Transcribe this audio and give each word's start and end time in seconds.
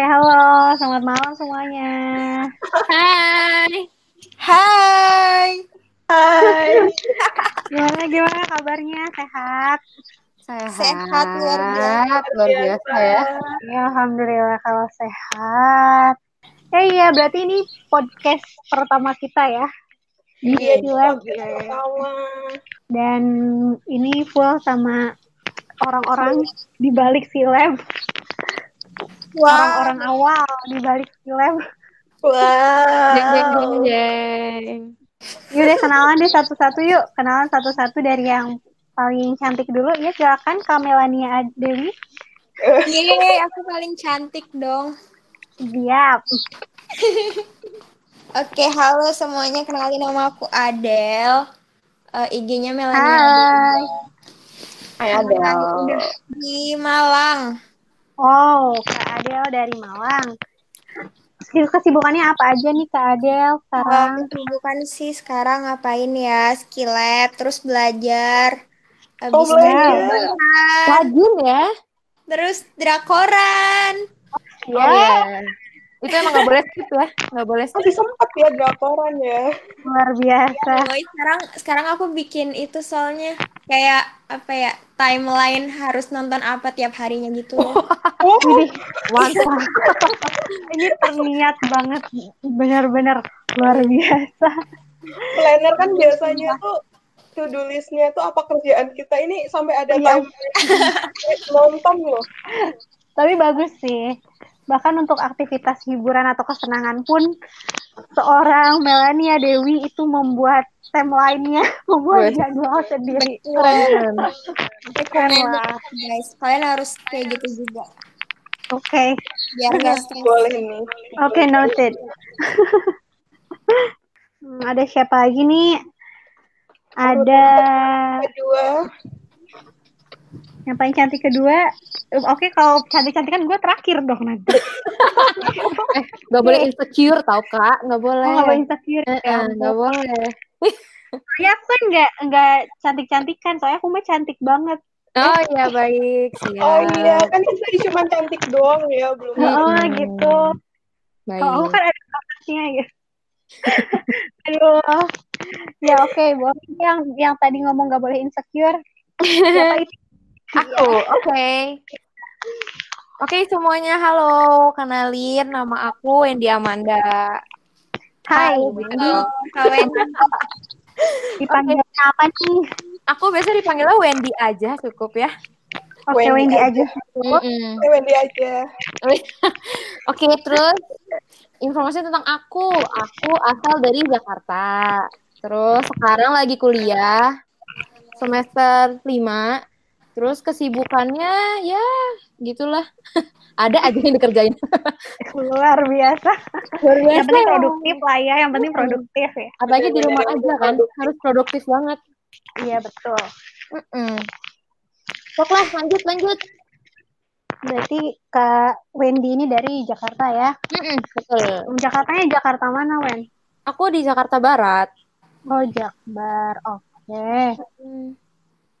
halo, 0.00 0.72
selamat 0.80 1.02
malam 1.04 1.32
semuanya. 1.36 1.92
Hai. 2.88 3.72
Hai. 4.40 5.50
Hai. 6.08 6.72
Gimana 7.68 8.02
gimana 8.08 8.42
kabarnya? 8.48 9.02
Sehat? 9.12 9.80
Sehat. 10.40 10.72
Sehat 10.74 11.26
luar 11.36 11.60
biasa. 11.76 12.28
Luar 12.34 12.50
biasa 12.50 12.94
ya. 12.96 13.22
Ya, 13.68 13.80
alhamdulillah 13.92 14.58
kalau 14.64 14.86
sehat. 14.96 16.14
Eh 16.70 16.84
iya, 16.96 17.12
berarti 17.12 17.44
ini 17.44 17.58
podcast 17.92 18.46
pertama 18.72 19.12
kita 19.20 19.42
ya. 19.52 19.66
Iya, 20.40 20.80
Di 20.80 20.88
web. 20.88 21.20
pertama. 21.20 22.12
Dan 22.88 23.22
ini 23.84 24.24
full 24.24 24.56
sama 24.64 25.12
orang-orang 25.84 26.40
di 26.80 26.88
balik 26.88 27.28
si 27.28 27.44
lab. 27.44 27.76
Wah. 29.38 29.54
Orang-orang 29.54 30.00
awal 30.02 30.46
di 30.66 30.78
balik 30.82 31.10
lab. 31.28 31.56
Wow. 32.20 33.14
Jeng 33.14 33.28
jeng 33.30 33.48
jeng 33.54 33.74
jeng. 33.86 34.80
Yuk 35.52 35.64
deh 35.68 35.78
kenalan 35.78 36.16
deh 36.18 36.30
satu-satu 36.32 36.80
yuk. 36.82 37.04
Kenalan 37.14 37.48
satu-satu 37.52 37.98
dari 38.02 38.26
yang 38.26 38.58
paling 38.96 39.38
cantik 39.38 39.68
dulu. 39.70 39.94
Ya 40.00 40.10
silakan 40.16 40.58
Kak 40.64 40.80
Melania 40.82 41.46
Dewi. 41.54 41.92
Yeay, 42.60 43.40
aku 43.40 43.58
paling 43.64 43.92
cantik 43.96 44.46
dong. 44.52 44.98
Siap. 45.56 46.20
Oke, 48.40 48.64
halo 48.68 49.10
semuanya. 49.16 49.64
Kenalin 49.64 50.00
nama 50.00 50.28
aku 50.28 50.44
Adel. 50.52 51.48
Eh, 52.10 52.36
IG-nya 52.36 52.74
Melania 52.74 53.00
Hai. 53.00 53.82
Hai 55.00 55.10
Adel. 55.24 55.58
Di 56.28 56.76
Malang. 56.76 57.69
Oh, 58.20 58.76
Kak 58.84 59.24
Adel 59.24 59.44
dari 59.48 59.74
Malang. 59.80 60.36
Kesibukannya 61.40 62.20
apa 62.20 62.52
aja 62.52 62.68
nih 62.68 62.88
Kak 62.92 63.06
Adel 63.16 63.52
sekarang? 63.64 64.10
Eh, 64.12 64.24
Kesibukan 64.28 64.78
sih 64.84 65.12
sekarang 65.16 65.58
ngapain 65.64 66.12
ya? 66.12 66.52
Skill 66.52 66.92
lab, 66.92 67.32
terus 67.34 67.64
belajar. 67.64 68.68
Habis 69.18 69.36
Oh, 69.36 69.46
belajar. 69.48 70.20
Rajin 70.86 71.32
ya. 71.40 71.64
terus 72.30 72.62
drakoran. 72.78 73.94
Oh 74.70 74.86
iya. 74.86 75.42
Itu 75.98 76.14
emang 76.14 76.32
gak 76.32 76.46
boleh 76.46 76.62
skip 76.62 76.88
ya. 76.88 77.06
Gak 77.10 77.46
boleh 77.48 77.64
skip. 77.66 77.82
Masih 77.82 77.94
sempat 77.98 78.28
ya 78.38 78.48
drakoran 78.54 79.14
ya. 79.18 79.42
Luar 79.82 80.08
biasa. 80.14 80.74
Boy, 80.86 81.02
sekarang 81.02 81.40
sekarang 81.58 81.86
aku 81.90 82.04
bikin 82.14 82.54
itu 82.54 82.78
soalnya 82.80 83.34
kayak 83.70 84.02
apa 84.26 84.50
ya 84.50 84.72
timeline 84.98 85.70
harus 85.70 86.10
nonton 86.10 86.42
apa 86.42 86.74
tiap 86.74 86.90
harinya 86.98 87.30
gitu. 87.30 87.54
Oh, 88.20 88.38
Widih, 88.42 88.74
Mantap. 89.14 89.62
ini 90.74 90.86
terniat 90.98 91.56
banget. 91.70 92.02
Benar-benar 92.42 93.22
luar 93.56 93.78
biasa. 93.86 94.48
planner 95.40 95.74
kan 95.80 95.90
biasanya 95.96 96.60
tuh 96.60 96.84
to-do 97.32 97.64
list-nya 97.70 98.12
tuh 98.12 98.20
apa 98.20 98.44
kerjaan 98.44 98.92
kita 98.92 99.16
ini 99.22 99.48
sampai 99.48 99.72
ada 99.80 99.96
Iya. 99.96 100.20
time 100.20 100.26
nonton 101.54 101.96
loh. 102.04 102.24
Tapi 103.16 103.32
bagus 103.38 103.70
sih. 103.80 104.18
Bahkan 104.70 104.94
untuk 104.96 105.18
aktivitas 105.18 105.82
hiburan 105.84 106.30
atau 106.30 106.46
kesenangan 106.46 107.02
pun 107.02 107.26
seorang 108.14 108.78
Melania 108.80 109.36
Dewi 109.36 109.82
itu 109.82 110.06
membuat 110.06 110.62
timeline-nya, 110.94 111.66
membuat 111.90 112.30
Wes. 112.30 112.38
jadwal 112.38 112.80
sendiri. 112.86 113.42
Keren. 113.42 114.14
Keren 115.10 115.46
lah. 115.50 115.74
guys. 115.90 116.38
Kalian 116.38 116.62
harus 116.62 116.94
kayak 117.10 117.34
gitu 117.34 117.66
juga. 117.66 117.82
Oke, 118.70 119.18
Biar 119.58 119.74
nggak 119.74 119.98
stres. 119.98 120.22
Boleh 120.22 120.54
nih. 120.54 120.84
oke 121.18 121.42
noted. 121.50 121.92
Hmm, 124.40 124.64
ada 124.64 124.88
siapa 124.88 125.28
lagi 125.28 125.44
nih? 125.44 125.76
Ada 126.96 127.44
Kedua, 128.24 128.88
yang 130.68 130.76
paling 130.76 130.94
cantik 130.94 131.22
kedua. 131.24 131.72
Oke, 132.28 132.52
kalau 132.52 132.82
cantik-cantikan 132.90 133.46
gue 133.46 133.58
terakhir 133.60 134.02
dong 134.04 134.22
nanti. 134.24 134.52
Eh, 135.90 136.06
gak 136.30 136.44
boleh 136.46 136.70
insecure 136.70 137.18
tau 137.26 137.42
kak. 137.50 137.82
Gak 137.82 137.98
boleh. 137.98 138.22
Oh, 138.22 138.34
nggak 138.38 138.46
boleh 138.46 138.60
insecure. 138.62 139.06
Eh, 139.10 139.18
Ya 139.26 139.30
eh, 139.30 139.42
ampun. 139.42 139.58
Gak 139.58 139.74
boleh. 139.74 140.26
Soalnya 141.10 141.50
aku 141.50 141.64
kan 141.66 141.80
nggak 141.90 142.10
nggak 142.30 142.56
cantik-cantikan, 142.78 143.54
soalnya 143.58 143.78
aku 143.82 143.88
mah 143.90 144.04
cantik 144.06 144.38
banget. 144.38 144.78
Oh 145.18 145.40
iya 145.50 145.64
baik. 145.74 146.30
Siap. 146.38 146.62
oh 146.62 146.80
iya 147.02 147.18
kan 147.26 147.42
kita 147.42 147.90
cuma 147.90 148.02
cantik 148.06 148.42
doang 148.54 148.86
ya 148.94 149.10
belum. 149.18 149.34
Hmm. 149.34 149.58
Oh 149.58 149.82
gitu. 149.98 150.36
Baik. 151.26 151.40
Kalau 151.42 151.52
aku 151.58 151.68
kan 151.74 151.82
ada 151.82 152.02
bakatnya 152.14 152.62
ya. 152.70 152.86
Aduh. 154.46 155.04
Ya 155.82 155.94
oke, 156.06 156.26
boleh 156.38 156.64
yang 156.78 156.98
yang 157.18 157.34
tadi 157.42 157.58
ngomong 157.66 157.90
nggak 157.90 158.02
boleh 158.02 158.22
insecure. 158.22 158.78
Siapa 159.18 159.82
itu? 159.82 159.99
Aku, 160.50 160.90
oke. 160.98 161.78
Oke 163.22 163.46
semuanya, 163.46 164.02
halo. 164.02 164.74
Kenalin 164.74 165.46
nama 165.46 165.94
aku 165.94 166.26
Wendy 166.26 166.50
Amanda. 166.50 167.38
Hai, 168.26 168.58
Halo, 168.58 169.26
Kalian 169.54 169.90
dipanggil 171.42 171.78
apa 171.78 172.24
nih? 172.26 172.58
Aku 173.14 173.30
biasa 173.30 173.54
dipanggilnya 173.54 173.94
Wendy 173.98 174.30
aja, 174.38 174.74
cukup 174.78 175.14
ya. 175.18 175.30
Oke, 176.10 176.26
Wendy 176.26 176.54
Wendy 176.54 176.58
aja. 176.58 176.84
Mm-mm. 177.14 177.78
Eh, 177.78 177.88
Wendy 177.90 178.14
aja. 178.14 178.66
Oke, 180.10 180.26
terus 180.42 180.78
informasi 181.62 182.02
tentang 182.02 182.26
aku. 182.26 182.74
Aku 182.74 183.30
asal 183.38 183.78
dari 183.78 184.02
Jakarta. 184.02 185.06
Terus 185.38 185.86
sekarang 185.94 186.34
lagi 186.34 186.58
kuliah 186.58 187.38
semester 188.18 188.98
5. 189.02 189.69
Terus 190.20 190.44
kesibukannya 190.44 191.64
ya 191.64 191.86
gitulah. 192.44 192.84
Ada 193.64 193.88
aja 193.88 193.96
yang 194.04 194.20
dikerjain. 194.20 194.52
Luar 195.48 195.80
biasa. 195.80 196.32
Luar 196.84 197.24
Yang 197.24 197.24
penting 197.24 197.46
produktif 197.48 197.96
lah 198.04 198.18
ya, 198.20 198.34
yang 198.44 198.52
penting 198.52 198.72
produktif 198.76 199.30
ya. 199.32 199.48
Apalagi 199.64 199.88
di 199.96 200.00
rumah 200.04 200.24
aja 200.28 200.52
kan, 200.60 200.74
harus 200.76 201.16
produktif 201.24 201.64
banget. 201.64 201.98
Iya 202.60 202.84
betul. 202.84 203.22
Mm-mm. 203.72 204.20
Sok 205.40 205.48
lah, 205.56 205.66
lanjut, 205.72 206.02
lanjut. 206.04 206.38
Berarti 207.64 208.00
Kak 208.28 208.92
Wendy 208.92 209.40
ini 209.40 209.48
dari 209.48 209.88
Jakarta 209.88 210.24
ya. 210.36 210.50
Mm-mm, 210.52 211.00
betul. 211.16 211.48
Jakartanya 211.80 212.28
Jakarta 212.28 212.68
mana, 212.68 213.08
Wen? 213.08 213.24
Aku 213.64 213.88
di 213.88 214.04
Jakarta 214.04 214.36
Barat. 214.36 214.92
Oh, 215.48 215.64
Jakbar. 215.64 216.60
Oke. 216.68 217.56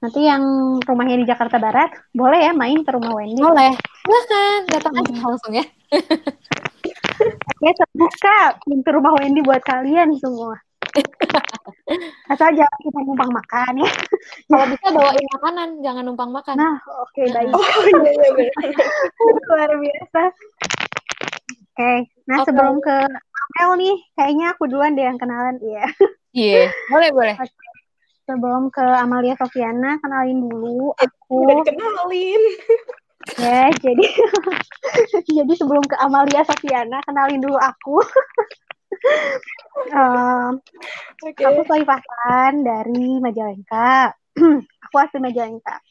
Nanti 0.00 0.20
yang 0.24 0.42
rumahnya 0.80 1.20
di 1.20 1.28
Jakarta 1.28 1.60
Barat, 1.60 1.92
boleh 2.16 2.40
ya 2.48 2.52
main 2.56 2.80
ke 2.80 2.90
rumah 2.96 3.20
Wendy? 3.20 3.44
Boleh. 3.44 3.76
Silahkan, 4.00 4.60
datang 4.72 4.94
aja 4.96 5.12
langsung 5.12 5.52
ya. 5.52 5.64
Ya, 7.60 7.76
terbuka 7.76 8.56
pintu 8.64 8.88
rumah 8.96 9.12
Wendy 9.20 9.44
buat 9.44 9.60
kalian 9.60 10.16
semua. 10.16 10.56
Asal 12.32 12.56
jangan 12.56 12.78
kita 12.80 12.98
numpang 13.04 13.28
makan 13.28 13.84
ya. 13.84 13.90
Kalau 14.48 14.66
bisa 14.72 14.86
bawain 14.88 15.26
makanan, 15.36 15.68
jangan 15.84 16.02
numpang 16.08 16.32
makan. 16.32 16.56
Nah, 16.56 16.80
oke 16.80 17.20
baik. 17.20 17.52
Oh 17.52 17.84
iya 18.00 18.12
iya. 18.32 18.52
Luar 19.52 19.70
biasa. 19.76 20.22
Oke, 21.52 21.92
nah 22.24 22.40
Oke. 22.40 22.46
sebelum 22.48 22.80
ke 22.80 22.96
Amel 23.12 23.70
nih, 23.76 23.96
kayaknya 24.16 24.46
aku 24.56 24.64
duluan 24.64 24.96
deh 24.96 25.04
yang 25.04 25.20
kenalan. 25.20 25.60
Iya. 25.60 25.84
Iya, 26.32 26.72
boleh, 26.88 27.10
boleh. 27.12 27.34
Sebelum 28.30 28.70
ke 28.70 28.78
Amalia 28.86 29.34
Sofiana, 29.34 29.98
kenalin 29.98 30.46
dulu 30.46 30.94
Udah 30.94 31.02
aku. 31.02 31.66
dikenalin. 31.66 32.42
Ya, 33.36 33.68
jadi 33.84 34.00
jadi 35.44 35.52
sebelum 35.52 35.84
ke 35.84 35.92
Amalia 36.00 36.40
Sofiana, 36.40 37.04
kenalin 37.04 37.44
dulu 37.44 37.52
aku. 37.60 38.00
Em, 39.92 40.56
Oke. 41.28 41.42
Aku 41.44 41.60
Soifah 41.68 42.00
Hasan 42.00 42.64
dari 42.64 43.20
Majalengka. 43.20 44.16
aku 44.88 44.96
asli 44.96 45.20
Majalengka. 45.20 45.84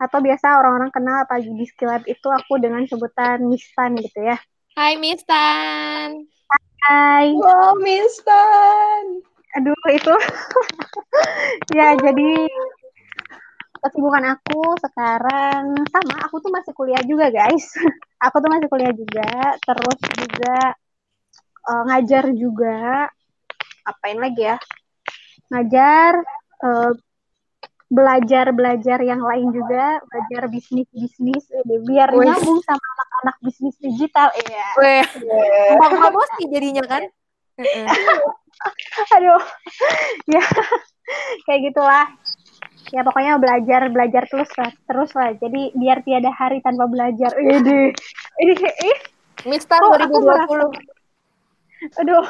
Atau 0.00 0.24
biasa 0.24 0.56
orang-orang 0.56 0.88
kenal 0.88 1.28
apalagi 1.28 1.52
di 1.52 1.68
Skillab 1.68 2.08
itu 2.08 2.28
aku 2.32 2.56
dengan 2.56 2.88
sebutan 2.88 3.44
Mistan 3.44 3.92
gitu 4.00 4.24
ya. 4.24 4.40
Hai, 4.80 4.96
Mistan. 4.96 6.24
Hai. 6.88 7.36
Wow, 7.36 7.76
Mistan. 7.84 9.20
Aduh 9.56 9.76
itu. 9.88 10.14
ya 11.78 11.96
jadi 11.96 12.30
kesibukan 13.80 14.24
aku 14.36 14.74
sekarang 14.82 15.78
sama, 15.88 16.16
aku 16.26 16.42
tuh 16.42 16.50
masih 16.52 16.72
kuliah 16.76 17.00
juga 17.06 17.32
guys. 17.32 17.72
aku 18.26 18.36
tuh 18.42 18.50
masih 18.52 18.68
kuliah 18.68 18.92
juga, 18.92 19.56
terus 19.64 19.98
juga 20.12 20.58
eh, 21.72 21.82
ngajar 21.88 22.24
juga. 22.36 23.08
Apain 23.86 24.18
lagi 24.18 24.42
ya? 24.44 24.56
Ngajar 25.48 26.20
eh, 26.66 26.92
belajar-belajar 27.86 28.98
yang 29.06 29.22
lain 29.22 29.54
juga, 29.54 30.02
belajar 30.10 30.50
bisnis-bisnis 30.50 31.44
eh, 31.54 31.80
biar 31.86 32.10
Wih. 32.12 32.26
nyambung 32.26 32.60
sama 32.66 32.82
anak-anak 32.82 33.36
bisnis 33.46 33.76
digital 33.78 34.28
ya. 34.42 34.68
Yeah. 34.82 35.06
gampang 35.78 35.94
promosi 35.94 36.42
jadinya 36.50 36.84
kan? 36.84 37.06
Aduh. 39.16 39.42
ya. 40.28 40.44
Kayak 41.46 41.60
gitulah. 41.72 42.06
Ya 42.94 43.02
pokoknya 43.02 43.42
belajar 43.42 43.90
belajar 43.90 44.22
terus 44.30 44.50
lah, 44.54 44.70
terus 44.86 45.10
lah. 45.18 45.34
Jadi 45.34 45.74
biar 45.74 46.06
tiada 46.06 46.30
hari 46.30 46.62
tanpa 46.62 46.86
belajar. 46.86 47.34
Ini 47.34 47.90
ini 48.42 48.54
Mista 49.46 49.78
Kok 49.78 49.94
aku 49.94 50.18
2020. 50.22 52.00
aduh, 52.02 52.24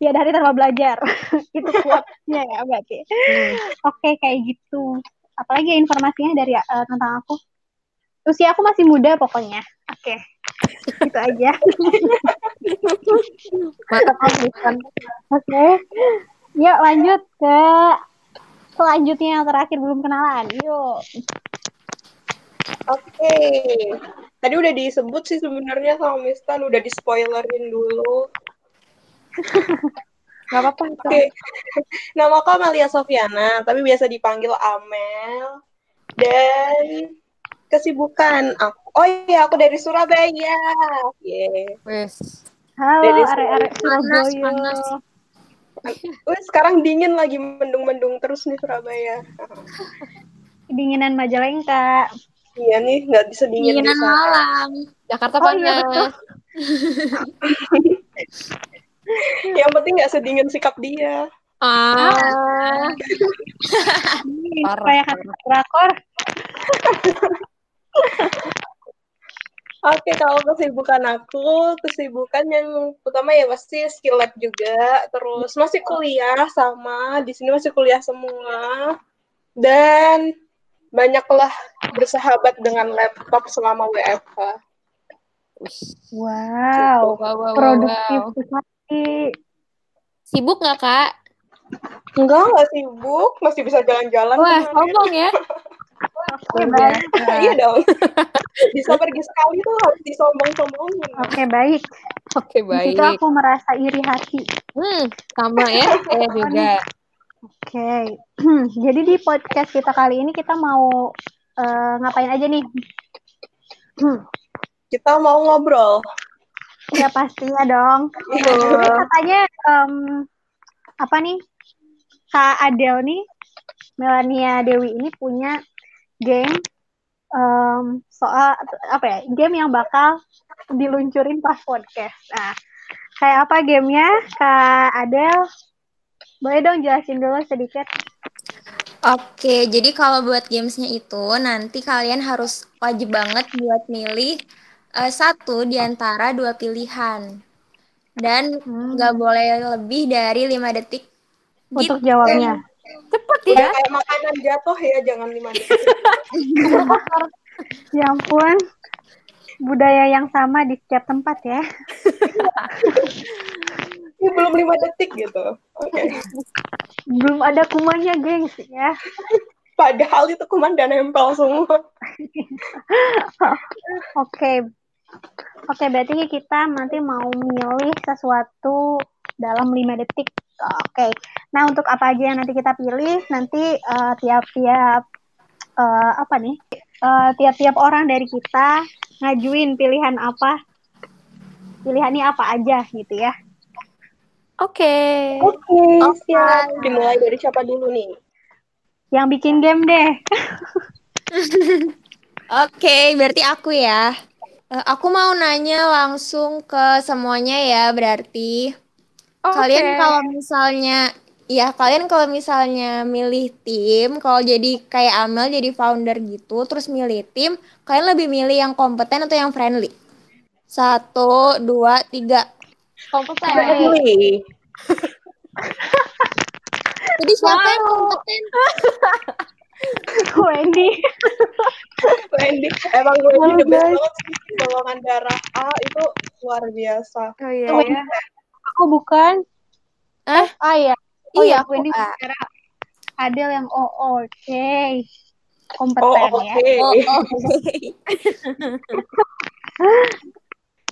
tiada 0.00 0.18
hari 0.22 0.30
tanpa 0.32 0.52
belajar. 0.54 0.96
Itu 1.58 1.70
kuatnya 1.70 2.42
ya 2.42 2.60
berarti. 2.64 2.98
Hmm. 3.04 3.52
Oke, 3.90 4.10
kayak 4.22 4.38
gitu. 4.48 4.98
Apalagi 5.38 5.70
ya 5.70 5.78
informasinya 5.78 6.32
dari 6.34 6.52
eh, 6.58 6.84
tentang 6.88 7.22
aku. 7.22 7.34
Usia 8.26 8.52
aku 8.52 8.60
masih 8.64 8.84
muda 8.86 9.14
pokoknya. 9.16 9.62
Oke. 9.92 10.18
Gitu 10.98 11.18
aja. 11.18 11.52
Mata 13.90 14.12
kan. 14.58 14.74
Oke. 15.30 15.66
Yuk 16.58 16.78
lanjut 16.82 17.22
ke 17.38 17.60
selanjutnya 18.74 19.30
yang 19.40 19.44
terakhir 19.46 19.78
belum 19.78 20.02
kenalan. 20.02 20.46
Yuk. 20.58 20.98
Oke. 22.88 23.36
Tadi 24.38 24.54
udah 24.54 24.72
disebut 24.74 25.22
sih 25.26 25.38
sebenarnya 25.42 25.98
sama 25.98 26.22
Mistan, 26.22 26.62
udah 26.62 26.78
di 26.78 26.90
spoilerin 26.94 27.64
dulu. 27.74 28.30
Gak 30.48 30.60
apa-apa. 30.64 30.84
Oke. 30.96 31.28
Nama 32.16 32.34
aku 32.40 32.50
Amelia 32.56 32.88
Sofiana, 32.88 33.60
tapi 33.66 33.84
biasa 33.84 34.08
dipanggil 34.08 34.54
Amel. 34.56 35.60
Dan 36.16 37.12
kesibukan 37.68 38.56
aku. 38.58 38.80
Oh 38.98 39.06
iya, 39.06 39.46
aku 39.46 39.54
dari 39.60 39.78
Surabaya. 39.78 40.56
Yeah. 41.22 41.78
Wes. 41.86 42.44
Halo 42.78 43.02
Dari 43.02 43.22
arek-arek 43.22 43.72
Panas, 43.78 44.26
Surabaya. 44.30 44.42
panas. 44.42 44.80
Wih, 46.26 46.42
sekarang 46.50 46.82
dingin 46.82 47.14
lagi 47.14 47.38
mendung-mendung 47.38 48.18
terus 48.18 48.46
nih 48.46 48.58
Surabaya. 48.58 49.22
Dinginan 50.66 51.14
Majalengka. 51.14 52.10
Iya 52.58 52.82
nih, 52.82 53.06
nggak 53.06 53.30
bisa 53.30 53.46
dingin 53.46 53.78
di 53.78 53.86
Dinginan 53.86 53.98
malam. 54.02 54.70
Jakarta 55.06 55.38
Oh, 55.38 55.54
iya, 55.54 55.86
panas. 55.86 56.14
Yang 59.58 59.70
penting 59.72 59.92
nggak 60.02 60.12
sedingin 60.12 60.48
sikap 60.50 60.74
dia. 60.82 61.30
Ah. 61.58 62.86
Ih, 64.26 64.62
Parah, 64.62 64.84
Kayak 64.86 65.04
kata 65.10 65.58
Oke, 69.78 70.10
kalau 70.18 70.42
kesibukan 70.42 70.98
aku, 71.06 71.78
kesibukan 71.86 72.42
yang 72.50 72.98
pertama 72.98 73.30
ya 73.30 73.46
pasti 73.46 73.86
skill 73.86 74.18
lab 74.18 74.34
juga, 74.34 75.06
terus 75.14 75.54
masih 75.54 75.86
kuliah 75.86 76.50
sama, 76.50 77.22
di 77.22 77.30
sini 77.30 77.54
masih 77.54 77.70
kuliah 77.70 78.02
semua, 78.02 78.98
dan 79.54 80.34
banyaklah 80.90 81.54
bersahabat 81.94 82.58
dengan 82.58 82.90
laptop 82.90 83.46
selama 83.46 83.86
WFH. 83.94 84.38
Wow. 86.10 87.14
Wow, 87.14 87.22
wow, 87.22 87.34
wow, 87.38 87.54
Produktif 87.54 88.20
wow. 88.26 88.34
sekali. 88.34 89.30
Sibuk 90.26 90.58
nggak 90.58 90.78
kak? 90.82 91.10
Enggak, 92.18 92.44
nggak 92.50 92.68
sibuk, 92.74 93.32
masih 93.38 93.62
bisa 93.62 93.78
jalan-jalan. 93.86 94.36
Wah, 94.42 94.62
sombong 94.74 95.12
ya. 95.14 95.30
Oke, 96.28 96.64
baik. 96.68 97.02
iya 97.44 97.52
dong. 97.56 97.82
bisa 98.74 98.92
pergi 98.94 99.22
sekali 99.22 99.56
tuh 99.64 99.76
harus 99.86 100.00
disombong-sombongin. 100.04 101.10
Oke, 101.24 101.42
baik. 101.48 101.82
Oke, 102.36 102.58
situ 102.62 102.68
baik. 103.00 103.16
aku 103.18 103.26
merasa 103.32 103.70
iri 103.78 104.02
hati. 104.04 104.42
Hmm, 104.76 105.08
sama 105.34 105.64
ya. 105.68 105.86
Saya 106.06 106.26
juga. 106.30 106.72
Oke. 107.42 107.92
Jadi 108.84 109.00
di 109.02 109.16
podcast 109.22 109.70
kita 109.72 109.90
kali 109.94 110.20
ini 110.20 110.30
kita 110.34 110.54
mau 110.58 111.10
eh, 111.58 111.94
ngapain 112.02 112.30
aja 112.30 112.46
nih? 112.46 112.64
Kita 114.88 115.20
mau 115.20 115.44
ngobrol. 115.44 116.00
Ya 116.96 117.12
pastinya 117.12 117.60
dong. 117.68 118.08
Jadi 118.44 118.88
katanya 118.88 119.40
em, 119.68 119.92
apa 120.96 121.16
nih? 121.20 121.36
Kak 122.28 122.60
Adel 122.60 123.04
nih, 123.04 123.22
Melania 123.96 124.60
Dewi 124.60 124.96
ini 124.96 125.08
punya 125.16 125.60
game 126.20 126.54
em, 127.34 127.84
soal 128.08 128.56
apa 128.90 129.06
ya? 129.06 129.18
Game 129.32 129.54
yang 129.58 129.70
bakal 129.70 130.20
diluncurin 130.72 131.40
pas 131.40 131.60
podcast. 131.64 132.18
Nah, 132.34 132.54
kayak 133.18 133.38
apa 133.48 133.56
gamenya? 133.64 134.08
Kak 134.36 134.90
Adel, 134.94 135.38
boleh 136.42 136.60
dong 136.64 136.80
jelasin 136.84 137.18
dulu 137.20 137.38
sedikit. 137.44 137.86
Oke, 138.98 139.70
jadi 139.70 139.94
kalau 139.94 140.26
buat 140.26 140.50
gamesnya 140.50 140.90
itu 140.90 141.24
nanti 141.38 141.78
kalian 141.80 142.18
harus 142.20 142.66
wajib 142.82 143.14
banget 143.14 143.46
buat 143.54 143.86
milih 143.86 144.42
eh, 144.98 145.10
satu 145.14 145.62
di 145.64 145.78
antara 145.78 146.34
dua 146.34 146.52
pilihan. 146.58 147.38
Dan 148.18 148.58
Hmm. 148.66 148.98
nggak 148.98 149.12
boleh 149.14 149.46
lebih 149.78 150.10
dari 150.10 150.50
lima 150.50 150.74
detik. 150.74 151.06
Untuk 151.70 152.02
Gitu. 152.02 152.08
jawabnya. 152.10 152.58
Cepet 152.88 153.40
Udah 153.52 153.68
ya. 153.68 153.68
kayak 153.72 153.90
makanan 153.92 154.34
jatuh 154.40 154.78
ya, 154.80 154.98
jangan 155.04 155.28
lima 155.32 155.50
detik. 155.52 155.80
Ya 157.90 158.06
ampun. 158.06 158.54
Budaya 159.58 160.06
yang 160.06 160.30
sama 160.30 160.62
di 160.62 160.78
setiap 160.78 161.10
tempat 161.10 161.42
ya. 161.42 161.58
Ini 164.22 164.28
belum 164.38 164.54
lima 164.54 164.74
detik 164.78 165.10
gitu. 165.18 165.58
Oke. 165.74 166.00
Belum 167.10 167.42
ada 167.42 167.66
kumanya, 167.66 168.14
gengs 168.14 168.54
ya. 168.70 168.94
Padahal 169.78 170.30
itu 170.30 170.42
kuman 170.46 170.78
dan 170.78 170.94
nempel 170.94 171.34
semua. 171.34 171.66
Oke. 174.18 174.70
Oke, 175.66 175.84
berarti 175.90 176.14
kita 176.30 176.70
nanti 176.70 177.02
mau 177.02 177.26
milih 177.34 177.94
sesuatu 178.06 179.02
dalam 179.34 179.74
lima 179.74 179.98
detik. 179.98 180.30
Oke. 180.58 181.14
Nah, 181.54 181.70
untuk 181.70 181.86
apa 181.86 182.10
aja 182.10 182.34
yang 182.34 182.38
nanti 182.42 182.52
kita 182.52 182.74
pilih, 182.74 183.22
nanti 183.30 183.78
eh, 183.78 184.12
tiap-tiap 184.18 185.02
eh, 185.78 186.12
apa 186.18 186.34
nih? 186.42 186.56
Eh, 186.98 187.30
tiap-tiap 187.38 187.78
orang 187.78 188.10
dari 188.10 188.26
kita 188.26 188.82
ngajuin 189.22 189.78
pilihan 189.78 190.18
apa. 190.18 190.66
Pilihannya 191.86 192.24
apa 192.26 192.44
aja 192.58 192.82
gitu 192.90 193.14
ya. 193.14 193.32
Oke. 194.58 195.38
Oke, 195.38 195.82
siap. 196.26 196.74
Dimulai 196.82 197.22
dari 197.22 197.38
siapa 197.38 197.62
dulu 197.62 197.94
nih? 197.94 198.10
Yang 199.14 199.26
bikin 199.38 199.62
game 199.62 199.86
deh. 199.86 200.10
Oke, 202.66 203.14
berarti 203.14 203.42
aku 203.46 203.70
ya. 203.70 204.16
Eh, 204.68 204.84
aku 204.84 205.06
mau 205.08 205.32
nanya 205.38 205.86
langsung 205.86 206.60
ke 206.66 206.98
semuanya 207.06 207.56
ya, 207.62 207.84
berarti. 207.94 208.87
Kalian 209.54 209.86
kalau 209.96 210.20
misalnya, 210.28 210.98
ya 211.48 211.72
kalian 211.72 212.04
kalau 212.10 212.26
misalnya 212.28 213.06
milih 213.06 213.52
tim, 213.64 214.18
kalau 214.20 214.40
jadi 214.44 214.82
kayak 214.88 215.28
Amel 215.28 215.52
jadi 215.52 215.70
founder 215.72 216.16
gitu, 216.20 216.64
terus 216.68 216.88
milih 216.90 217.24
tim, 217.32 217.56
kalian 217.88 218.06
lebih 218.12 218.26
milih 218.28 218.56
yang 218.56 218.72
kompeten 218.74 219.24
atau 219.24 219.36
yang 219.36 219.52
friendly? 219.54 219.92
Satu, 220.68 221.56
dua, 221.62 222.04
tiga. 222.12 222.44
kompeten. 223.08 223.48
Friendly. 223.48 224.44
Jadi 227.18 227.34
siapa 227.34 227.66
yang 227.66 227.82
kompeten? 227.82 228.42
Wendy. 230.42 230.90
Wendy. 232.34 232.68
Emang 232.94 233.16
gue 233.18 233.32
Halo, 233.38 233.58
the 233.58 233.66
best 233.66 233.90
banget 233.90 234.12
sih. 234.22 234.34
Golongan 234.58 234.98
darah 235.02 235.38
A 235.58 235.66
itu 235.82 236.04
luar 236.42 236.62
biasa. 236.70 237.22
Oh 237.38 237.50
iya 237.50 237.68
Oh, 237.74 237.82
ya. 237.82 238.02
Aku 238.78 238.86
bukan. 238.86 239.42
Eh? 240.22 240.46
Ah 240.62 240.78
ya. 240.78 240.94
Oh 241.34 241.42
Iya, 241.42 241.58
ya, 241.58 241.66
aku 241.66 241.74
Wendy 241.74 241.90
A. 241.90 242.14
secara 242.14 242.38
Adel 243.18 243.50
yang 243.50 243.66
oh 243.66 243.90
oke. 244.22 244.70
Oh, 245.74 245.82
Kompeten 245.82 246.30
oke. 246.30 246.46
ya. 246.46 246.54
Oh, 246.78 246.94
oke. 246.94 247.74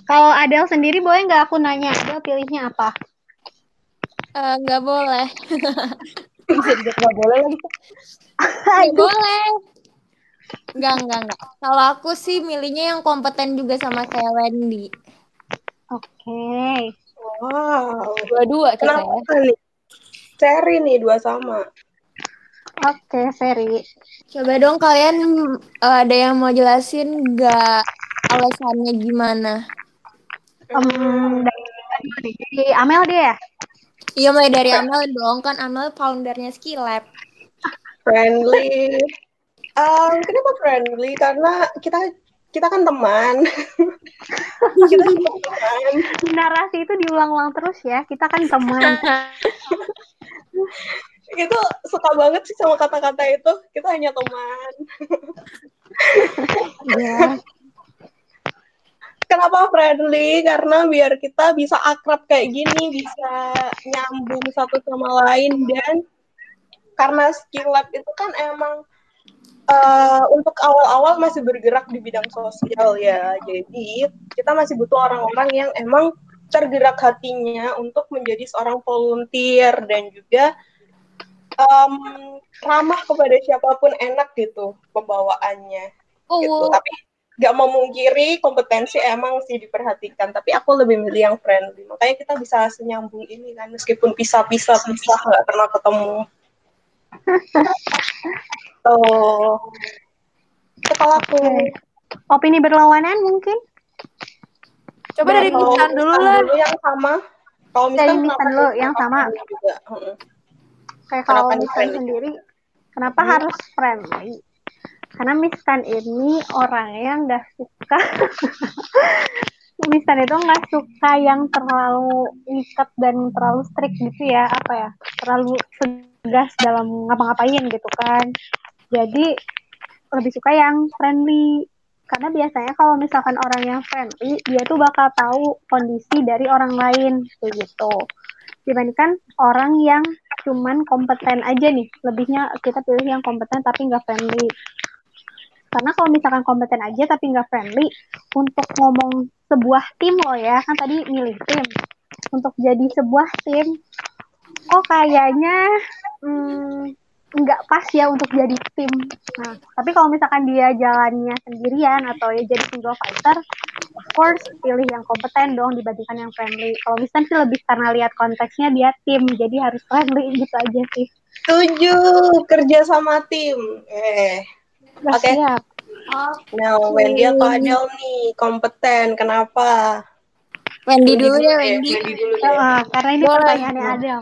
Kalau 0.03 0.31
Adel 0.35 0.67
sendiri 0.67 0.99
boleh 0.99 1.31
nggak 1.31 1.47
aku 1.47 1.63
nanya 1.63 1.95
Adel 1.95 2.19
pilihnya 2.19 2.75
apa? 2.75 2.91
Eh, 4.35 4.55
Nggak 4.67 4.81
boleh. 4.83 5.27
Bisa 6.43 6.71
juga 6.75 6.91
nggak 6.99 7.15
boleh 7.15 7.39
lagi. 7.39 7.57
Nggak 8.67 8.95
boleh. 8.99 9.45
Enggak, 10.75 10.93
enggak, 10.99 11.19
enggak. 11.23 11.39
Kalau 11.63 11.83
aku 11.95 12.11
sih 12.19 12.43
milihnya 12.43 12.91
yang 12.91 12.99
kompeten 12.99 13.55
juga 13.55 13.79
sama 13.79 14.03
kayak 14.03 14.35
Wendy. 14.35 14.91
Oke. 15.87 16.91
Wow. 17.43 18.15
Dua-dua 18.27 18.69
kita 18.79 18.87
ya. 18.87 19.03
Kenapa 19.03 19.33
nih? 19.43 19.57
Seri 20.37 20.75
nih 20.85 20.97
dua 21.01 21.17
sama. 21.17 21.65
Oke, 22.77 23.33
Ferry. 23.33 23.81
Coba 24.29 24.61
dong 24.61 24.77
kalian 24.77 25.17
uh, 25.81 25.97
ada 26.05 26.13
yang 26.13 26.37
mau 26.37 26.53
jelasin 26.53 27.09
nggak 27.33 27.81
alasannya 28.29 28.93
gimana? 29.01 29.65
Um, 30.69 31.41
dari, 31.41 32.31
dari 32.37 32.69
Amel 32.77 33.01
dia 33.09 33.33
ya? 33.33 33.35
Iya 34.13 34.29
mulai 34.29 34.53
dari 34.53 34.69
Amel 34.77 35.09
dong, 35.09 35.41
kan 35.41 35.57
Amel 35.57 35.89
foundernya 35.97 36.53
Skilab. 36.53 37.01
Friendly. 38.05 39.01
Um, 39.73 40.13
kenapa 40.21 40.51
friendly? 40.61 41.11
Karena 41.17 41.65
kita 41.81 41.97
kita 42.57 42.73
kan 42.73 42.81
teman. 42.81 43.45
kita 44.89 45.03
kan 45.05 45.13
teman. 45.13 45.93
Narasi 46.33 46.77
itu 46.81 46.93
diulang-ulang 47.05 47.53
terus 47.53 47.77
ya. 47.85 48.01
Kita 48.09 48.25
kan 48.25 48.49
teman. 48.49 48.97
itu 51.37 51.59
suka 51.85 52.09
banget 52.17 52.41
sih 52.49 52.57
sama 52.57 52.81
kata-kata 52.81 53.21
itu. 53.29 53.53
Kita 53.77 53.93
hanya 53.93 54.09
teman. 54.09 54.73
ya. 56.97 57.37
Kenapa 59.29 59.69
friendly? 59.69 60.41
Karena 60.41 60.89
biar 60.89 61.13
kita 61.21 61.53
bisa 61.53 61.77
akrab 61.85 62.25
kayak 62.25 62.57
gini, 62.57 62.89
bisa 62.89 63.53
nyambung 63.85 64.49
satu 64.49 64.81
sama 64.81 65.29
lain 65.29 65.61
dan 65.67 66.01
karena 66.97 67.29
skill 67.29 67.69
lab 67.69 67.85
itu 67.93 68.11
kan 68.17 68.33
emang 68.49 68.81
uh, 69.67 70.23
untuk 70.31 70.55
awal-awal 70.63 71.19
masih 71.19 71.43
bergerak 71.43 71.87
di 71.91 71.99
bidang 71.99 72.27
sosial 72.31 72.95
ya. 72.97 73.35
Jadi 73.45 74.07
kita 74.33 74.51
masih 74.55 74.79
butuh 74.79 74.97
orang-orang 74.97 75.49
yang 75.53 75.69
emang 75.77 76.15
tergerak 76.47 76.95
hatinya 77.03 77.75
untuk 77.75 78.07
menjadi 78.07 78.47
seorang 78.47 78.79
volunteer 78.87 79.75
dan 79.83 80.07
juga 80.15 80.55
um, 81.59 81.93
ramah 82.63 83.01
kepada 83.03 83.35
siapa 83.43 83.69
pun 83.77 83.91
enak 83.99 84.31
gitu 84.39 84.75
pembawaannya. 84.95 85.91
Oh. 86.31 86.39
Gitu. 86.39 86.65
Tapi 86.71 86.91
nggak 87.37 87.53
memungkiri 87.53 88.41
kompetensi 88.41 88.97
emang 88.97 89.43
sih 89.45 89.59
diperhatikan. 89.61 90.33
Tapi 90.33 90.55
aku 90.55 90.73
lebih 90.73 91.03
milih 91.03 91.21
yang 91.33 91.37
friendly. 91.37 91.85
Makanya 91.85 92.15
kita 92.17 92.33
bisa 92.39 92.65
senyambung 92.73 93.27
ini 93.29 93.53
kan 93.53 93.69
meskipun 93.69 94.15
pisah-pisah 94.17 94.79
pisah 94.87 95.19
nggak 95.21 95.43
pernah 95.45 95.67
ketemu. 95.69 96.15
Oh. 98.87 99.59
Kalau 100.87 101.15
aku 101.19 101.41
opini 102.31 102.61
berlawanan 102.61 103.17
mungkin. 103.25 103.57
Coba 105.17 105.29
dari 105.41 105.49
Misan 105.49 105.91
dulu 105.97 106.13
lah. 106.21 106.39
Dulu 106.45 106.53
yang 106.55 106.77
sama. 106.79 107.13
Kalau 107.73 107.87
misalnya 107.89 108.17
Misan 108.21 108.47
dulu 108.53 108.69
yang 108.77 108.93
sama. 108.93 109.19
Juga. 109.33 109.75
Kayak 111.07 111.23
kalau 111.25 111.43
Misan 111.55 111.87
sendiri, 111.95 112.31
kenapa 112.93 113.21
hmm. 113.23 113.29
harus 113.33 113.55
friendly? 113.73 114.31
Karena 115.17 115.33
Misan 115.33 115.81
ini 115.87 116.43
orang 116.53 116.89
yang 116.93 117.19
nggak 117.25 117.45
suka 117.57 117.99
Misan 119.89 120.19
itu 120.25 120.35
nggak 120.35 120.63
suka 120.73 121.11
yang 121.21 121.47
terlalu 121.53 122.33
ikat 122.49 122.89
dan 122.97 123.29
terlalu 123.29 123.61
strict 123.71 123.95
gitu 124.01 124.23
ya 124.25 124.49
apa 124.49 124.73
ya 124.73 124.89
terlalu 125.21 125.53
tegas 126.27 126.51
dalam 126.59 127.07
ngapa-ngapain 127.07 127.63
gitu 127.71 127.89
kan. 127.95 128.27
Jadi 128.91 129.39
lebih 130.11 130.31
suka 130.35 130.51
yang 130.51 130.91
friendly. 130.99 131.63
Karena 132.07 132.31
biasanya 132.31 132.71
kalau 132.75 132.95
misalkan 132.95 133.35
orang 133.35 133.63
yang 133.63 133.81
friendly 133.83 134.39
dia 134.47 134.63
tuh 134.63 134.79
bakal 134.79 135.07
tahu 135.15 135.59
kondisi 135.67 136.23
dari 136.23 136.47
orang 136.47 136.75
lain 136.75 137.23
kayak 137.39 137.55
gitu. 137.63 137.93
Dibandingkan 138.67 139.15
orang 139.39 139.75
yang 139.83 140.03
cuman 140.43 140.83
kompeten 140.87 141.43
aja 141.43 141.67
nih. 141.71 141.87
Lebihnya 142.03 142.51
kita 142.63 142.83
pilih 142.83 143.07
yang 143.07 143.23
kompeten 143.23 143.63
tapi 143.63 143.87
nggak 143.87 144.03
friendly. 144.03 144.47
Karena 145.67 145.91
kalau 145.95 146.09
misalkan 146.11 146.43
kompeten 146.47 146.79
aja 146.79 147.03
tapi 147.11 147.31
nggak 147.31 147.47
friendly 147.51 147.87
untuk 148.35 148.67
ngomong 148.79 149.27
sebuah 149.51 149.83
tim 149.99 150.15
loh 150.23 150.39
ya. 150.39 150.63
Kan 150.63 150.75
tadi 150.79 151.03
milih 151.07 151.35
tim. 151.43 151.63
Untuk 152.31 152.55
jadi 152.55 152.87
sebuah 152.91 153.27
tim 153.43 153.67
kok 154.67 154.83
kayaknya 154.91 155.57
hmm, 156.21 156.93
nggak 157.27 157.61
pas 157.67 157.85
ya 157.91 158.07
untuk 158.07 158.31
jadi 158.31 158.55
tim. 158.75 158.91
Nah, 159.43 159.59
tapi 159.75 159.91
kalau 159.91 160.07
misalkan 160.07 160.47
dia 160.47 160.71
jalannya 160.79 161.35
sendirian 161.43 162.07
atau 162.15 162.31
ya 162.31 162.43
jadi 162.47 162.63
single 162.71 162.95
fighter, 163.03 163.37
of 163.99 164.05
course 164.15 164.39
pilih 164.63 164.87
yang 164.87 165.03
kompeten 165.03 165.59
dong 165.59 165.75
dibandingkan 165.75 166.27
yang 166.27 166.31
friendly. 166.31 166.71
Kalau 166.87 166.97
misalnya 166.97 167.27
sih 167.27 167.37
lebih 167.37 167.59
karena 167.67 167.87
lihat 167.91 168.11
konteksnya 168.15 168.67
dia 168.71 168.89
tim, 169.03 169.27
jadi 169.27 169.55
harus 169.59 169.83
friendly 169.91 170.39
gitu 170.39 170.55
aja 170.55 170.81
sih. 170.95 171.07
Setuju, 171.43 171.95
kerja 172.47 172.79
sama 172.87 173.19
tim. 173.27 173.59
Eh, 173.91 174.47
oke. 175.03 175.19
Okay. 175.19 175.35
Siap. 175.35 175.63
Nah, 176.55 176.79
Wendy 176.95 177.27
atau 177.27 177.47
Adel 177.51 177.83
nih 177.99 178.31
kompeten, 178.39 179.19
kenapa? 179.19 180.01
Wendy 180.87 181.19
dulu 181.19 181.35
ya, 181.43 181.59
Wendy. 181.59 181.91
Wendy 181.99 182.13
dulu 182.15 182.35
ya. 182.39 182.49
Uh, 182.55 182.81
karena 182.95 183.09
ini 183.11 183.23
Boleh. 183.27 183.35
pertanyaannya 183.43 183.85
Adel. 183.99 184.21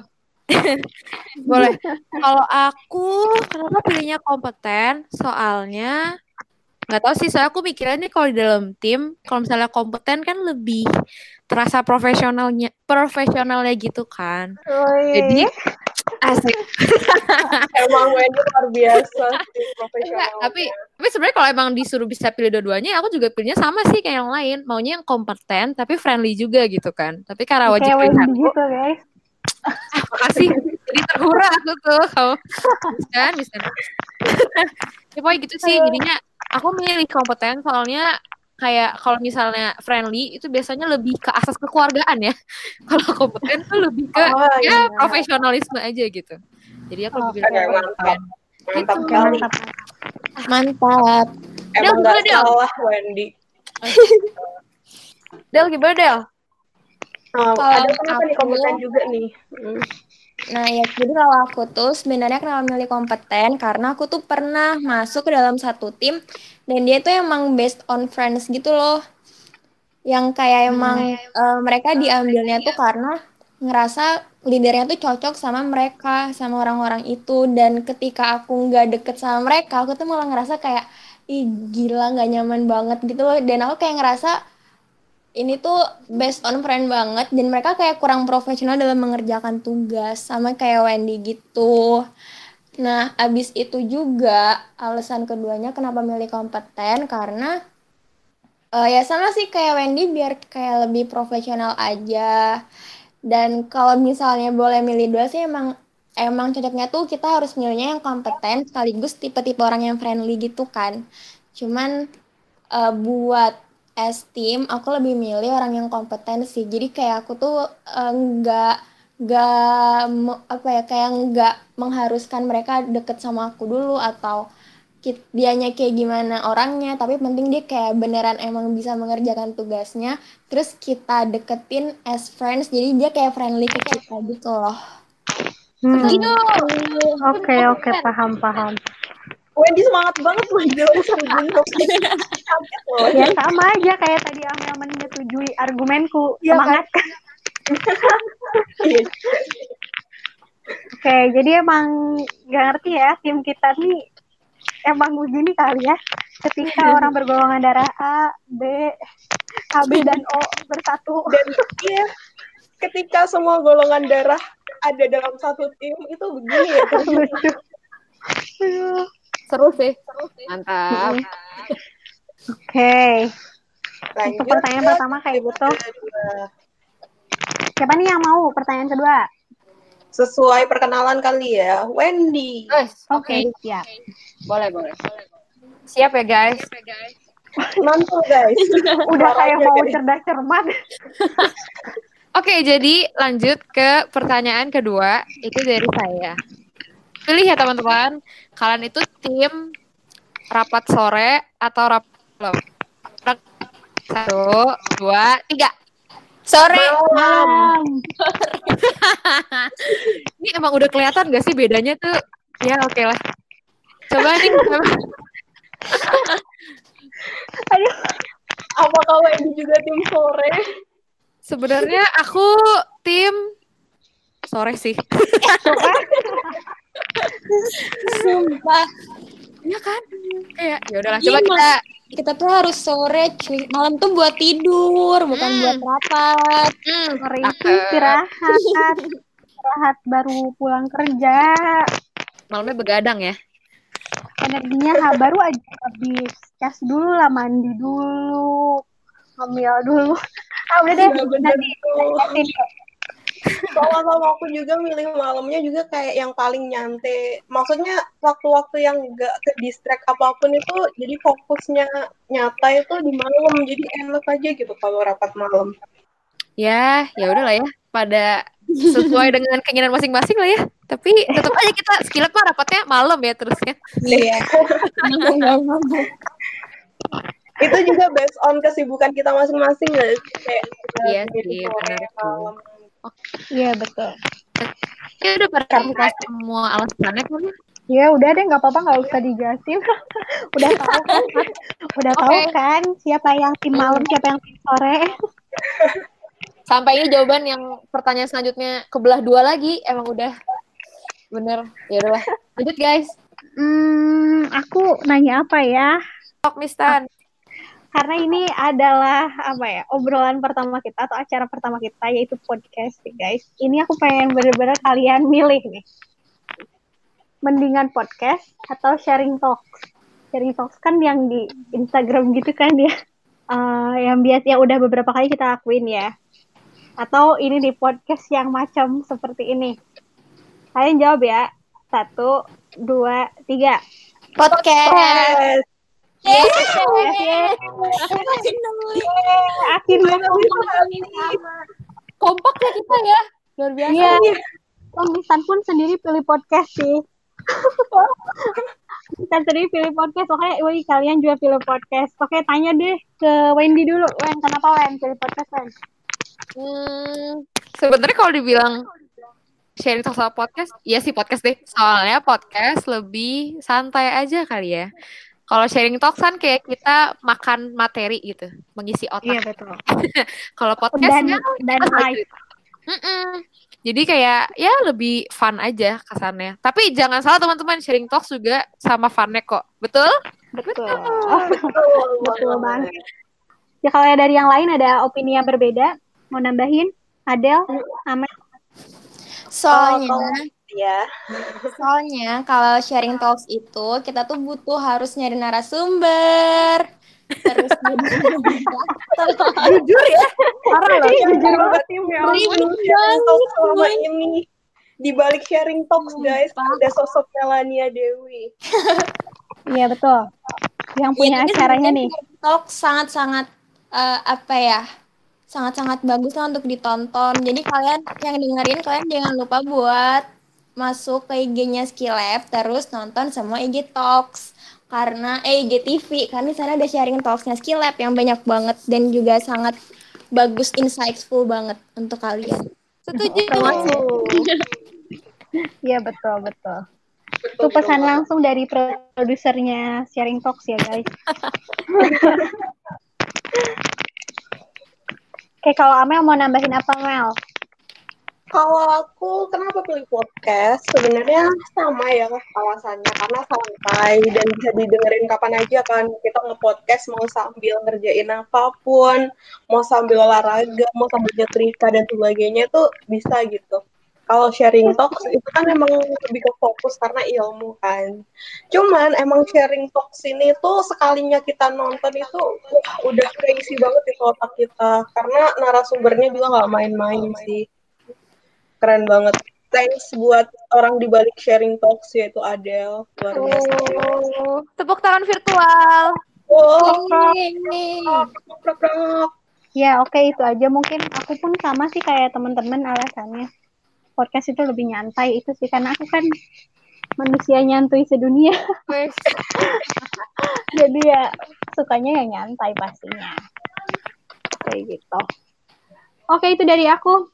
Boleh. 1.49 1.73
Kalau 2.13 2.45
aku 2.45 3.07
kenapa 3.49 3.79
pilihnya 3.85 4.17
kompeten? 4.21 5.09
Soalnya 5.09 6.17
nggak 6.85 7.01
tahu 7.01 7.15
sih. 7.17 7.29
Soalnya 7.33 7.49
aku 7.49 7.61
mikirnya 7.65 7.97
nih 8.05 8.11
kalau 8.13 8.27
di 8.29 8.37
dalam 8.37 8.63
tim, 8.77 9.17
kalau 9.25 9.41
misalnya 9.41 9.69
kompeten 9.69 10.21
kan 10.21 10.37
lebih 10.45 10.85
terasa 11.45 11.81
profesionalnya, 11.85 12.73
profesionalnya 12.85 13.73
gitu 13.77 14.05
kan. 14.05 14.57
Oh, 14.65 14.97
Jadi 15.13 15.45
asik. 16.21 16.57
emang 17.85 18.13
Wendy 18.13 18.41
luar 18.41 18.65
biasa 18.69 19.25
profesional. 19.77 20.29
Tapi 20.45 20.63
tapi 20.69 21.07
sebenarnya 21.09 21.35
kalau 21.37 21.47
emang 21.49 21.69
disuruh 21.73 22.05
bisa 22.09 22.29
pilih 22.29 22.53
dua-duanya, 22.53 23.01
aku 23.01 23.13
juga 23.13 23.33
pilihnya 23.33 23.57
sama 23.57 23.81
sih 23.89 24.01
kayak 24.05 24.21
yang 24.21 24.29
lain. 24.29 24.57
Maunya 24.69 25.01
yang 25.01 25.05
kompeten 25.05 25.73
tapi 25.73 25.97
friendly 25.97 26.37
juga 26.37 26.65
gitu 26.69 26.93
kan. 26.93 27.25
Tapi 27.25 27.43
karena 27.45 27.73
wajib 27.73 27.97
pilih 27.97 28.13
aku. 28.13 28.33
Gitu, 28.45 28.63
guys 28.69 29.01
ah, 29.67 30.03
makasih. 30.13 30.50
Jadi 30.86 31.00
terhura 31.12 31.48
aku 31.50 31.72
tuh 31.81 32.01
kamu 32.13 32.34
bisa 33.01 33.22
bisa 33.36 33.55
ya 35.15 35.22
pokoknya 35.22 35.38
gitu 35.48 35.55
sih. 35.62 35.77
Jadinya 35.81 36.15
aku 36.53 36.67
milih 36.77 37.07
kompeten 37.10 37.60
soalnya 37.65 38.15
kayak 38.55 38.95
kalau 39.03 39.19
misalnya 39.19 39.75
friendly 39.84 40.39
itu 40.39 40.48
biasanya 40.48 40.88
lebih 40.88 41.19
ke 41.19 41.31
asas 41.34 41.60
kekeluargaan 41.60 42.24
ya. 42.24 42.34
Kalau 42.89 43.07
kompeten 43.12 43.60
tuh 43.67 43.79
lebih 43.84 44.07
ke 44.12 44.24
oh, 44.24 44.48
ya 44.63 44.88
iya. 44.88 44.93
profesionalisme 44.95 45.79
aja 45.79 46.03
gitu. 46.07 46.36
Jadi 46.88 47.01
aku 47.12 47.17
lebih 47.31 47.41
pilih 47.43 47.67
mantap. 47.75 48.17
mantap 48.72 48.98
gitu. 48.98 49.12
kali 49.12 49.39
mantap. 50.48 51.27
Emang 51.75 52.00
Del, 52.00 52.24
gak 52.24 52.24
salah 52.31 52.72
Wendy? 52.88 53.36
Del 55.51 55.67
gimana 55.67 55.95
Del 56.00 56.19
Kalau 57.35 57.55
ada 57.59 57.91
kenapa 57.91 58.19
aku, 58.23 58.27
nih 58.27 58.35
kompeten 58.39 58.75
juga 58.79 59.01
nih? 59.11 59.27
Hmm. 59.51 59.79
Nah 60.45 60.67
ya, 60.67 60.85
jadi 60.87 61.13
kalau 61.15 61.37
aku 61.47 61.61
tuh 61.71 61.91
sebenarnya 61.95 62.39
kenapa 62.39 62.61
milih 62.63 62.87
kompeten 62.87 63.49
karena 63.59 63.95
aku 63.95 64.07
tuh 64.07 64.21
pernah 64.23 64.79
masuk 64.79 65.27
ke 65.27 65.31
dalam 65.35 65.55
satu 65.59 65.91
tim 65.95 66.19
dan 66.67 66.79
dia 66.87 67.03
tuh 67.03 67.11
emang 67.11 67.55
based 67.55 67.83
on 67.91 68.07
friends 68.07 68.47
gitu 68.47 68.71
loh. 68.71 69.03
Yang 70.05 70.37
kayak 70.37 70.71
emang 70.71 71.17
hmm. 71.17 71.33
uh, 71.33 71.59
mereka 71.65 71.97
diambilnya 71.97 72.61
tuh 72.61 72.75
karena 72.77 73.19
ngerasa 73.59 74.27
leadernya 74.45 74.85
tuh 74.85 74.99
cocok 75.01 75.33
sama 75.33 75.65
mereka, 75.65 76.29
sama 76.35 76.61
orang-orang 76.61 77.07
itu 77.09 77.49
dan 77.49 77.81
ketika 77.81 78.43
aku 78.43 78.69
nggak 78.69 78.99
deket 78.99 79.17
sama 79.17 79.41
mereka, 79.49 79.81
aku 79.81 79.97
tuh 79.97 80.05
malah 80.05 80.29
ngerasa 80.29 80.61
kayak 80.61 80.85
ih 81.25 81.45
gila 81.73 82.13
nggak 82.13 82.29
nyaman 82.29 82.69
banget 82.69 82.99
gitu 83.01 83.25
loh 83.25 83.37
dan 83.41 83.65
aku 83.65 83.81
kayak 83.81 83.97
ngerasa 83.97 84.45
ini 85.35 85.59
tuh 85.59 85.83
based 86.07 86.47
on 86.47 86.63
friend 86.63 86.87
banget 86.87 87.27
dan 87.27 87.47
mereka 87.51 87.75
kayak 87.75 87.99
kurang 87.99 88.23
profesional 88.23 88.79
dalam 88.79 88.95
mengerjakan 89.03 89.59
tugas 89.59 90.23
sama 90.23 90.55
kayak 90.55 90.87
Wendy 90.87 91.19
gitu. 91.35 92.07
Nah, 92.79 93.11
abis 93.19 93.51
itu 93.55 93.83
juga 93.83 94.63
alasan 94.79 95.27
keduanya 95.27 95.75
kenapa 95.75 95.99
milih 95.99 96.31
kompeten 96.31 97.07
karena 97.11 97.59
uh, 98.71 98.87
ya 98.87 99.03
sama 99.03 99.31
sih 99.35 99.51
kayak 99.51 99.75
Wendy 99.75 100.07
biar 100.11 100.39
kayak 100.47 100.87
lebih 100.87 101.11
profesional 101.11 101.75
aja. 101.75 102.63
Dan 103.19 103.67
kalau 103.67 103.99
misalnya 103.99 104.55
boleh 104.55 104.79
milih 104.79 105.11
dua 105.11 105.25
sih 105.27 105.43
emang 105.43 105.75
emang 106.15 106.55
cocoknya 106.55 106.87
tuh 106.87 107.11
kita 107.11 107.27
harus 107.27 107.59
milihnya 107.59 107.97
yang 107.97 108.01
kompeten 108.03 108.63
sekaligus 108.63 109.19
tipe-tipe 109.19 109.59
orang 109.59 109.83
yang 109.83 109.99
friendly 109.99 110.39
gitu 110.39 110.63
kan. 110.67 111.03
Cuman 111.51 112.07
uh, 112.71 112.93
buat 112.95 113.64
as 113.95 114.27
team 114.35 114.67
aku 114.67 114.91
lebih 114.91 115.15
milih 115.15 115.55
orang 115.55 115.73
yang 115.79 115.87
kompeten 115.87 116.43
sih. 116.43 116.67
Jadi 116.67 116.91
kayak 116.91 117.25
aku 117.25 117.39
tuh 117.39 117.65
enggak 117.87 118.83
eh, 118.83 118.91
nggak 119.15 120.51
apa 120.51 120.67
ya 120.75 120.83
kayak 120.83 121.09
nggak 121.31 121.55
mengharuskan 121.79 122.43
mereka 122.43 122.83
deket 122.83 123.23
sama 123.23 123.55
aku 123.55 123.63
dulu 123.63 123.95
atau 123.95 124.51
dianya 125.31 125.71
kayak 125.71 125.95
gimana 125.95 126.43
orangnya. 126.51 126.99
Tapi 126.99 127.15
penting 127.15 127.47
dia 127.47 127.63
kayak 127.63 127.95
beneran 127.95 128.37
emang 128.43 128.75
bisa 128.75 128.99
mengerjakan 128.99 129.55
tugasnya. 129.55 130.19
Terus 130.51 130.75
kita 130.75 131.31
deketin 131.31 131.95
as 132.03 132.27
friends 132.27 132.67
jadi 132.67 132.91
dia 132.99 133.09
kayak 133.15 133.31
friendly 133.31 133.71
ke 133.71 133.79
kita 133.79 134.19
gitu 134.27 134.51
loh. 134.51 134.75
Hmm. 135.85 136.09
Oke, 137.31 137.55
oke, 137.69 137.89
paham, 138.01 138.41
paham. 138.41 138.73
Wendy 139.55 139.81
semangat 139.88 140.15
banget 140.19 140.47
loh 140.51 140.65
jelasin 140.67 141.19
loh. 141.31 141.65
Ya 143.15 143.27
sama 143.31 143.63
aja 143.71 143.93
kayak 143.95 144.19
tadi 144.27 144.41
Amel 144.43 144.75
menyetujui 144.83 145.50
argumenku. 145.55 146.35
Iya, 146.43 146.59
Semangat. 146.59 146.85
Iya. 148.83 149.01
Oke, 150.65 151.17
jadi 151.31 151.62
emang 151.63 152.17
nggak 152.51 152.63
ngerti 152.67 152.91
ya 152.97 153.15
tim 153.24 153.45
kita 153.45 153.77
nih 153.79 154.12
emang 154.91 155.15
begini 155.15 155.55
kali 155.55 155.88
ya. 155.88 155.95
Ketika 156.43 156.81
orang 157.00 157.15
bergolongan 157.15 157.63
darah 157.63 157.89
A, 157.95 158.35
B, 158.50 158.91
AB 159.71 159.91
dan 160.03 160.19
O 160.35 160.41
bersatu. 160.67 161.24
Dan 161.31 161.47
iya, 161.88 162.05
ketika 162.83 163.24
semua 163.24 163.63
golongan 163.63 164.03
darah 164.03 164.41
ada 164.83 165.05
dalam 165.07 165.33
satu 165.39 165.71
tim 165.79 165.95
itu 166.12 166.25
begini 166.27 166.67
ya. 166.75 166.83
Aduh. 168.65 169.05
Seru 169.45 169.69
sih. 169.77 169.93
Mantap. 170.49 171.21
Oke, 172.45 173.29
Lanjut 174.13 174.37
untuk 174.37 174.45
pertanyaan 174.53 174.83
ke 174.85 174.89
pertama 174.93 175.17
kayak 175.25 175.39
gitu. 175.41 175.67
Siapa 177.75 177.93
nih 177.97 178.07
yang 178.07 178.21
mau 178.21 178.53
pertanyaan 178.53 178.89
kedua? 178.93 179.17
Sesuai 180.13 180.69
perkenalan 180.69 181.19
kali 181.19 181.59
ya, 181.59 181.83
Wendy. 181.89 182.69
Guys, 182.69 183.03
Oke, 183.11 183.51
siap. 183.59 183.83
Boleh, 184.47 184.69
boleh. 184.71 184.93
Siap 185.89 186.15
ya, 186.15 186.23
guys. 186.23 186.61
Mantul 187.79 188.19
guys. 188.27 188.59
Udah 189.15 189.31
kayak 189.35 189.57
mau 189.63 189.79
guys. 189.79 189.91
cerdas 189.95 190.21
cermat. 190.27 190.65
Oke, 192.39 192.55
jadi 192.67 192.95
lanjut 193.15 193.59
ke 193.71 194.11
pertanyaan 194.11 194.67
kedua. 194.67 195.23
Itu 195.39 195.63
dari 195.63 195.87
saya. 195.87 196.35
Pilih 197.23 197.47
ya, 197.47 197.55
teman-teman. 197.55 198.19
Kalian 198.55 198.88
itu 198.88 199.03
tim 199.21 199.75
rapat 200.50 200.83
sore 200.88 201.31
atau 201.59 201.83
rapat 201.91 202.12
malam? 202.39 202.63
Satu, 204.05 204.69
dua, 205.01 205.41
tiga. 205.50 205.69
Sore. 206.45 206.77
Malam. 207.09 207.81
Ini 210.39 210.62
emang 210.62 210.77
udah 210.77 210.85
kelihatan 210.93 211.33
gak 211.33 211.41
sih 211.41 211.57
bedanya 211.57 211.97
tuh? 211.97 212.13
Ya, 212.62 212.77
oke 212.85 213.01
lah. 213.01 213.17
Coba 214.13 214.29
nih. 214.38 214.53
coba. 214.53 214.77
Aduh, 217.74 217.95
Apakah 218.75 219.24
Wendy 219.24 219.55
juga 219.55 219.75
tim 219.79 220.00
sore? 220.12 220.51
Sebenarnya 221.39 222.03
aku 222.19 222.43
tim 223.07 223.31
sore 224.43 224.75
sih. 224.75 225.00
Sumpah. 228.21 228.85
Iya 229.65 229.79
kan? 229.81 230.01
Kayak 230.53 230.79
ya 230.85 230.97
udahlah, 231.01 231.19
Iya, 231.19 231.27
coba 231.27 231.39
Mas. 231.39 231.49
kita 231.49 231.69
Kita 232.05 232.31
tuh 232.37 232.47
harus 232.47 232.77
sore, 232.77 233.33
cuy. 233.35 233.65
Malam 233.73 233.97
tuh 233.97 234.13
buat 234.13 234.37
tidur, 234.37 235.25
bukan 235.25 235.49
Hmm. 235.49 235.59
buat 235.59 235.77
rapat. 235.81 236.71
hmm, 236.85 237.07
sore 237.17 237.39
itu 237.41 237.67
istirahat. 237.67 238.29
Istirahat 239.41 239.97
baru 240.05 240.53
pulang 240.55 240.85
kerja. 240.87 241.37
malamnya 242.45 242.77
begadang 242.77 243.19
ya. 243.19 243.33
Energinya 244.45 244.93
ha, 245.01 245.07
baru 245.17 245.33
aja 245.41 245.71
habis. 245.81 246.29
Cas 246.61 246.77
dulu 246.79 247.09
lah, 247.09 247.27
mandi 247.27 247.73
dulu. 247.73 248.77
Ngemil 249.35 249.75
dulu. 249.83 250.13
Ah, 250.69 250.85
udah 250.85 250.93
deh. 250.93 251.09
Iya, 251.09 251.23
Nanti 251.41 251.67
nanti 252.13 252.41
Soalnya 253.45 254.01
sama 254.01 254.27
aku 254.33 254.45
juga 254.49 254.73
milih 254.81 255.13
malamnya 255.13 255.59
juga 255.61 255.85
kayak 255.91 256.15
yang 256.17 256.31
paling 256.33 256.72
nyantai. 256.72 257.41
Maksudnya 257.46 258.01
waktu-waktu 258.22 258.77
yang 258.81 258.98
gak 259.13 259.35
ke 259.46 259.51
distract 259.61 260.03
apa 260.09 260.33
pun 260.41 260.51
itu 260.53 260.75
jadi 260.98 261.15
fokusnya 261.22 261.87
nyata 262.31 262.67
itu 262.81 262.96
di 263.05 263.11
malam. 263.13 263.53
Jadi 263.65 263.83
enak 264.01 264.25
aja 264.25 264.50
gitu 264.57 264.74
kalau 264.81 265.05
rapat 265.05 265.31
malam. 265.37 265.77
Ya, 266.55 267.05
ya 267.20 267.29
udahlah 267.29 267.55
ya. 267.59 267.67
Pada 267.93 268.43
sesuai 268.65 269.31
dengan 269.31 269.61
keinginan 269.63 269.93
masing-masing 269.93 270.37
lah 270.39 270.50
ya. 270.50 270.61
Tapi 270.85 271.09
tetap 271.25 271.53
aja 271.53 271.72
kita 271.74 271.93
skillet 272.09 272.31
mah 272.33 272.46
rapatnya 272.50 272.81
malam 272.85 273.20
ya 273.22 273.33
terusnya. 273.37 273.74
Iya. 274.01 274.37
Itu 277.55 277.77
juga 277.87 278.11
based 278.11 278.35
on 278.43 278.59
kesibukan 278.59 279.15
kita 279.15 279.31
masing-masing? 279.31 279.91
Kayak 279.96 280.20
kita 280.20 281.00
Iya 281.07 281.24
sih, 281.31 281.63
benar 281.63 282.03
malam. 282.20 282.55
Iya, 283.51 283.72
betul. 283.75 284.11
Ya 285.24 285.29
udah 285.41 285.50
pada 285.50 285.77
kita 285.81 286.05
semua 286.24 286.63
alasannya 286.79 287.24
kan. 287.25 287.44
Ya 287.85 288.09
udah 288.09 288.29
deh, 288.33 288.44
nggak 288.50 288.61
apa-apa, 288.61 288.79
nggak 288.81 289.00
usah 289.05 289.20
dijelasin. 289.22 289.79
udah 290.57 290.70
tahu 290.74 291.01
kan? 291.05 291.48
Udah 292.01 292.13
tahu 292.18 292.33
Oke. 292.33 292.50
kan 292.50 292.81
siapa 293.05 293.29
yang 293.37 293.53
tim 293.61 293.74
malam, 293.77 294.01
siapa 294.09 294.25
yang 294.33 294.39
tim 294.41 294.55
sore. 294.65 294.98
Sampai 296.70 296.98
ini 296.98 297.13
jawaban 297.13 297.46
yang 297.46 297.61
pertanyaan 297.94 298.25
selanjutnya 298.25 298.89
kebelah 298.89 299.22
dua 299.22 299.46
lagi 299.46 299.85
emang 299.85 300.09
udah 300.09 300.33
bener. 301.29 301.70
Ya 301.94 302.01
udahlah. 302.01 302.25
Lanjut 302.57 302.77
guys. 302.81 303.07
Hmm, 303.53 304.50
aku 304.50 304.98
nanya 305.05 305.46
apa 305.46 305.61
ya? 305.61 306.01
Tok 306.41 306.57
Mistan. 306.57 307.05
Karena 307.96 308.16
ini 308.20 308.44
adalah 308.51 309.31
apa 309.55 309.66
ya 309.72 309.84
obrolan 309.88 310.44
pertama 310.44 310.84
kita 310.84 311.08
atau 311.08 311.16
acara 311.16 311.48
pertama 311.48 311.79
kita 311.79 312.12
yaitu 312.12 312.36
podcast 312.44 313.00
guys. 313.16 313.48
Ini 313.55 313.88
aku 313.88 313.96
pengen 313.96 314.36
bener-bener 314.36 314.75
kalian 314.84 315.31
milih 315.31 315.64
nih. 315.64 315.84
Mendingan 317.40 317.96
podcast 317.96 318.51
atau 318.68 319.00
sharing 319.00 319.40
talks. 319.40 319.96
Sharing 320.36 320.51
talks 320.51 320.75
kan 320.84 321.00
yang 321.00 321.31
di 321.31 321.48
Instagram 321.72 322.36
gitu 322.36 322.51
kan 322.51 322.75
ya. 322.75 322.92
Eh, 323.46 323.96
yang 324.12 324.25
biasa 324.25 324.44
yang 324.44 324.60
udah 324.60 324.77
beberapa 324.81 325.16
kali 325.16 325.31
kita 325.31 325.55
lakuin 325.55 325.88
ya. 325.88 326.20
Atau 327.00 327.40
ini 327.40 327.64
di 327.64 327.72
podcast 327.72 328.27
yang 328.27 328.51
macam 328.51 329.08
seperti 329.08 329.55
ini. 329.55 329.79
Kalian 330.75 331.00
jawab 331.00 331.24
ya. 331.24 331.48
Satu, 331.88 332.44
dua, 332.75 333.31
tiga. 333.48 333.79
Podcast. 334.36 335.64
Yes. 335.64 335.75
Akhirnya 339.75 340.18
Kompak 342.16 342.55
ya 342.57 342.72
kita 342.74 342.96
ya. 343.05 343.22
Luar 343.55 343.72
biasa. 343.77 343.94
Iya. 343.94 344.14
Om 344.96 345.07
Mistan 345.11 345.42
pun 345.44 345.59
sendiri 345.68 346.00
pilih 346.00 346.24
podcast 346.25 346.72
sih. 346.74 346.98
Mistan 349.22 349.42
sendiri 349.46 349.68
pilih 349.70 349.92
podcast. 349.94 350.29
Oke, 350.33 350.50
woi 350.66 350.81
kalian 350.88 351.22
juga 351.22 351.38
pilih 351.38 351.61
podcast. 351.61 352.18
Oke, 352.18 352.42
tanya 352.48 352.74
deh 352.74 352.98
ke 353.22 353.31
Wendy 353.53 353.85
dulu. 353.85 354.07
Wen, 354.24 354.38
kenapa 354.42 354.68
Wen 354.81 354.98
pilih 354.98 355.18
podcast 355.20 355.50
Wen? 355.53 355.68
Hmm, 356.55 357.44
sebenarnya 357.75 358.16
kalau 358.16 358.31
dibilang 358.31 358.74
sharing 359.75 360.03
sama 360.07 360.31
podcast, 360.31 360.72
iya 360.88 361.03
sih 361.03 361.11
podcast 361.11 361.44
deh. 361.44 361.59
Soalnya 361.68 362.24
podcast 362.24 362.88
lebih 362.88 363.59
santai 363.59 364.16
aja 364.16 364.48
kali 364.48 364.72
ya. 364.72 364.88
Kalau 365.46 365.66
sharing 365.70 366.01
talk 366.01 366.18
kan 366.18 366.42
kayak 366.42 366.66
kita 366.66 367.14
makan 367.22 367.77
materi 367.77 368.18
gitu, 368.22 368.50
mengisi 368.74 369.05
otak. 369.14 369.46
betul. 369.46 369.77
Kalau 370.60 370.74
podcast 370.74 371.22
Dan 371.22 371.38
ya 371.38 371.40
dan 371.62 371.79
gitu. 372.18 372.36
Mm-mm. 372.86 373.46
Jadi 373.86 374.01
kayak 374.10 374.58
ya 374.58 374.74
lebih 374.90 375.29
fun 375.29 375.62
aja 375.62 376.01
kesannya. 376.01 376.58
Tapi 376.58 376.90
jangan 376.98 377.22
salah 377.22 377.38
teman-teman, 377.38 377.77
sharing 377.77 378.10
talk 378.10 378.25
juga 378.25 378.66
sama 378.81 379.10
funnya 379.14 379.46
kok. 379.46 379.62
Betul? 379.77 380.10
Betul. 380.53 380.90
Betul 382.25 382.58
banget. 382.66 382.90
Ya 383.86 383.94
kalau 383.94 384.10
dari 384.18 384.34
yang 384.34 384.50
lain 384.50 384.74
ada 384.74 385.05
opini 385.05 385.38
yang 385.38 385.46
berbeda, 385.46 386.01
mau 386.34 386.42
nambahin? 386.42 386.90
Adel, 387.25 387.66
Amel, 388.05 388.29
Soalnya, 389.50 390.46
Ya. 390.75 391.07
soalnya 391.79 392.44
kalau 392.44 392.83
sharing 392.83 393.16
talks 393.16 393.48
itu 393.48 393.88
kita 394.03 394.27
tuh 394.27 394.35
butuh 394.35 394.75
harus 394.75 395.16
nyari 395.16 395.40
narasumber. 395.40 396.83
Terus 397.25 397.72
Jujur 399.66 400.03
ya. 400.05 400.25
Parah 400.68 400.98
loh. 401.01 401.09
Jujur 401.09 401.53
banget 401.57 401.83
tim 401.90 402.03
ya 402.11 402.22
selama 403.55 403.88
ini. 403.90 404.46
Di 404.96 405.11
balik 405.11 405.44
sharing 405.48 405.83
talks 405.92 406.16
guys, 406.24 406.51
ada 406.55 406.88
sosok 406.92 407.27
Melania 407.40 407.92
Dewi. 407.92 408.51
Iya 409.68 409.92
betul. 409.92 410.31
Yang 410.96 411.14
punya 411.18 411.38
Iya, 411.44 411.44
tapi 411.44 411.51
acaranya 411.57 411.90
nih. 411.92 412.07
talk 412.40 412.64
sangat-sangat 412.70 413.50
eh, 413.92 414.20
apa 414.24 414.55
ya? 414.55 414.81
Sangat-sangat 415.50 416.03
bagus 416.05 416.35
lah 416.38 416.48
untuk 416.51 416.64
ditonton. 416.64 417.33
Jadi 417.44 417.61
kalian 417.66 418.00
yang 418.24 418.35
dengerin 418.40 418.79
kalian 418.85 419.05
jangan 419.11 419.33
lupa 419.35 419.57
buat 419.66 420.24
masuk 420.75 421.31
ke 421.31 421.48
IG-nya 421.48 421.88
Skillab 421.88 422.51
terus 422.51 422.92
nonton 422.92 423.31
semua 423.31 423.64
IG 423.64 423.96
Talks 423.96 424.51
karena 424.92 425.40
eh 425.48 425.64
IG 425.64 425.81
TV 425.88 426.27
karena 426.27 426.51
di 426.51 426.57
sana 426.59 426.75
ada 426.75 426.85
sharing 426.85 427.24
talksnya 427.24 427.55
Skillab 427.55 427.96
yang 427.96 428.11
banyak 428.11 428.44
banget 428.44 428.77
dan 428.85 429.09
juga 429.09 429.40
sangat 429.40 429.79
bagus 430.29 430.75
insightful 430.75 431.48
banget 431.48 431.79
untuk 431.96 432.20
kalian. 432.20 432.70
Setuju. 433.07 433.48
Iya 435.79 436.03
betul 436.03 436.44
betul. 436.44 436.83
Itu 437.55 437.72
pesan 437.72 438.03
langsung 438.03 438.44
dari 438.44 438.68
produsernya 438.68 440.03
Sharing 440.11 440.44
Talks 440.44 440.68
ya 440.68 440.75
guys. 440.75 441.07
Oke 445.64 445.72
kalau 445.79 445.96
Amel 445.96 446.27
mau 446.27 446.35
nambahin 446.35 446.75
apa 446.75 446.92
Mel? 447.00 447.31
Kalau 448.46 448.77
aku 449.01 449.50
kenapa 449.50 449.81
pilih 449.81 450.05
podcast? 450.05 450.86
Sebenarnya 450.94 451.50
sama 451.74 452.05
ya 452.14 452.29
alasannya 452.29 453.10
karena 453.18 453.42
santai 453.42 454.22
dan 454.22 454.46
bisa 454.53 454.70
didengerin 454.77 455.25
kapan 455.25 455.66
aja 455.66 455.81
kan. 455.81 456.05
Kita 456.22 456.40
nge-podcast 456.46 457.10
mau 457.10 457.25
sambil 457.25 457.81
ngerjain 457.90 458.29
apa 458.29 458.70
pun, 458.86 459.34
mau 459.66 459.81
sambil 459.81 460.22
olahraga, 460.29 460.86
mau 460.94 461.10
sambil 461.10 461.34
nyetrika 461.34 461.90
dan 461.90 462.05
sebagainya 462.05 462.70
itu 462.70 462.84
bisa 463.10 463.36
gitu. 463.50 463.81
Kalau 464.29 464.53
sharing 464.53 464.94
talks 464.94 465.25
itu 465.29 465.50
kan 465.53 465.66
emang 465.66 465.90
lebih 466.29 466.42
ke 466.46 466.51
fokus 466.62 467.01
karena 467.01 467.25
ilmu 467.25 467.77
kan. 467.81 468.22
Cuman 468.70 469.18
emang 469.18 469.42
sharing 469.50 469.90
talks 469.90 470.22
ini 470.22 470.53
tuh 470.62 470.86
sekalinya 470.86 471.42
kita 471.42 471.74
nonton 471.74 472.14
itu 472.14 472.42
udah 473.10 473.29
crazy 473.42 473.74
banget 473.81 474.03
di 474.05 474.14
otak 474.22 474.51
kita 474.58 474.92
karena 475.18 475.42
narasumbernya 475.62 476.29
juga 476.34 476.46
nggak 476.58 476.70
main-main 476.74 477.34
sih 477.46 477.66
keren 478.79 479.03
banget. 479.07 479.35
Thanks 479.74 480.07
buat 480.16 480.48
orang 480.72 481.03
di 481.03 481.07
balik 481.11 481.35
sharing 481.35 481.75
talks 481.83 482.16
yaitu 482.16 482.40
Adele. 482.40 483.03
Luar 483.20 483.35
biasa. 483.35 483.74
Oh, 484.40 484.64
tepuk 484.79 485.03
tangan 485.03 485.27
virtual. 485.27 486.16
Oh, 486.46 487.03
ya 489.75 490.00
oke 490.00 490.14
okay, 490.14 490.31
itu 490.31 490.42
aja. 490.46 490.68
Mungkin 490.72 491.01
aku 491.11 491.35
pun 491.42 491.51
sama 491.59 491.92
sih 491.92 492.00
kayak 492.00 492.31
teman-teman 492.31 492.88
alasannya. 492.88 493.51
Podcast 494.16 494.53
itu 494.53 494.64
lebih 494.64 494.88
nyantai 494.88 495.44
itu 495.44 495.51
sih 495.59 495.68
karena 495.68 495.92
aku 495.92 496.07
kan 496.07 496.24
manusia 497.20 497.59
nyantui 497.59 498.07
sedunia. 498.07 498.55
Jadi 500.79 501.00
ya 501.03 501.33
sukanya 501.75 502.24
yang 502.24 502.29
nyantai 502.31 502.72
pastinya. 502.79 503.35
Kayak 504.64 504.96
gitu. 504.96 505.20
Oke 506.31 506.55
itu 506.55 506.64
dari 506.64 506.88
aku. 506.88 507.27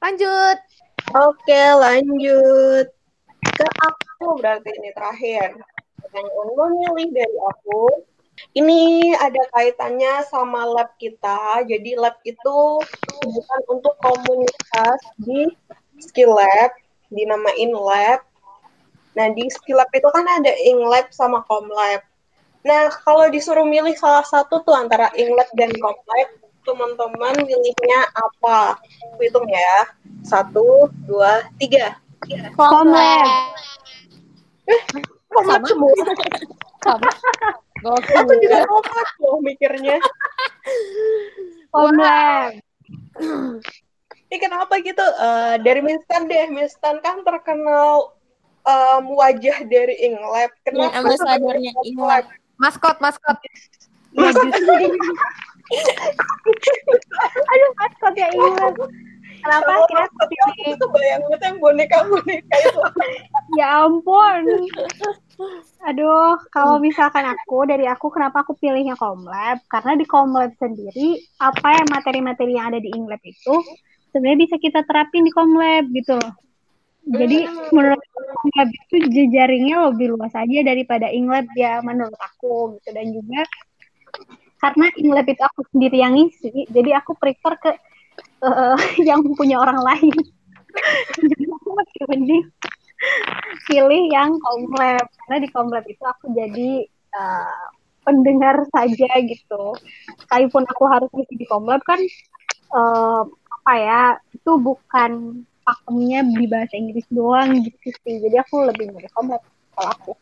Lanjut 0.00 0.58
Oke, 1.12 1.60
lanjut 1.76 2.88
ke 3.44 3.66
aku 3.84 4.40
berarti 4.40 4.72
ini 4.80 4.96
terakhir. 4.96 5.60
Yang 6.08 6.28
milih 6.56 7.08
dari 7.12 7.38
aku, 7.52 7.84
ini 8.56 9.12
ada 9.20 9.44
kaitannya 9.52 10.24
sama 10.32 10.64
lab 10.64 10.96
kita. 10.96 11.68
Jadi 11.68 12.00
lab 12.00 12.16
itu 12.24 12.58
bukan 13.28 13.60
untuk 13.68 13.92
komunitas 14.00 15.00
di 15.20 15.52
skill 16.00 16.32
lab, 16.32 16.72
dinamain 17.12 17.76
lab. 17.76 18.24
Nah, 19.12 19.28
di 19.36 19.52
skill 19.52 19.84
lab 19.84 19.92
itu 19.92 20.08
kan 20.08 20.24
ada 20.24 20.52
inglab 20.64 21.12
sama 21.12 21.44
komlab. 21.44 22.00
Nah, 22.64 22.88
kalau 23.04 23.28
disuruh 23.28 23.68
milih 23.68 23.92
salah 24.00 24.24
satu 24.24 24.64
tuh 24.64 24.72
antara 24.72 25.12
inglab 25.12 25.52
dan 25.52 25.76
komlab, 25.76 26.28
teman-teman 26.62 27.34
milihnya 27.42 28.00
apa? 28.14 28.78
Hitung 29.18 29.46
ya. 29.46 29.90
Satu, 30.22 30.90
dua, 31.06 31.46
tiga. 31.58 31.98
Komlab. 32.54 33.54
Eh, 34.70 34.82
komlab 35.30 35.62
semua. 35.66 35.90
Sama. 36.82 37.10
Aku 37.82 38.34
juga 38.38 38.62
komlab 38.66 39.08
loh 39.22 39.38
mikirnya. 39.42 39.98
Komlab. 41.74 42.62
Ini 44.32 44.36
kenapa 44.40 44.80
gitu? 44.80 45.04
Uh, 45.18 45.60
dari 45.60 45.82
Minstan 45.82 46.30
deh. 46.30 46.48
Minstan 46.48 47.02
kan 47.04 47.20
terkenal 47.26 48.16
um, 48.64 49.04
wajah 49.18 49.66
dari 49.66 49.98
Inglab. 50.06 50.50
Kenapa? 50.62 50.94
Ya, 50.94 50.98
ambasadornya 51.02 51.72
Inglab. 51.84 52.24
Maskot, 52.56 52.96
maskot. 53.02 53.38
Ya, 54.14 54.30
Aduh, 57.52 57.70
maskot 57.78 58.14
ya 58.16 58.28
Inglab. 58.32 58.76
Kenapa 59.42 59.70
kira 59.90 60.06
maskot 60.06 60.28
itu 60.30 60.42
aku 60.46 60.72
kebayang 60.86 61.22
banget 61.26 61.40
yang 61.42 61.56
boneka-boneka 61.58 62.56
itu. 62.62 62.80
Ya 63.58 63.68
ampun. 63.82 64.42
Aduh, 65.82 66.38
kalau 66.54 66.78
misalkan 66.78 67.26
aku 67.26 67.66
dari 67.66 67.90
aku 67.90 68.06
kenapa 68.14 68.46
aku 68.46 68.54
pilihnya 68.54 68.94
Komlab? 68.94 69.58
Karena 69.66 69.98
di 69.98 70.06
Komlab 70.06 70.54
sendiri 70.60 71.18
apa 71.42 71.74
yang 71.74 71.88
materi-materi 71.90 72.54
yang 72.54 72.70
ada 72.70 72.78
di 72.78 72.94
Inglab 72.94 73.18
itu 73.26 73.54
sebenarnya 74.14 74.38
bisa 74.46 74.56
kita 74.62 74.86
terapin 74.86 75.26
di 75.26 75.32
Komlab 75.34 75.90
gitu 75.90 76.14
loh. 76.14 76.32
Jadi 77.02 77.50
menurut 77.74 77.98
Komlab 78.14 78.68
itu 78.70 78.96
jejaringnya 79.10 79.90
lebih 79.90 80.14
luas 80.14 80.30
aja 80.38 80.58
daripada 80.62 81.10
Inglab 81.10 81.50
ya 81.58 81.82
menurut 81.82 82.14
aku 82.14 82.78
gitu 82.78 82.88
dan 82.94 83.10
juga 83.10 83.42
karena 84.62 84.86
Inglab 84.94 85.26
itu 85.26 85.42
aku 85.42 85.66
sendiri 85.74 85.98
yang 85.98 86.14
ngisi, 86.14 86.70
jadi 86.70 87.02
aku 87.02 87.18
prefer 87.18 87.58
ke 87.58 87.70
uh, 88.46 88.78
yang 89.08 89.26
punya 89.34 89.58
orang 89.58 89.82
lain. 89.82 90.14
jadi 91.18 91.44
aku 91.50 91.68
masih 91.74 92.02
mending 92.08 92.44
pilih 93.66 94.02
yang 94.08 94.30
komlab 94.38 95.04
karena 95.04 95.36
di 95.42 95.48
komlab 95.50 95.84
itu 95.84 96.04
aku 96.06 96.30
jadi 96.32 96.86
uh, 97.18 97.66
pendengar 98.06 98.62
saja 98.70 99.10
gitu. 99.26 99.74
Sekalipun 100.22 100.62
aku 100.70 100.84
harus 100.86 101.10
ngisi 101.10 101.34
di 101.34 101.46
komlab 101.50 101.82
kan 101.82 101.98
uh, 102.72 103.26
apa 103.26 103.72
ya 103.74 104.02
itu 104.30 104.52
bukan 104.62 105.42
pakemnya 105.62 106.26
di 106.26 106.46
bahasa 106.46 106.74
Inggris 106.78 107.06
doang 107.10 107.58
gitu 107.58 107.90
sih. 108.06 108.16
Jadi 108.22 108.36
aku 108.38 108.62
lebih 108.70 108.94
milih 108.94 109.10
komlab 109.10 109.42
kalau 109.74 109.90
aku. 109.90 110.12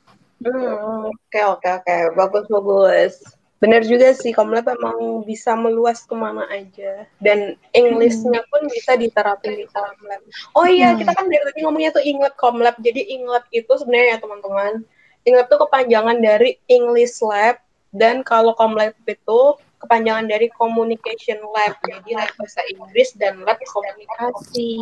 Hmm, 0.40 1.12
oke 1.12 1.40
oke 1.60 1.68
oke, 1.68 1.96
bagus 2.16 2.44
bagus. 2.48 3.14
Bener 3.60 3.84
juga 3.84 4.16
sih, 4.16 4.32
Komlab 4.32 4.72
emang 4.72 5.20
bisa 5.28 5.52
meluas 5.52 6.08
ke 6.08 6.16
mana 6.16 6.48
aja. 6.48 7.04
Dan 7.20 7.60
Englishnya 7.76 8.40
pun 8.48 8.64
bisa 8.72 8.96
diterapin 8.96 9.52
di 9.52 9.68
Komlab. 9.68 10.24
Oh 10.56 10.64
iya, 10.64 10.96
kita 10.96 11.12
kan 11.12 11.28
dari 11.28 11.44
tadi 11.44 11.60
ngomongnya 11.68 11.92
tuh 11.92 12.00
Inglab 12.00 12.34
Komlab. 12.40 12.80
Jadi 12.80 13.12
Inglab 13.12 13.44
itu 13.52 13.68
sebenarnya 13.68 14.16
ya 14.16 14.18
teman-teman, 14.24 14.80
Inglab 15.28 15.52
itu 15.52 15.56
kepanjangan 15.60 16.16
dari 16.24 16.56
English 16.72 17.20
Lab. 17.20 17.60
Dan 17.92 18.24
kalau 18.24 18.56
Komlab 18.56 18.96
itu 19.04 19.40
kepanjangan 19.80 20.24
dari 20.24 20.48
Communication 20.56 21.44
Lab. 21.52 21.76
Jadi 21.84 22.16
lab 22.16 22.32
bahasa 22.40 22.64
Inggris 22.72 23.12
dan 23.20 23.44
lab 23.44 23.60
komunikasi. 23.60 24.80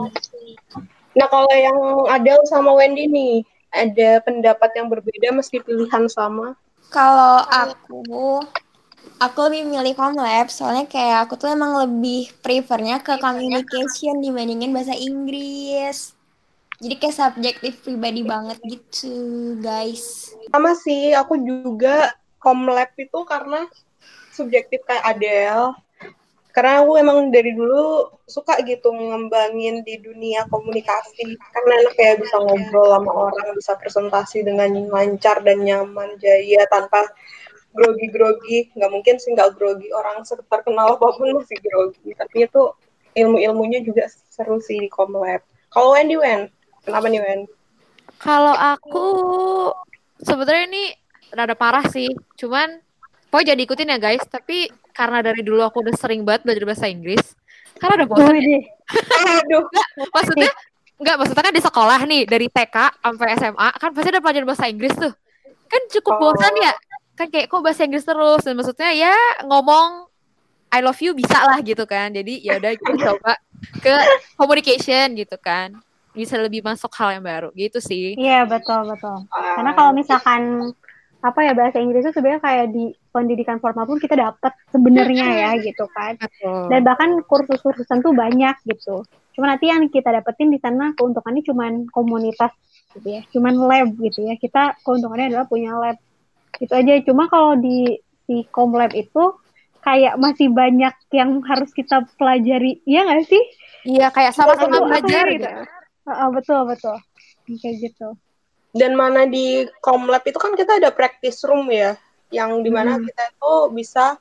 Nah 1.18 1.26
kalau 1.26 1.50
yang 1.50 1.78
Adele 2.14 2.46
sama 2.46 2.78
Wendy 2.78 3.10
nih, 3.10 3.42
ada 3.74 4.22
pendapat 4.22 4.70
yang 4.78 4.86
berbeda 4.86 5.34
meski 5.34 5.58
pilihan 5.62 6.06
sama? 6.06 6.54
Kalau 6.88 7.44
aku, 7.52 8.40
aku 9.16 9.38
lebih 9.49 9.73
milih 9.73 9.97
Comlab 9.97 10.53
soalnya 10.53 10.85
kayak 10.85 11.27
aku 11.27 11.40
tuh 11.40 11.49
emang 11.49 11.81
lebih 11.81 12.29
prefernya 12.44 13.01
ke 13.01 13.16
communication 13.16 14.21
dibandingin 14.21 14.71
bahasa 14.77 14.92
Inggris. 14.92 16.12
Jadi 16.79 16.94
kayak 16.94 17.16
subjektif 17.18 17.83
pribadi 17.83 18.23
banget 18.23 18.62
gitu, 18.62 19.16
guys. 19.59 20.31
Sama 20.55 20.79
sih, 20.79 21.11
aku 21.11 21.35
juga 21.42 22.14
Comlab 22.38 22.94
itu 22.94 23.18
karena 23.27 23.66
subjektif 24.31 24.87
kayak 24.87 25.03
Adele. 25.03 25.75
Karena 26.55 26.83
aku 26.83 26.99
emang 26.99 27.35
dari 27.35 27.55
dulu 27.55 28.14
suka 28.27 28.62
gitu 28.62 28.94
ngembangin 28.94 29.83
di 29.83 29.99
dunia 29.99 30.47
komunikasi. 30.47 31.35
Karena 31.51 31.73
enak 31.83 31.94
kayak 31.99 32.16
bisa 32.23 32.37
ngobrol 32.38 32.94
sama 32.94 33.11
orang, 33.11 33.49
bisa 33.59 33.73
presentasi 33.75 34.47
dengan 34.47 34.71
lancar 34.87 35.42
dan 35.42 35.66
nyaman, 35.66 36.14
jaya 36.23 36.62
tanpa 36.71 37.11
grogi-grogi. 37.78 38.74
Nggak 38.74 38.90
mungkin 38.90 39.14
sih 39.22 39.30
nggak 39.38 39.54
grogi. 39.54 39.88
Orang 39.94 40.26
terkenal 40.26 40.98
apa 40.98 41.06
pun 41.14 41.30
masih 41.38 41.54
grogi. 41.62 42.10
Tapi 42.18 42.50
itu 42.50 42.62
ilmu-ilmunya 43.14 43.86
juga 43.86 44.10
seru 44.10 44.58
sih 44.58 44.82
di 44.82 44.88
Comlab. 44.90 45.40
Kalau 45.70 45.94
Wendy, 45.94 46.18
Wen? 46.18 46.50
Kenapa 46.82 47.06
nih, 47.06 47.22
Wen? 47.22 47.40
Kalau 48.18 48.52
aku 48.52 49.06
sebenarnya 50.18 50.64
ini 50.66 50.84
rada 51.30 51.54
parah 51.54 51.86
sih. 51.86 52.10
Cuman 52.34 52.82
pokoknya 53.30 53.54
jadi 53.54 53.62
ikutin 53.62 53.92
ya 53.94 53.98
guys. 54.02 54.24
Tapi 54.26 54.66
karena 54.90 55.22
dari 55.22 55.46
dulu 55.46 55.62
aku 55.62 55.86
udah 55.86 55.94
sering 55.94 56.26
banget 56.26 56.42
belajar 56.42 56.64
bahasa 56.66 56.90
Inggris. 56.90 57.38
Karena 57.78 58.02
udah 58.02 58.08
bosan. 58.10 58.34
Ya. 58.42 58.60
Aduh. 59.38 59.62
Nggak, 59.70 60.10
maksudnya 60.10 60.50
Enggak, 60.98 61.14
maksudnya 61.14 61.44
kan 61.46 61.54
di 61.54 61.62
sekolah 61.62 62.00
nih 62.10 62.22
dari 62.26 62.46
TK 62.50 62.76
sampai 62.98 63.28
SMA 63.38 63.68
kan 63.78 63.90
pasti 63.94 64.08
ada 64.10 64.18
pelajaran 64.18 64.46
bahasa 64.50 64.66
Inggris 64.66 64.94
tuh. 64.98 65.14
Kan 65.70 65.82
cukup 65.94 66.12
Oh. 66.18 66.20
bosan 66.34 66.50
ya. 66.58 66.74
Kan 67.18 67.26
kayak 67.35 67.50
kok 67.50 67.61
bahasa 67.66 67.83
Inggris 67.83 68.07
terus 68.07 68.46
dan 68.46 68.54
maksudnya 68.54 68.94
ya 68.94 69.14
ngomong 69.42 70.07
I 70.70 70.78
love 70.85 71.00
you 71.02 71.16
bisa 71.18 71.42
lah 71.42 71.59
gitu 71.59 71.83
kan. 71.83 72.14
Jadi 72.14 72.46
ya 72.46 72.62
udah 72.62 72.72
kita 72.78 72.94
coba 73.11 73.33
ke 73.83 73.94
communication 74.38 75.18
gitu 75.18 75.35
kan. 75.42 75.74
Bisa 76.14 76.38
lebih 76.38 76.62
masuk 76.62 76.94
hal 76.94 77.18
yang 77.18 77.24
baru 77.26 77.50
gitu 77.59 77.83
sih. 77.83 78.14
Iya 78.14 78.46
betul 78.46 78.87
betul. 78.87 79.26
Karena 79.35 79.74
kalau 79.74 79.90
misalkan 79.90 80.70
apa 81.18 81.42
ya 81.42 81.50
bahasa 81.50 81.83
Inggris 81.83 82.07
itu 82.07 82.14
sebenarnya 82.14 82.42
kayak 82.42 82.66
di 82.70 82.94
pendidikan 83.11 83.59
formal 83.59 83.90
pun 83.90 83.98
kita 83.98 84.14
dapat 84.14 84.54
sebenarnya 84.70 85.26
ya 85.26 85.50
gitu 85.59 85.90
kan. 85.90 86.14
Betul. 86.14 86.70
Dan 86.70 86.81
bahkan 86.87 87.11
kursus-kursusan 87.26 88.07
tuh 88.07 88.14
banyak 88.14 88.54
gitu. 88.70 89.02
Cuma 89.35 89.50
nanti 89.50 89.70
yang 89.70 89.83
kita 89.90 90.14
dapetin 90.14 90.54
di 90.54 90.62
sana 90.62 90.94
keuntungannya 90.94 91.42
cuman 91.42 91.72
komunitas 91.90 92.54
gitu 92.94 93.18
ya, 93.18 93.22
cuman 93.35 93.54
lab 93.59 93.90
gitu 93.98 94.26
ya. 94.26 94.35
Kita 94.38 94.78
keuntungannya 94.87 95.35
adalah 95.35 95.46
punya 95.50 95.74
lab. 95.74 95.98
Itu 96.56 96.72
aja. 96.72 96.92
Cuma 97.04 97.28
kalau 97.28 97.61
di 97.61 98.00
si 98.24 98.48
komlab 98.48 98.96
itu 98.96 99.37
kayak 99.84 100.20
masih 100.20 100.52
banyak 100.52 100.92
yang 101.14 101.40
harus 101.48 101.70
kita 101.72 102.04
pelajari, 102.20 102.82
iya 102.84 103.08
nggak 103.08 103.24
sih? 103.24 103.42
Iya, 103.88 104.12
kayak 104.12 104.37
sama-sama 104.37 104.84
Betul, 104.84 104.88
belajar 104.90 105.24
betul, 105.24 105.34
gitu. 105.38 105.48
Heeh, 106.08 106.28
betul 106.34 106.61
betul. 106.68 106.96
Kayak 107.62 107.76
gitu. 107.88 108.08
Dan 108.76 108.92
mana 108.92 109.24
di 109.24 109.64
Komlab 109.80 110.28
itu 110.28 110.37
kan 110.37 110.52
kita 110.52 110.76
ada 110.76 110.92
practice 110.92 111.40
room 111.48 111.72
ya, 111.72 111.96
yang 112.28 112.61
di 112.61 112.68
mana 112.68 113.00
Hmm. 113.00 113.04
kita 113.08 113.22
itu 113.32 113.54
bisa 113.72 114.20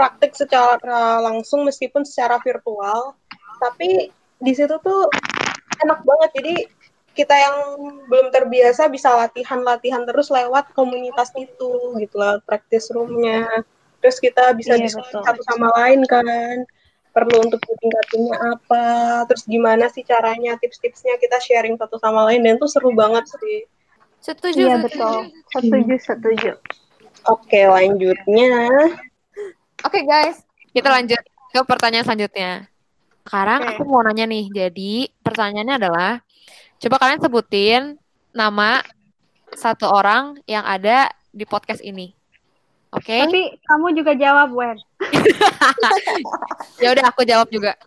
praktik 0.00 0.32
secara 0.32 1.20
langsung 1.20 1.68
meskipun 1.68 2.08
secara 2.08 2.40
virtual. 2.40 3.12
Tapi 3.60 4.08
di 4.40 4.52
situ 4.56 4.72
tuh 4.80 5.12
enak 5.84 6.00
banget. 6.08 6.30
Jadi 6.40 6.54
kita 7.12 7.36
yang 7.36 7.56
belum 8.08 8.32
terbiasa 8.32 8.88
bisa 8.88 9.12
latihan-latihan 9.12 10.04
terus 10.08 10.32
lewat 10.32 10.72
komunitas 10.72 11.32
itu 11.36 11.96
gitu 12.00 12.16
lah, 12.16 12.40
practice 12.44 12.88
roomnya. 12.92 13.44
Terus 14.02 14.18
kita 14.18 14.50
bisa 14.56 14.74
Iya, 14.74 14.88
diskusi 14.88 15.12
betul. 15.14 15.22
satu 15.22 15.42
sama 15.46 15.68
lain 15.78 16.02
kan. 16.08 16.64
Perlu 17.12 17.44
untuk 17.44 17.60
tingkatinnya 17.60 18.56
apa, 18.56 18.84
terus 19.28 19.44
gimana 19.44 19.92
sih 19.92 20.00
caranya, 20.00 20.56
tips-tipsnya 20.56 21.20
kita 21.20 21.36
sharing 21.44 21.76
satu 21.76 22.00
sama 22.00 22.24
lain 22.32 22.40
dan 22.40 22.56
itu 22.56 22.64
seru 22.72 22.88
banget 22.96 23.28
sih. 23.28 23.68
Setuju. 24.24 24.64
Iya 24.64 24.76
betul. 24.80 25.28
Setuju 25.52 25.94
setuju. 26.00 26.52
Oke, 27.28 27.68
lanjutnya. 27.68 28.66
Oke 29.84 30.00
guys, 30.08 30.40
kita 30.72 30.88
lanjut 30.88 31.20
ke 31.52 31.60
pertanyaan 31.68 32.06
selanjutnya. 32.08 32.52
Sekarang 33.28 33.60
Oke. 33.60 33.70
aku 33.76 33.82
mau 33.86 34.02
nanya 34.02 34.24
nih. 34.24 34.48
Jadi 34.48 35.12
pertanyaannya 35.20 35.76
adalah, 35.78 36.12
coba 36.82 36.96
kalian 36.98 37.20
sebutin 37.22 37.82
nama 38.34 38.82
satu 39.54 39.86
orang 39.86 40.40
yang 40.50 40.66
ada 40.66 41.06
di 41.30 41.46
podcast 41.46 41.78
ini. 41.84 42.10
Oke? 42.92 43.24
Tapi 43.24 43.56
kamu 43.64 43.86
juga 43.96 44.12
jawab, 44.18 44.52
Wen. 44.52 44.76
Ya 46.82 46.90
udah 46.90 47.04
aku 47.08 47.22
jawab 47.22 47.46
juga. 47.48 47.78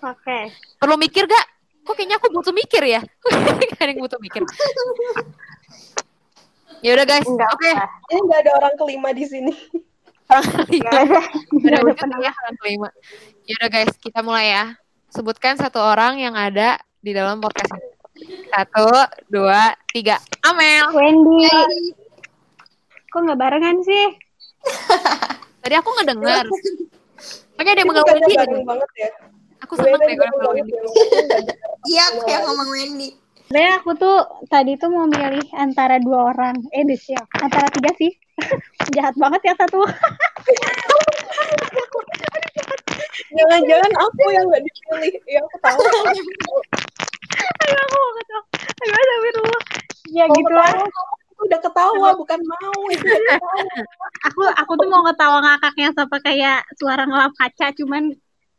Oke. 0.00 0.54
Perlu 0.78 0.96
mikir 0.96 1.26
gak? 1.26 1.46
Kok 1.82 1.92
kayaknya 1.98 2.16
aku 2.22 2.30
butuh 2.30 2.54
mikir 2.54 2.82
ya? 2.86 3.02
Gak 3.74 3.80
ada 3.82 3.90
yang 3.90 4.00
butuh 4.00 4.20
mikir. 4.22 4.46
Ya 6.80 6.96
udah 6.96 7.04
guys, 7.04 7.28
Enggak 7.28 7.50
oke. 7.52 7.68
apa. 7.68 7.84
Ini 8.08 8.20
nggak 8.24 8.40
ada 8.40 8.52
orang 8.56 8.74
kelima 8.80 9.08
di 9.12 9.24
sini. 9.28 9.52
Enggak 10.72 10.96
ada. 10.96 11.20
Enggak 11.52 11.80
Ada 11.84 12.16
ya 12.24 12.32
orang 12.32 12.56
kelima. 12.56 12.88
Ya 13.44 13.52
udah 13.60 13.68
guys, 13.68 13.92
kita 14.00 14.20
mulai 14.24 14.46
ya. 14.48 14.64
Sebutkan 15.12 15.60
satu 15.60 15.76
orang 15.82 16.16
yang 16.22 16.32
ada 16.32 16.80
di 17.04 17.12
dalam 17.12 17.42
podcast 17.42 17.68
ini. 17.76 17.89
Satu, 18.50 18.88
dua, 19.30 19.74
tiga. 19.94 20.16
Amel. 20.44 20.90
Wendy. 20.92 21.48
Kok 23.10 23.20
nggak 23.26 23.40
barengan 23.40 23.76
sih? 23.82 24.06
Tadi 25.62 25.74
aku 25.76 25.88
ngedengar. 26.00 26.44
Makanya 27.56 27.72
ada 27.76 27.80
yang 27.80 27.88
mengganggu 27.92 28.14
Wendy. 28.16 28.64
banget 28.64 28.90
ya. 28.96 29.10
Aku 29.68 29.72
seneng 29.76 30.00
deh 30.00 30.16
kalau 30.16 30.52
Wendy. 30.56 30.72
ya. 30.72 30.82
Iya, 31.88 32.02
aku 32.12 32.28
yang 32.28 32.44
ngomong 32.44 32.68
Wendy. 32.76 33.08
Sebenarnya 33.48 33.72
aku 33.82 33.90
tuh 33.98 34.18
tadi 34.46 34.78
tuh 34.78 34.94
mau 34.94 35.10
milih 35.10 35.48
antara 35.58 35.98
dua 35.98 36.30
orang. 36.30 36.54
Eh, 36.70 36.86
siap. 36.94 37.26
Antara 37.40 37.66
tiga 37.72 37.90
sih. 37.98 38.12
Jahat 38.94 39.18
banget 39.18 39.40
ya 39.42 39.54
satu. 39.58 39.80
Jangan-jangan 43.30 43.92
aku 43.96 44.22
yang 44.30 44.44
nggak 44.46 44.62
dipilih. 44.62 45.14
Ya 45.26 45.40
aku 45.42 45.56
tahu. 45.60 45.80
Aduh, 47.34 47.78
aku 47.78 47.96
mau 47.96 48.12
ketawa. 48.16 48.42
Aduh, 48.80 48.98
astagfirullah. 48.98 49.62
Ya 50.10 50.24
Mau 50.26 50.36
gitu 50.36 50.52
lah. 50.52 50.66
ketawa, 50.66 50.86
kamu 50.90 51.40
udah 51.40 51.60
ketawa, 51.62 52.08
bukan 52.18 52.40
mau. 52.44 52.78
Itu 52.94 53.04
udah 53.06 53.38
ketawa. 53.38 53.52
Aku 54.28 54.40
aku 54.52 54.72
tuh 54.76 54.88
mau 54.90 55.02
ketawa 55.06 55.36
ngakaknya 55.40 55.88
sampai 55.94 56.18
kayak 56.20 56.58
suara 56.76 57.02
ngelap 57.06 57.32
kaca, 57.38 57.66
cuman 57.78 58.02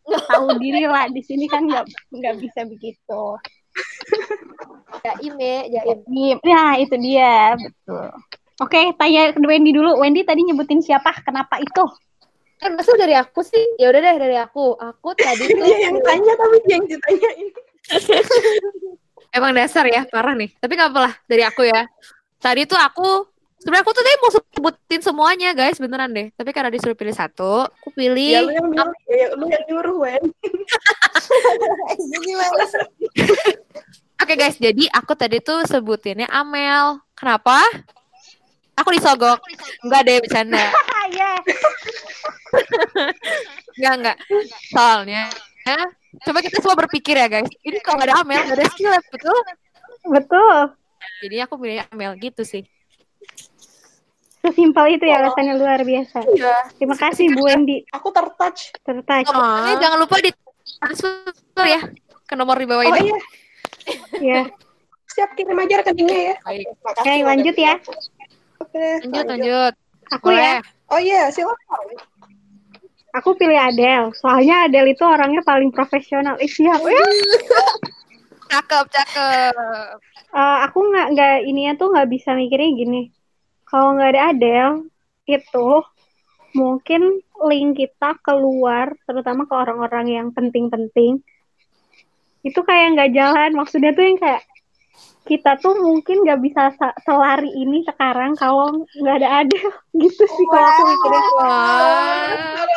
tahu 0.01 0.45
diri 0.57 0.89
lah 0.89 1.05
di 1.07 1.21
sini 1.21 1.45
kan 1.45 1.67
nggak 1.69 1.85
nggak 2.09 2.35
bisa 2.41 2.65
begitu. 2.65 3.21
Jaim 5.05 5.35
ya, 5.39 5.57
Jaim. 5.71 6.37
Nah, 6.43 6.75
itu 6.75 6.95
dia, 6.99 7.55
betul. 7.55 8.07
Oke, 8.61 8.93
tanya 8.93 9.31
ke 9.33 9.39
Wendy 9.41 9.71
dulu. 9.73 9.97
Wendy 9.97 10.21
tadi 10.21 10.43
nyebutin 10.45 10.83
siapa? 10.83 11.15
Kenapa 11.23 11.57
itu? 11.57 11.81
Kan 12.61 12.77
masa 12.77 12.93
dari 12.93 13.17
aku 13.17 13.41
sih? 13.41 13.79
Ya 13.81 13.89
udah 13.89 13.99
deh 14.03 14.15
dari 14.21 14.37
aku. 14.37 14.77
Aku 14.77 15.17
tadi 15.17 15.49
tuh 15.57 15.65
Dia 15.65 15.89
yang 15.89 15.97
tanya 16.05 16.33
tapi 16.37 16.57
dia 16.69 16.77
yang 16.77 16.85
ditanyain. 16.85 17.47
Emang 19.35 19.55
dasar 19.55 19.87
ya, 19.87 20.03
parah 20.11 20.35
nih. 20.35 20.51
Tapi 20.59 20.71
gak 20.75 20.91
apa-lah, 20.91 21.13
dari 21.23 21.43
aku 21.47 21.63
ya. 21.63 21.87
Tadi 22.41 22.67
tuh 22.67 22.75
aku, 22.75 23.31
sebenarnya 23.63 23.83
aku 23.85 23.91
tuh 23.95 24.03
tadi 24.03 24.17
mau 24.19 24.31
sebutin 24.33 25.01
semuanya 25.01 25.49
guys, 25.55 25.79
beneran 25.79 26.11
deh. 26.11 26.27
Tapi 26.35 26.51
karena 26.51 26.67
disuruh 26.67 26.97
pilih 26.97 27.15
satu, 27.15 27.63
aku 27.69 27.87
Ya 27.95 28.11
pilih 28.11 28.43
lu 28.43 28.51
yang 28.51 28.67
nyuruh, 28.75 28.97
ya, 29.07 29.27
lu 29.39 29.45
yang 29.47 29.63
nyuruh, 29.71 29.95
Wen. 30.03 30.23
gimana? 32.27 32.63
Oke 34.21 34.33
guys, 34.37 34.59
jadi 34.59 34.85
aku 34.93 35.17
tadi 35.17 35.39
tuh 35.39 35.63
sebutinnya 35.65 36.27
Amel. 36.29 36.99
Kenapa? 37.15 37.63
Aku 38.81 38.89
disogok. 38.93 39.39
Enggak 39.85 40.01
deh, 40.07 40.17
bercanda. 40.21 40.61
Ah, 40.61 41.05
ya. 41.17 41.31
Enggak, 43.77 43.93
enggak. 43.97 44.17
Soalnya, 44.73 45.23
ya, 45.63 45.79
coba 46.23 46.39
kita 46.39 46.57
semua 46.59 46.77
berpikir 46.77 47.15
ya 47.15 47.27
guys. 47.27 47.49
Ini 47.61 47.77
kalau 47.79 47.99
nggak 47.99 48.09
ada 48.09 48.17
Amel, 48.21 48.41
nggak 48.43 48.57
ada 48.57 48.65
skillet, 48.69 49.03
betul? 49.09 49.37
Betul. 50.03 50.55
Jadi 51.21 51.35
aku 51.39 51.53
pilih 51.57 51.77
Amel 51.89 52.11
gitu 52.17 52.41
sih. 52.41 52.63
Sesimpel 54.41 54.97
itu 54.97 55.05
ya 55.05 55.21
alasannya 55.21 55.53
luar 55.53 55.85
biasa. 55.85 56.25
Iya. 56.25 56.55
Terima 56.81 56.97
kasih 56.97 57.29
Bu 57.29 57.45
Wendy. 57.45 57.85
Aku 57.93 58.09
tertouch. 58.09 58.73
Tertarik. 58.81 59.29
Ini 59.29 59.73
jangan 59.77 59.97
lupa 60.01 60.17
di 60.17 60.33
transfer 60.81 61.65
ya 61.69 61.81
ke 62.25 62.33
nomor 62.33 62.57
di 62.57 62.65
bawah 62.65 62.81
Oh 62.81 62.97
ini. 62.97 63.05
iya, 63.05 63.19
Ya. 64.17 64.41
siap 65.13 65.37
kirim 65.37 65.53
aja 65.57 65.85
rekeningnya 65.85 66.19
ya. 66.33 66.35
Baik. 66.41 66.65
Makasih. 66.81 67.05
Oke, 67.05 67.21
lanjut 67.27 67.55
ya. 67.55 67.73
Oke, 68.57 68.83
Lanjut, 69.05 69.25
lanjut. 69.29 69.73
Aku 70.09 70.27
ya. 70.33 70.57
Oh 70.89 70.97
iya, 70.97 71.29
silakan. 71.29 71.85
Aku 73.11 73.35
pilih 73.35 73.59
Adele. 73.59 74.15
Soalnya 74.15 74.67
Adele 74.67 74.95
itu 74.95 75.03
orangnya 75.03 75.43
paling 75.43 75.69
profesional. 75.69 76.39
Eh, 76.39 76.47
siap. 76.47 76.79
Ya. 76.79 77.03
Cakep, 78.51 78.85
cakep. 78.87 79.55
Eh, 80.31 80.57
aku 80.63 80.79
nggak 80.91 81.07
nggak 81.15 81.35
ininya 81.43 81.73
tuh 81.75 81.91
nggak 81.91 82.07
bisa 82.07 82.31
mikirnya 82.35 82.71
gini. 82.71 83.01
Kalau 83.67 83.95
nggak 83.95 84.11
ada 84.15 84.21
Adele 84.31 84.75
itu 85.27 85.69
mungkin 86.55 87.23
link 87.47 87.79
kita 87.79 88.19
keluar, 88.23 88.91
terutama 89.07 89.47
ke 89.47 89.55
orang-orang 89.55 90.07
yang 90.07 90.27
penting-penting. 90.31 91.19
Itu 92.43 92.63
kayak 92.63 92.95
nggak 92.95 93.11
jalan. 93.11 93.51
Maksudnya 93.59 93.91
tuh 93.91 94.03
yang 94.07 94.19
kayak 94.19 94.43
kita 95.21 95.53
tuh 95.57 95.77
mungkin 95.77 96.25
nggak 96.25 96.41
bisa 96.41 96.73
sa- 96.75 96.97
selari 97.05 97.47
ini 97.53 97.85
sekarang 97.85 98.33
kalau 98.35 98.73
nggak 98.97 99.15
ada 99.21 99.29
Adele 99.41 99.71
gitu 100.01 100.23
sih 100.25 100.45
kalau 100.47 100.65
aku. 100.65 101.07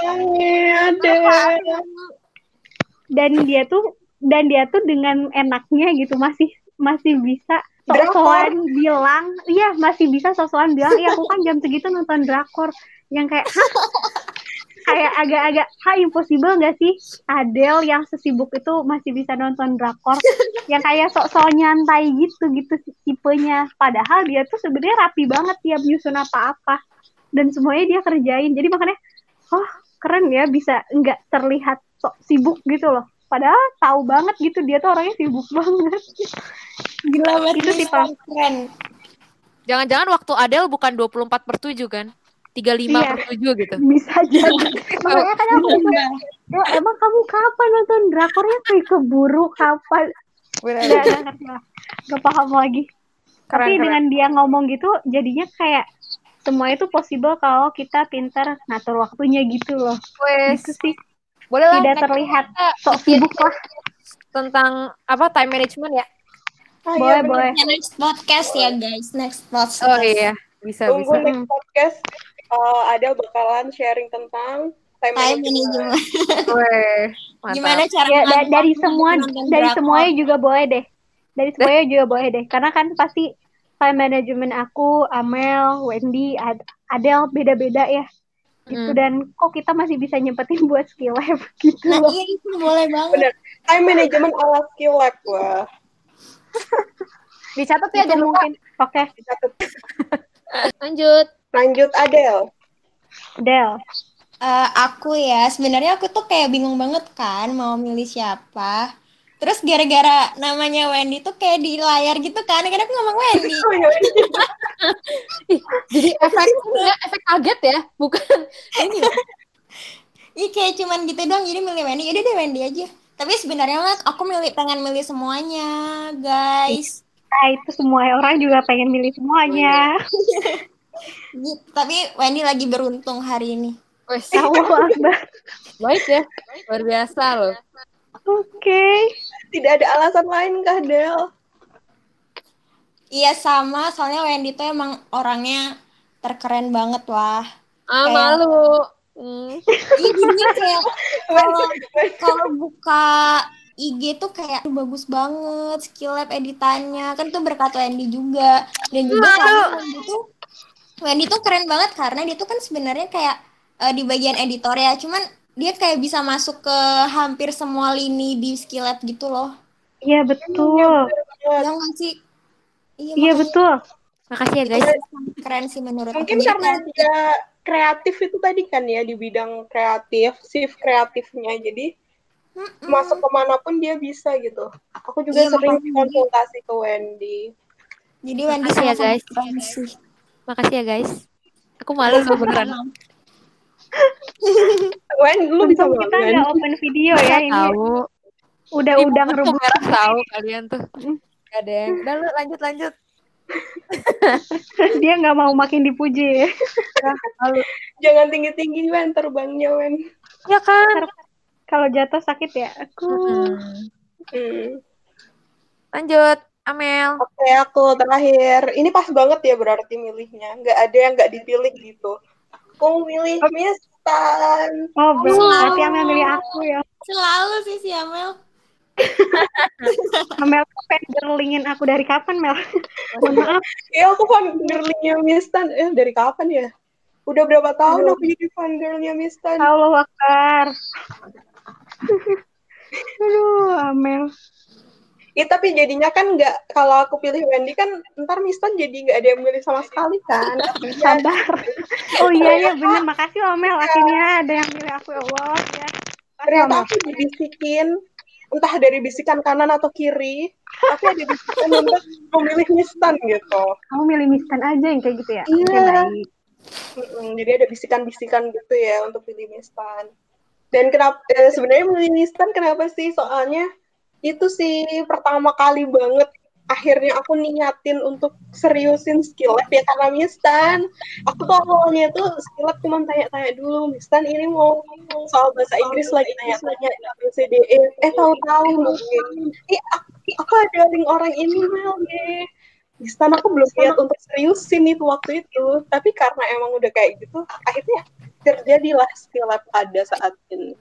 Orangnya 0.05 0.93
ada. 0.93 1.15
Dan 3.09 3.45
dia 3.45 3.65
tuh 3.65 3.97
dan 4.21 4.49
dia 4.49 4.65
tuh 4.69 4.81
dengan 4.85 5.29
enaknya 5.31 5.93
gitu 5.97 6.17
masih 6.17 6.49
masih 6.77 7.21
bisa 7.21 7.61
sok-sokan 7.85 8.65
bilang, 8.73 9.25
iya 9.45 9.69
masih 9.77 10.09
bisa 10.09 10.33
sok-sokan 10.33 10.73
bilang, 10.73 10.97
iya 10.97 11.13
aku 11.13 11.25
kan 11.29 11.39
jam 11.45 11.61
segitu 11.61 11.93
nonton 11.93 12.25
drakor 12.25 12.73
yang 13.09 13.29
kayak 13.29 13.45
"Hah?" 13.45 13.71
Kayak 14.85 15.13
agak-agak 15.17 15.67
ha 15.67 15.91
impossible 15.97 16.55
nggak 16.61 16.77
sih 16.77 16.93
Adele 17.27 17.89
yang 17.89 18.03
sesibuk 18.09 18.53
itu 18.53 18.85
masih 18.85 19.17
bisa 19.17 19.33
nonton 19.35 19.81
drakor 19.81 20.17
yang 20.73 20.85
kayak 20.85 21.11
sok-sok 21.13 21.51
nyantai 21.57 22.13
gitu 22.15 22.45
gitu 22.53 22.75
tipenya 23.09 23.67
padahal 23.81 24.25
dia 24.29 24.45
tuh 24.47 24.61
sebenarnya 24.61 24.97
rapi 25.09 25.25
banget 25.25 25.57
tiap 25.65 25.81
nyusun 25.83 26.17
apa-apa 26.17 26.81
dan 27.33 27.51
semuanya 27.51 27.99
dia 27.99 28.01
kerjain 28.05 28.53
jadi 28.53 28.69
makanya 28.69 28.97
oh 29.51 29.69
keren 29.99 30.29
ya 30.29 30.45
bisa 30.47 30.85
nggak 30.93 31.33
terlihat 31.33 31.81
sok 31.99 32.15
sibuk 32.21 32.61
gitu 32.69 32.93
loh 32.93 33.09
padahal 33.27 33.59
tahu 33.81 34.05
banget 34.05 34.37
gitu 34.39 34.61
dia 34.63 34.79
tuh 34.79 34.93
orangnya 34.93 35.17
sibuk 35.17 35.49
banget 35.51 36.03
Gila 37.05 37.33
banget. 37.41 37.55
Itu 37.61 37.71
sih, 37.77 37.87
Pak. 37.89 38.07
Keren. 38.25 38.55
Jangan-jangan 39.65 40.09
waktu 40.13 40.33
Adele 40.37 40.69
bukan 40.69 40.93
24 40.93 41.49
per 41.49 41.57
7 41.57 41.89
kan? 41.89 42.07
35 42.55 42.87
Iya. 42.87 43.03
per 43.05 43.19
7 43.29 43.51
gitu. 43.59 43.75
bisa 43.83 44.15
jadi 44.33 44.57
makanya 45.01 45.35
kan 45.35 45.47
aku 45.53 45.69
bilang, 45.77 46.13
"Ya, 46.47 46.63
emang 46.75 46.97
kamu 46.97 47.21
kapan 47.27 47.69
nonton 47.69 48.01
drakornya 48.09 48.59
kayak 48.65 48.85
keburu 48.87 49.47
kapan 49.53 50.07
nggak 50.63 50.75
nggak 50.87 51.21
ngerti 51.25 51.45
lah. 51.45 51.61
nggak 52.07 52.23
paham 52.23 52.49
lagi 52.51 52.83
Keren, 53.45 53.51
tapi 53.51 53.71
keren. 53.71 53.83
dengan 53.83 54.03
dia 54.07 54.27
ngomong 54.31 54.63
gitu 54.67 54.89
jadinya 55.05 55.45
kayak 55.53 55.85
semua 56.41 56.71
itu 56.71 56.85
possible 56.87 57.35
kalau 57.37 57.69
kita 57.71 58.05
pintar 58.07 58.61
ngatur 58.67 59.01
waktunya 59.01 59.43
gitu 59.45 59.75
loh. 59.75 59.97
Wes. 60.23 60.61
Itu 60.61 60.73
sih 60.79 60.95
Boleh 61.47 61.67
lah. 61.67 61.81
tidak 61.81 62.05
terlihat 62.05 62.47
sok 62.79 63.01
sibuk 63.01 63.33
lah. 63.35 63.53
tentang 64.31 64.73
apa 65.05 65.27
time 65.31 65.51
management 65.51 65.93
ya? 65.95 66.07
Ah, 66.83 66.95
Boleh, 66.95 67.17
iya, 67.17 67.19
boleh. 67.23 67.49
Next 67.65 67.97
podcast 67.97 68.51
ya 68.53 68.69
guys, 68.71 69.13
next 69.13 69.41
podcast. 69.47 69.85
Oh 69.87 69.97
iya, 69.97 70.37
bisa 70.61 70.85
Tunggu 70.87 71.09
bisa. 71.09 71.17
next 71.23 71.45
podcast. 71.47 71.97
Uh, 72.55 72.83
ada 72.89 73.11
bakalan 73.13 73.67
sharing 73.69 74.07
tentang 74.09 74.71
time, 75.03 75.11
Time 75.13 75.43
management. 75.43 75.99
Gimana 77.51 77.83
cara 77.85 78.07
Ya, 78.07 78.21
da- 78.25 78.49
dari 78.49 78.73
semua 78.75 79.19
dari 79.51 79.69
semuanya 79.71 80.13
juga 80.15 80.35
boleh 80.37 80.65
deh. 80.65 80.85
Dari 81.35 81.51
semuanya 81.53 81.85
juga 81.85 82.05
boleh 82.07 82.29
deh. 82.31 82.45
Karena 82.47 82.71
kan 82.71 82.95
pasti 82.95 83.35
time 83.77 83.99
management 83.99 84.55
aku, 84.55 85.05
Amel, 85.11 85.85
Wendy, 85.85 86.39
Ad- 86.39 86.63
Adele 86.89 87.29
beda-beda 87.29 87.85
ya. 87.85 88.07
Gitu 88.65 88.81
Mm. 88.81 88.97
dan 88.97 89.13
kok 89.37 89.53
kita 89.53 89.77
masih 89.77 90.01
bisa 90.01 90.17
nyempetin 90.17 90.65
buat 90.71 90.89
skill 90.89 91.13
lab 91.13 91.37
gitu 91.61 91.85
Nah, 91.85 92.01
loh. 92.01 92.09
iya 92.09 92.25
itu 92.25 92.49
boleh 92.57 92.89
banget. 92.89 93.13
Bener. 93.13 93.33
Time 93.69 93.85
management 93.85 94.33
ala 94.33 94.61
skill 94.73 94.97
lab. 94.97 95.13
Wah, 95.29 95.69
Dicatat 97.57 97.91
ya 97.93 98.09
lupa. 98.09 98.25
mungkin. 98.41 98.53
Oke, 98.81 99.03
dicatat. 99.13 99.53
Lanjut. 100.81 101.29
Lanjut 101.55 101.91
Adele. 101.95 102.51
Adele. 103.39 103.79
Eh, 104.43 104.69
aku 104.75 105.15
ya, 105.15 105.47
sebenarnya 105.49 105.97
aku 105.97 106.11
tuh 106.11 106.27
kayak 106.27 106.51
bingung 106.51 106.75
banget 106.75 107.07
kan 107.15 107.49
mau 107.55 107.79
milih 107.79 108.05
siapa. 108.05 108.93
Terus 109.39 109.63
gara-gara 109.63 110.35
namanya 110.41 110.91
Wendy 110.91 111.23
tuh 111.23 111.37
kayak 111.39 111.63
di 111.63 111.79
layar 111.79 112.17
gitu 112.19 112.41
kan, 112.43 112.65
akhirnya 112.67 112.85
aku 112.85 112.95
ngomong 112.97 113.17
Wendy. 113.17 113.55
Oh, 113.65 113.73
iya. 113.73 113.89
Ih, 115.49 115.61
jadi 115.89 116.11
efek 116.19 116.49
ya, 116.77 116.95
efek 117.09 117.23
kaget 117.25 117.61
ya, 117.63 117.79
bukan 117.97 118.39
ini. 118.85 118.99
Ih 120.35 120.51
kayak 120.51 120.77
cuman 120.77 121.07
gitu 121.07 121.23
doang, 121.25 121.47
jadi 121.47 121.61
milih 121.63 121.85
Wendy. 121.87 122.03
Yaudah 122.11 122.23
deh 122.27 122.37
Wendy 122.37 122.61
aja. 122.67 122.87
Tapi 123.15 123.33
sebenarnya 123.39 123.79
mah 123.79 123.97
aku 124.11 124.27
milih 124.27 124.51
pengen 124.53 124.83
milih 124.83 125.05
semuanya, 125.07 125.71
guys. 126.19 127.07
Nah, 127.31 127.47
itu 127.55 127.71
semua 127.71 128.19
orang 128.19 128.43
juga 128.43 128.61
pengen 128.67 128.91
milih 128.91 129.15
semuanya. 129.15 129.95
Gitu. 131.33 131.63
Tapi 131.73 131.97
Wendy 132.15 132.43
lagi 132.43 132.67
beruntung 132.67 133.21
hari 133.21 133.55
ini. 133.57 133.73
Wes, 134.05 134.29
baik 135.83 136.05
ya, 136.05 136.23
luar 136.69 136.83
biasa 136.85 137.23
loh. 137.41 137.55
Oke. 138.29 138.85
Tidak 139.49 139.81
ada 139.81 139.87
alasan 139.97 140.29
lain 140.29 140.61
kah, 140.61 140.79
Del? 140.85 141.33
Iya 143.09 143.33
sama, 143.33 143.89
soalnya 143.95 144.27
Wendy 144.29 144.53
tuh 144.53 144.69
emang 144.69 145.01
orangnya 145.09 145.81
terkeren 146.21 146.69
banget 146.69 147.05
lah. 147.09 147.49
Ah, 147.87 148.05
Kayak- 148.05 148.13
malu. 148.13 148.61
Hmm. 149.15 149.63
Iya 149.63 150.49
kayak 150.59 150.83
kalau 151.31 151.63
kalau 152.19 152.47
buka 152.59 153.07
IG 153.79 154.19
tuh 154.19 154.35
kayak 154.35 154.67
"Aduh, 154.67 154.75
bagus 154.83 155.07
banget 155.07 155.87
skill 155.87 156.19
lab 156.19 156.31
editannya 156.31 157.15
kan 157.15 157.31
tuh 157.31 157.39
berkat 157.39 157.75
Wendy 157.75 158.11
juga 158.11 158.67
dan 158.91 159.07
juga 159.07 159.31
Wendy 159.79 159.99
tuh 160.03 160.21
Wendy 160.99 161.27
tuh 161.27 161.43
keren 161.43 161.67
banget 161.67 161.91
karena 161.95 162.23
dia 162.23 162.37
tuh 162.37 162.47
kan 162.47 162.59
sebenarnya 162.59 163.09
kayak 163.09 163.37
eh, 163.81 163.93
di 163.93 164.03
bagian 164.03 164.37
editor 164.37 164.75
ya 164.75 164.95
cuman 164.95 165.23
dia 165.55 165.71
kayak 165.73 165.99
bisa 165.99 166.19
masuk 166.21 166.61
ke 166.61 166.79
hampir 167.09 167.51
semua 167.51 167.95
lini 167.95 168.35
di 168.37 168.55
skill 168.55 168.85
lab 168.85 168.99
gitu 169.01 169.27
loh 169.27 169.55
Iya 169.99 170.21
betul. 170.21 171.09
ya 171.41 171.65
nggak 171.65 171.93
sih 171.97 172.21
iya, 173.01 173.15
Iya 173.17 173.33
betul. 173.35 173.73
Makasih 174.29 174.57
ya 174.57 174.67
guys. 174.69 174.85
keren 175.41 175.65
sih 175.67 175.81
menurut 175.81 176.13
Mungkin 176.13 176.39
aku 176.39 176.47
karena 176.47 176.71
dia 176.85 177.15
kreatif 177.61 178.15
itu 178.21 178.37
tadi 178.37 178.69
kan 178.69 178.85
ya 178.85 179.01
di 179.01 179.17
bidang 179.17 179.65
kreatif, 179.67 180.37
shift 180.45 180.77
kreatifnya. 180.77 181.57
Jadi 181.57 181.97
Mm-mm. 182.53 182.85
masuk 182.85 183.17
ke 183.17 183.29
mana 183.33 183.57
pun 183.57 183.81
dia 183.81 183.97
bisa 183.97 184.37
gitu. 184.37 184.69
Aku 184.93 185.25
juga 185.25 185.41
Iya, 185.41 185.57
sering 185.57 185.81
konsultasi 185.81 186.59
ke 186.63 186.75
Wendy. 186.77 187.41
jadi 188.21 188.43
Wendy 188.45 188.69
Makasih 188.69 188.85
ya, 188.85 188.95
guys. 188.95 189.25
keren 189.25 189.57
sih 189.59 189.89
Makasih 190.45 190.77
ya 190.81 190.85
guys. 190.85 191.11
Aku 191.81 191.97
malu 191.97 192.21
loh 192.21 192.37
beneran. 192.37 192.69
Wen, 195.21 195.39
lu 195.49 195.65
bisa 195.71 195.87
kita 195.89 196.17
nggak 196.21 196.47
open 196.51 196.73
video 196.81 197.15
ya 197.17 197.39
ini. 197.41 197.53
Tahu. 197.53 198.05
Udah 198.75 198.95
udang 199.01 199.29
merah 199.33 199.83
tahu 199.85 200.19
kalian 200.37 200.65
tuh. 200.69 200.83
Gak 201.53 201.61
ada 201.65 201.73
yang. 201.73 201.93
Udah 202.03 202.15
lu 202.19 202.27
lanjut 202.37 202.61
lanjut. 202.61 202.95
Dia 205.05 205.21
nggak 205.21 205.37
mau 205.37 205.53
makin 205.53 205.85
dipuji. 205.85 206.49
Jangan 208.01 208.27
tinggi-tinggi 208.33 208.89
Wen 208.89 209.13
terbangnya 209.13 209.71
Wen. 209.77 210.01
Ya 210.49 210.61
kan. 210.61 211.09
Kalau 211.65 211.89
jatuh 211.89 212.21
sakit 212.21 212.51
ya. 212.53 212.71
Aku. 212.77 213.09
Hmm. 214.33 214.81
Lanjut, 215.95 216.39
Amel. 216.65 217.21
Oke, 217.21 217.49
aku 217.61 217.93
terakhir. 218.01 218.73
Ini 218.73 218.89
pas 218.89 219.05
banget 219.13 219.41
ya 219.45 219.55
berarti 219.57 220.01
milihnya. 220.01 220.57
Nggak 220.65 220.79
ada 220.81 220.97
yang 220.97 221.13
nggak 221.13 221.31
dipilih 221.33 221.73
gitu. 221.77 222.17
Aku 222.75 223.05
milih 223.05 223.39
Mistan. 223.53 224.89
Oh, 224.97 225.21
berarti 225.21 225.81
Amel 225.85 226.05
milih 226.09 226.27
aku 226.27 226.65
ya. 226.65 226.81
selalu 227.05 227.57
sih 227.69 227.77
si 227.85 227.91
Amel 227.93 228.33
Amel 230.43 230.65
fangirlingin 230.89 231.69
aku 231.69 231.85
dari 231.85 232.07
kapan, 232.07 232.39
Mel? 232.39 232.55
Mohon 233.21 233.35
maaf. 233.43 233.63
Ya 233.91 234.09
aku 234.15 234.25
fangirlnya 234.25 235.15
Mistan. 235.21 235.69
Eh, 235.75 235.91
dari 235.93 236.15
kapan 236.15 236.49
ya? 236.49 236.69
Udah 237.25 237.45
berapa 237.49 237.75
tahun 237.75 238.09
aku 238.15 238.23
jadi 238.25 238.47
fangirlnya 238.55 239.13
Mistan? 239.19 239.59
Allah 239.59 240.07
Akbar. 240.07 240.67
Aduh, 243.25 243.75
Amel. 243.91 244.31
Ya, 245.35 245.51
tapi 245.51 245.75
jadinya 245.75 246.15
kan 246.15 246.39
nggak, 246.39 246.71
kalau 246.71 247.03
aku 247.03 247.19
pilih 247.19 247.43
Wendy 247.51 247.75
kan 247.75 247.91
ntar 248.23 248.39
Mistan 248.39 248.79
jadi 248.79 248.95
nggak 248.95 249.19
ada 249.19 249.29
yang 249.35 249.41
milih 249.43 249.63
sama 249.67 249.83
sekali 249.83 250.23
kan. 250.31 250.55
Sabar. 251.03 251.59
Oh 252.23 252.31
iya, 252.31 252.53
iya 252.63 252.73
bener. 252.79 253.03
Makasih 253.03 253.43
loh, 253.43 253.59
Mel. 253.59 253.75
Akhirnya 253.75 254.47
ada 254.47 254.53
yang 254.63 254.69
milih 254.71 254.93
aku, 254.95 255.11
ya 255.11 255.21
Allah. 255.27 255.59
Ya. 255.75 255.89
Ternyata 256.39 256.75
aku 256.87 256.95
dibisikin, 257.03 257.87
entah 258.55 258.75
dari 258.79 258.99
bisikan 259.03 259.43
kanan 259.43 259.75
atau 259.75 259.91
kiri, 259.91 260.55
tapi 260.79 261.05
ada 261.11 261.25
bisikan 261.27 261.69
untuk 261.83 262.03
memilih 262.31 262.69
Mistan 262.79 263.15
gitu. 263.27 263.65
Kamu 263.91 264.03
milih 264.07 264.27
Mistan 264.31 264.61
aja 264.63 264.87
yang 264.87 265.03
kayak 265.03 265.17
gitu 265.19 265.33
ya? 265.35 265.45
Iya. 265.51 266.07
Mm-mm, 266.95 267.37
jadi 267.37 267.51
ada 267.61 267.67
bisikan-bisikan 267.69 268.55
gitu 268.55 268.75
ya 268.79 269.03
untuk 269.03 269.27
pilih 269.27 269.51
Mistan. 269.51 270.15
Dan 270.71 270.95
kenapa 270.95 271.21
eh, 271.35 271.51
sebenarnya 271.51 271.91
milih 271.91 272.11
Mistan 272.23 272.55
kenapa 272.55 272.87
sih? 272.87 273.11
Soalnya 273.11 273.67
itu 274.25 274.47
sih 274.49 274.89
pertama 275.05 275.53
kali 275.53 275.85
banget 275.85 276.33
akhirnya 276.73 277.13
aku 277.21 277.37
niatin 277.37 278.01
untuk 278.01 278.33
seriusin 278.57 279.21
skill 279.21 279.53
lab 279.53 279.69
ya 279.69 279.85
karena 279.85 280.17
Mistan. 280.17 280.89
Aku 281.29 281.45
tuh 281.45 281.57
awalnya 281.61 282.09
tuh 282.17 282.25
skill 282.41 282.65
lab 282.65 282.81
cuma 282.81 283.05
tanya-tanya 283.05 283.53
dulu, 283.61 283.93
Mistan 283.93 284.25
ini 284.25 284.49
mau 284.49 284.81
soal 285.29 285.53
bahasa 285.53 285.77
Inggris 285.77 286.09
lagi 286.09 286.33
tanya-tanya 286.41 286.89
ABCDE. 287.21 287.81
Eh 288.01 288.13
tahu-tahu 288.17 288.69
mungkin. 288.81 289.53
Eh 289.69 289.81
aku, 289.93 290.09
aku 290.41 290.53
ada 290.57 290.89
link 290.89 291.05
orang 291.05 291.35
ini 291.37 291.61
Mel 291.69 291.95
deh. 292.09 292.49
Mistan 293.03 293.37
aku 293.37 293.53
belum 293.53 293.69
niat 293.77 293.97
untuk 294.01 294.17
seriusin 294.33 294.89
itu 294.89 295.05
waktu 295.05 295.45
itu. 295.45 295.67
Tapi 295.93 296.17
karena 296.17 296.45
emang 296.57 296.81
udah 296.81 296.89
kayak 296.97 297.21
gitu, 297.21 297.45
akhirnya 297.69 298.09
terjadilah 298.41 299.09
skill 299.13 299.45
lab 299.53 299.61
pada 299.69 300.01
saat 300.09 300.33
ini. 300.49 300.73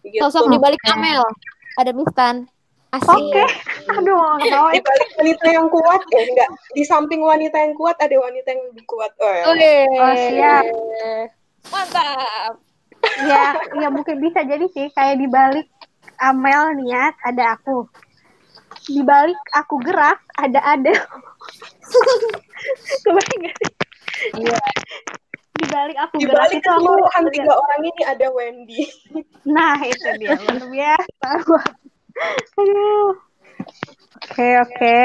Gitu. 0.00 0.24
Sosok 0.24 0.48
di 0.48 0.56
balik 0.56 0.80
Amel. 0.88 1.20
Ada 1.76 1.92
Mistan. 1.92 2.48
Asik. 2.90 3.06
Oke. 3.06 3.44
Aduh, 3.94 4.18
nggak 4.42 4.50
mau. 4.50 4.70
di 4.74 4.82
balik 4.82 5.10
wanita 5.14 5.46
yang 5.46 5.66
kuat 5.70 6.02
eh 6.10 6.22
enggak 6.26 6.50
di 6.74 6.82
samping 6.82 7.22
wanita 7.22 7.54
yang 7.54 7.74
kuat 7.78 7.94
ada 8.02 8.16
wanita 8.18 8.48
yang 8.50 8.62
lebih 8.74 8.84
kuat 8.86 9.12
oh, 9.22 9.30
ya. 9.30 9.44
Oke. 9.46 9.74
Oh, 9.94 10.14
siap. 10.18 10.64
Mantap. 11.70 12.52
Ya, 13.24 13.56
ya 13.78 13.88
mungkin 13.94 14.18
bisa 14.18 14.42
jadi 14.42 14.66
sih. 14.74 14.90
Kayak 14.92 15.22
di 15.22 15.26
balik 15.30 15.66
Amel 16.20 16.76
niat, 16.82 17.14
ada 17.24 17.56
aku. 17.56 17.86
Di 18.90 19.00
balik 19.06 19.38
aku 19.54 19.78
gerak, 19.86 20.18
ada 20.34 20.58
ada. 20.58 20.90
Kebayang 23.06 23.38
nggak 23.38 23.54
sih? 23.54 23.70
Iya. 24.44 24.58
Di 25.60 25.66
balik 25.70 25.96
aku 25.96 26.14
di 26.18 26.26
gerak 26.26 26.50
balik 26.50 26.58
itu 26.58 26.68
aku 26.74 26.90
tiga 27.30 27.54
orang 27.54 27.80
ini 27.86 28.02
ada 28.04 28.26
Wendy 28.34 28.82
Nah, 29.46 29.78
itu 29.80 30.08
dia 30.18 30.36
luar 30.36 30.66
biasa. 30.68 31.28
Aduh. 32.58 33.14
Oke, 34.24 34.48
oke. 34.62 34.98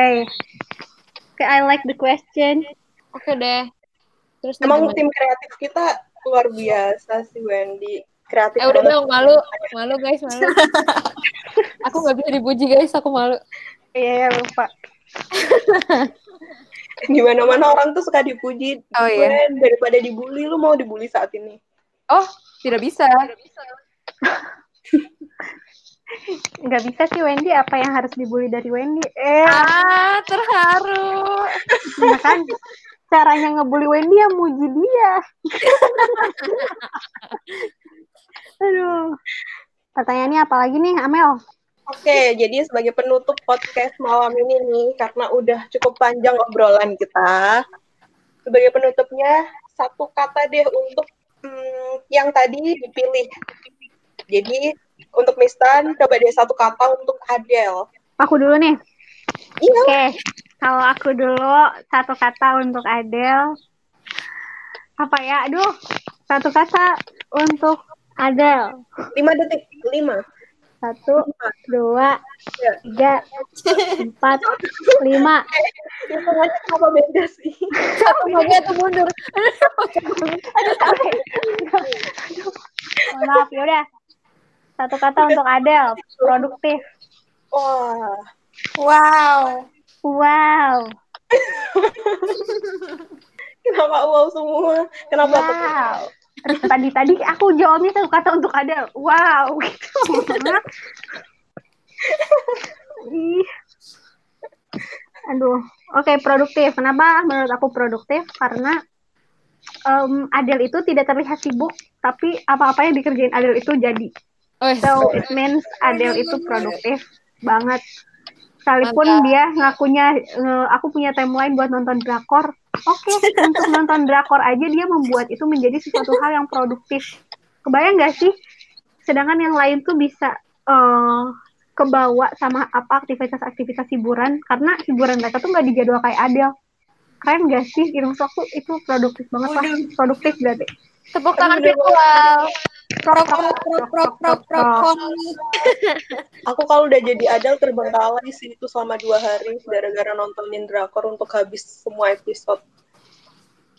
Oke, 1.35 1.43
I 1.43 1.63
like 1.67 1.83
the 1.83 1.97
question. 1.97 2.63
Oke 3.11 3.31
deh. 3.35 3.67
Terus 4.43 4.57
emang 4.61 4.87
gimana? 4.87 4.97
tim 4.97 5.09
kreatif 5.09 5.51
kita 5.57 5.85
luar 6.25 6.45
biasa 6.53 7.25
sih 7.29 7.41
Wendy 7.41 8.01
kreatif 8.25 8.57
Eh 8.57 8.67
udah 8.67 8.81
dong 8.81 9.05
malu, 9.05 9.37
malu 9.73 9.95
guys 10.01 10.21
malu. 10.25 10.49
aku 11.85 11.97
nggak 12.01 12.15
bisa 12.17 12.29
dipuji 12.33 12.65
guys, 12.65 12.93
aku 12.97 13.09
malu. 13.13 13.37
Iya, 13.93 14.27
ya, 14.27 14.29
lupa. 14.33 14.65
Gimana 17.13 17.41
mana 17.45 17.65
orang 17.71 17.93
tuh 17.93 18.03
suka 18.03 18.25
dipuji. 18.25 18.81
Oh, 18.97 19.07
iya. 19.07 19.29
Gwen, 19.29 19.61
daripada 19.61 19.97
dibully, 20.01 20.49
lu 20.49 20.57
mau 20.57 20.73
dibully 20.73 21.07
saat 21.07 21.31
ini. 21.37 21.61
Oh, 22.09 22.25
tidak 22.65 22.81
bisa. 22.81 23.05
Nggak 26.61 26.81
bisa 26.85 27.03
sih 27.09 27.21
Wendy, 27.21 27.51
apa 27.51 27.81
yang 27.81 27.91
harus 27.97 28.13
dibully 28.13 28.47
dari 28.47 28.69
Wendy? 28.69 29.03
Eh, 29.17 29.45
Ah, 29.45 30.21
terharu. 30.25 31.45
ya 32.01 32.17
kan? 32.21 32.39
Caranya 33.09 33.61
ngebully 33.61 33.89
Wendy 33.89 34.15
ya 34.17 34.27
muji 34.33 34.65
dia. 34.69 35.13
Aduh. 38.63 39.17
Pertanyaannya 39.95 40.39
apa 40.43 40.55
lagi 40.59 40.77
nih, 40.77 40.95
Amel? 40.99 41.39
Oke, 41.85 42.33
jadi 42.33 42.65
sebagai 42.65 42.97
penutup 42.97 43.37
podcast 43.45 43.93
malam 44.01 44.33
ini 44.33 44.57
nih, 44.65 44.87
karena 44.97 45.29
udah 45.29 45.69
cukup 45.69 45.93
panjang 46.01 46.33
obrolan 46.49 46.97
kita, 46.97 47.61
sebagai 48.41 48.73
penutupnya 48.73 49.45
satu 49.77 50.09
kata 50.09 50.49
deh 50.49 50.65
untuk 50.65 51.05
hmm, 51.45 52.01
yang 52.09 52.33
tadi 52.33 52.73
dipilih. 52.81 53.29
Jadi 54.25 54.73
untuk 55.11 55.35
Mistan, 55.35 55.95
coba 55.95 56.13
deh 56.15 56.31
satu 56.31 56.53
kata 56.53 56.85
untuk 56.95 57.17
Adele. 57.27 57.87
Aku 58.15 58.39
dulu 58.39 58.55
nih. 58.55 58.75
Iya, 59.59 59.81
Oke, 59.83 60.03
kalau 60.59 60.83
aku 60.83 61.09
dulu 61.11 61.55
satu 61.87 62.13
kata 62.15 62.63
untuk 62.63 62.83
Adele. 62.83 63.55
Apa 64.95 65.17
ya? 65.19 65.43
Aduh, 65.47 65.71
satu 66.23 66.47
kata 66.49 66.95
untuk 67.31 67.83
Adele. 68.15 68.79
lima 69.15 69.31
detik, 69.35 69.67
lima. 69.91 70.23
Satu, 70.75 71.17
dua, 71.65 72.19
Ya. 72.61 72.71
tiga, 72.85 73.13
empat, 73.97 74.37
lima. 75.01 75.41
Hitungannya 76.05 76.57
kenapa 76.61 76.87
beda 76.93 77.23
sih? 77.31 77.55
Semuanya 77.97 78.59
tuh 78.61 78.75
mundur. 78.77 79.07
Aduh. 80.61 80.75
Aduh. 82.29 82.53
Mohon 83.17 83.25
Maaf, 83.25 83.49
yaudah. 83.49 83.83
Satu 84.75 84.95
kata 84.99 85.31
untuk 85.31 85.47
Adele, 85.47 85.95
produktif. 86.19 86.79
Wah, 87.51 88.19
Wow. 88.75 89.71
Wow, 90.05 90.85
kenapa 93.65 93.97
wow 94.05 94.29
semua? 94.29 94.85
Kenapa 95.09 95.35
tuh? 95.41 95.57
wow. 95.57 95.97
Terus 96.45 96.61
tadi 96.61 96.93
tadi 96.93 97.13
aku 97.25 97.57
jawabnya 97.57 97.89
satu 97.89 98.09
kata 98.13 98.29
untuk 98.37 98.53
Adele. 98.53 98.85
Wow, 98.93 99.57
gitu. 99.65 99.89
Aduh, 105.33 105.57
oke 105.97 106.13
produktif. 106.21 106.77
Kenapa 106.77 107.25
menurut 107.25 107.49
aku 107.49 107.73
produktif? 107.73 108.29
Karena 108.37 108.77
em, 109.89 110.29
Adele 110.29 110.69
itu 110.69 110.85
tidak 110.85 111.09
terlihat 111.09 111.41
sibuk, 111.41 111.73
tapi 111.97 112.37
apa-apa 112.45 112.85
yang 112.85 112.93
dikerjain 112.93 113.33
Adele 113.33 113.57
itu 113.57 113.73
jadi. 113.73 114.13
Oh, 114.65 114.73
So 114.81 115.13
it 115.13 115.29
means 115.29 115.61
Adele 115.85 116.17
itu 116.17 116.41
produktif 116.41 117.05
banget. 117.45 117.85
Sekalipun 118.65 119.05
Mantap. 119.05 119.25
dia 119.29 119.43
ngakunya 119.53 120.05
aku 120.73 120.89
punya 120.89 121.13
timeline 121.13 121.53
buat 121.53 121.69
nonton 121.69 122.01
drakor. 122.01 122.49
Oke, 122.89 123.13
untuk 123.45 123.65
nonton 123.69 124.09
drakor 124.09 124.41
aja 124.41 124.65
dia 124.65 124.85
membuat 124.89 125.29
itu 125.29 125.45
menjadi 125.45 125.77
sesuatu 125.77 126.17
hal 126.25 126.41
yang 126.41 126.47
produktif. 126.49 127.21
Kebayang 127.61 128.01
nggak 128.01 128.17
sih? 128.17 128.33
Sedangkan 129.05 129.37
yang 129.37 129.53
lain 129.53 129.85
tuh 129.85 129.93
bisa 129.93 130.33
eh, 130.65 131.25
kebawa 131.77 132.33
sama 132.41 132.65
apa 132.73 133.05
aktivitas-aktivitas 133.05 133.85
hiburan 133.93 134.41
karena 134.49 134.81
hiburan 134.89 135.21
mereka 135.21 135.37
tuh 135.37 135.53
nggak 135.53 135.65
dijadwal 135.69 136.01
kayak 136.01 136.25
Adele. 136.25 136.57
Keren 137.21 137.49
gak 137.49 137.65
sih? 137.65 137.89
Aku 137.89 138.41
itu 138.53 138.73
produktif 138.85 139.25
banget 139.33 139.49
lah. 139.57 139.63
Produktif 139.97 140.37
berarti. 140.37 140.65
Tepuk 141.09 141.33
tangan 141.33 141.57
virtual. 141.57 142.49
Prok 142.85 143.25
prok 143.25 143.57
prok 143.65 143.87
prok 143.89 144.13
prok 144.21 144.39
prok 144.45 144.67
prok. 144.77 144.97
Aku 146.53 146.61
kalau 146.69 146.85
udah 146.85 147.01
jadi 147.01 147.25
Adele 147.33 147.57
terbengkalai 147.57 148.29
sih 148.29 148.53
itu 148.53 148.65
selama 148.69 149.01
dua 149.01 149.17
hari 149.17 149.57
gara-gara 149.65 150.13
nontonin 150.13 150.69
drakor 150.69 151.09
untuk 151.09 151.29
habis 151.33 151.65
semua 151.65 152.13
episode. 152.13 152.61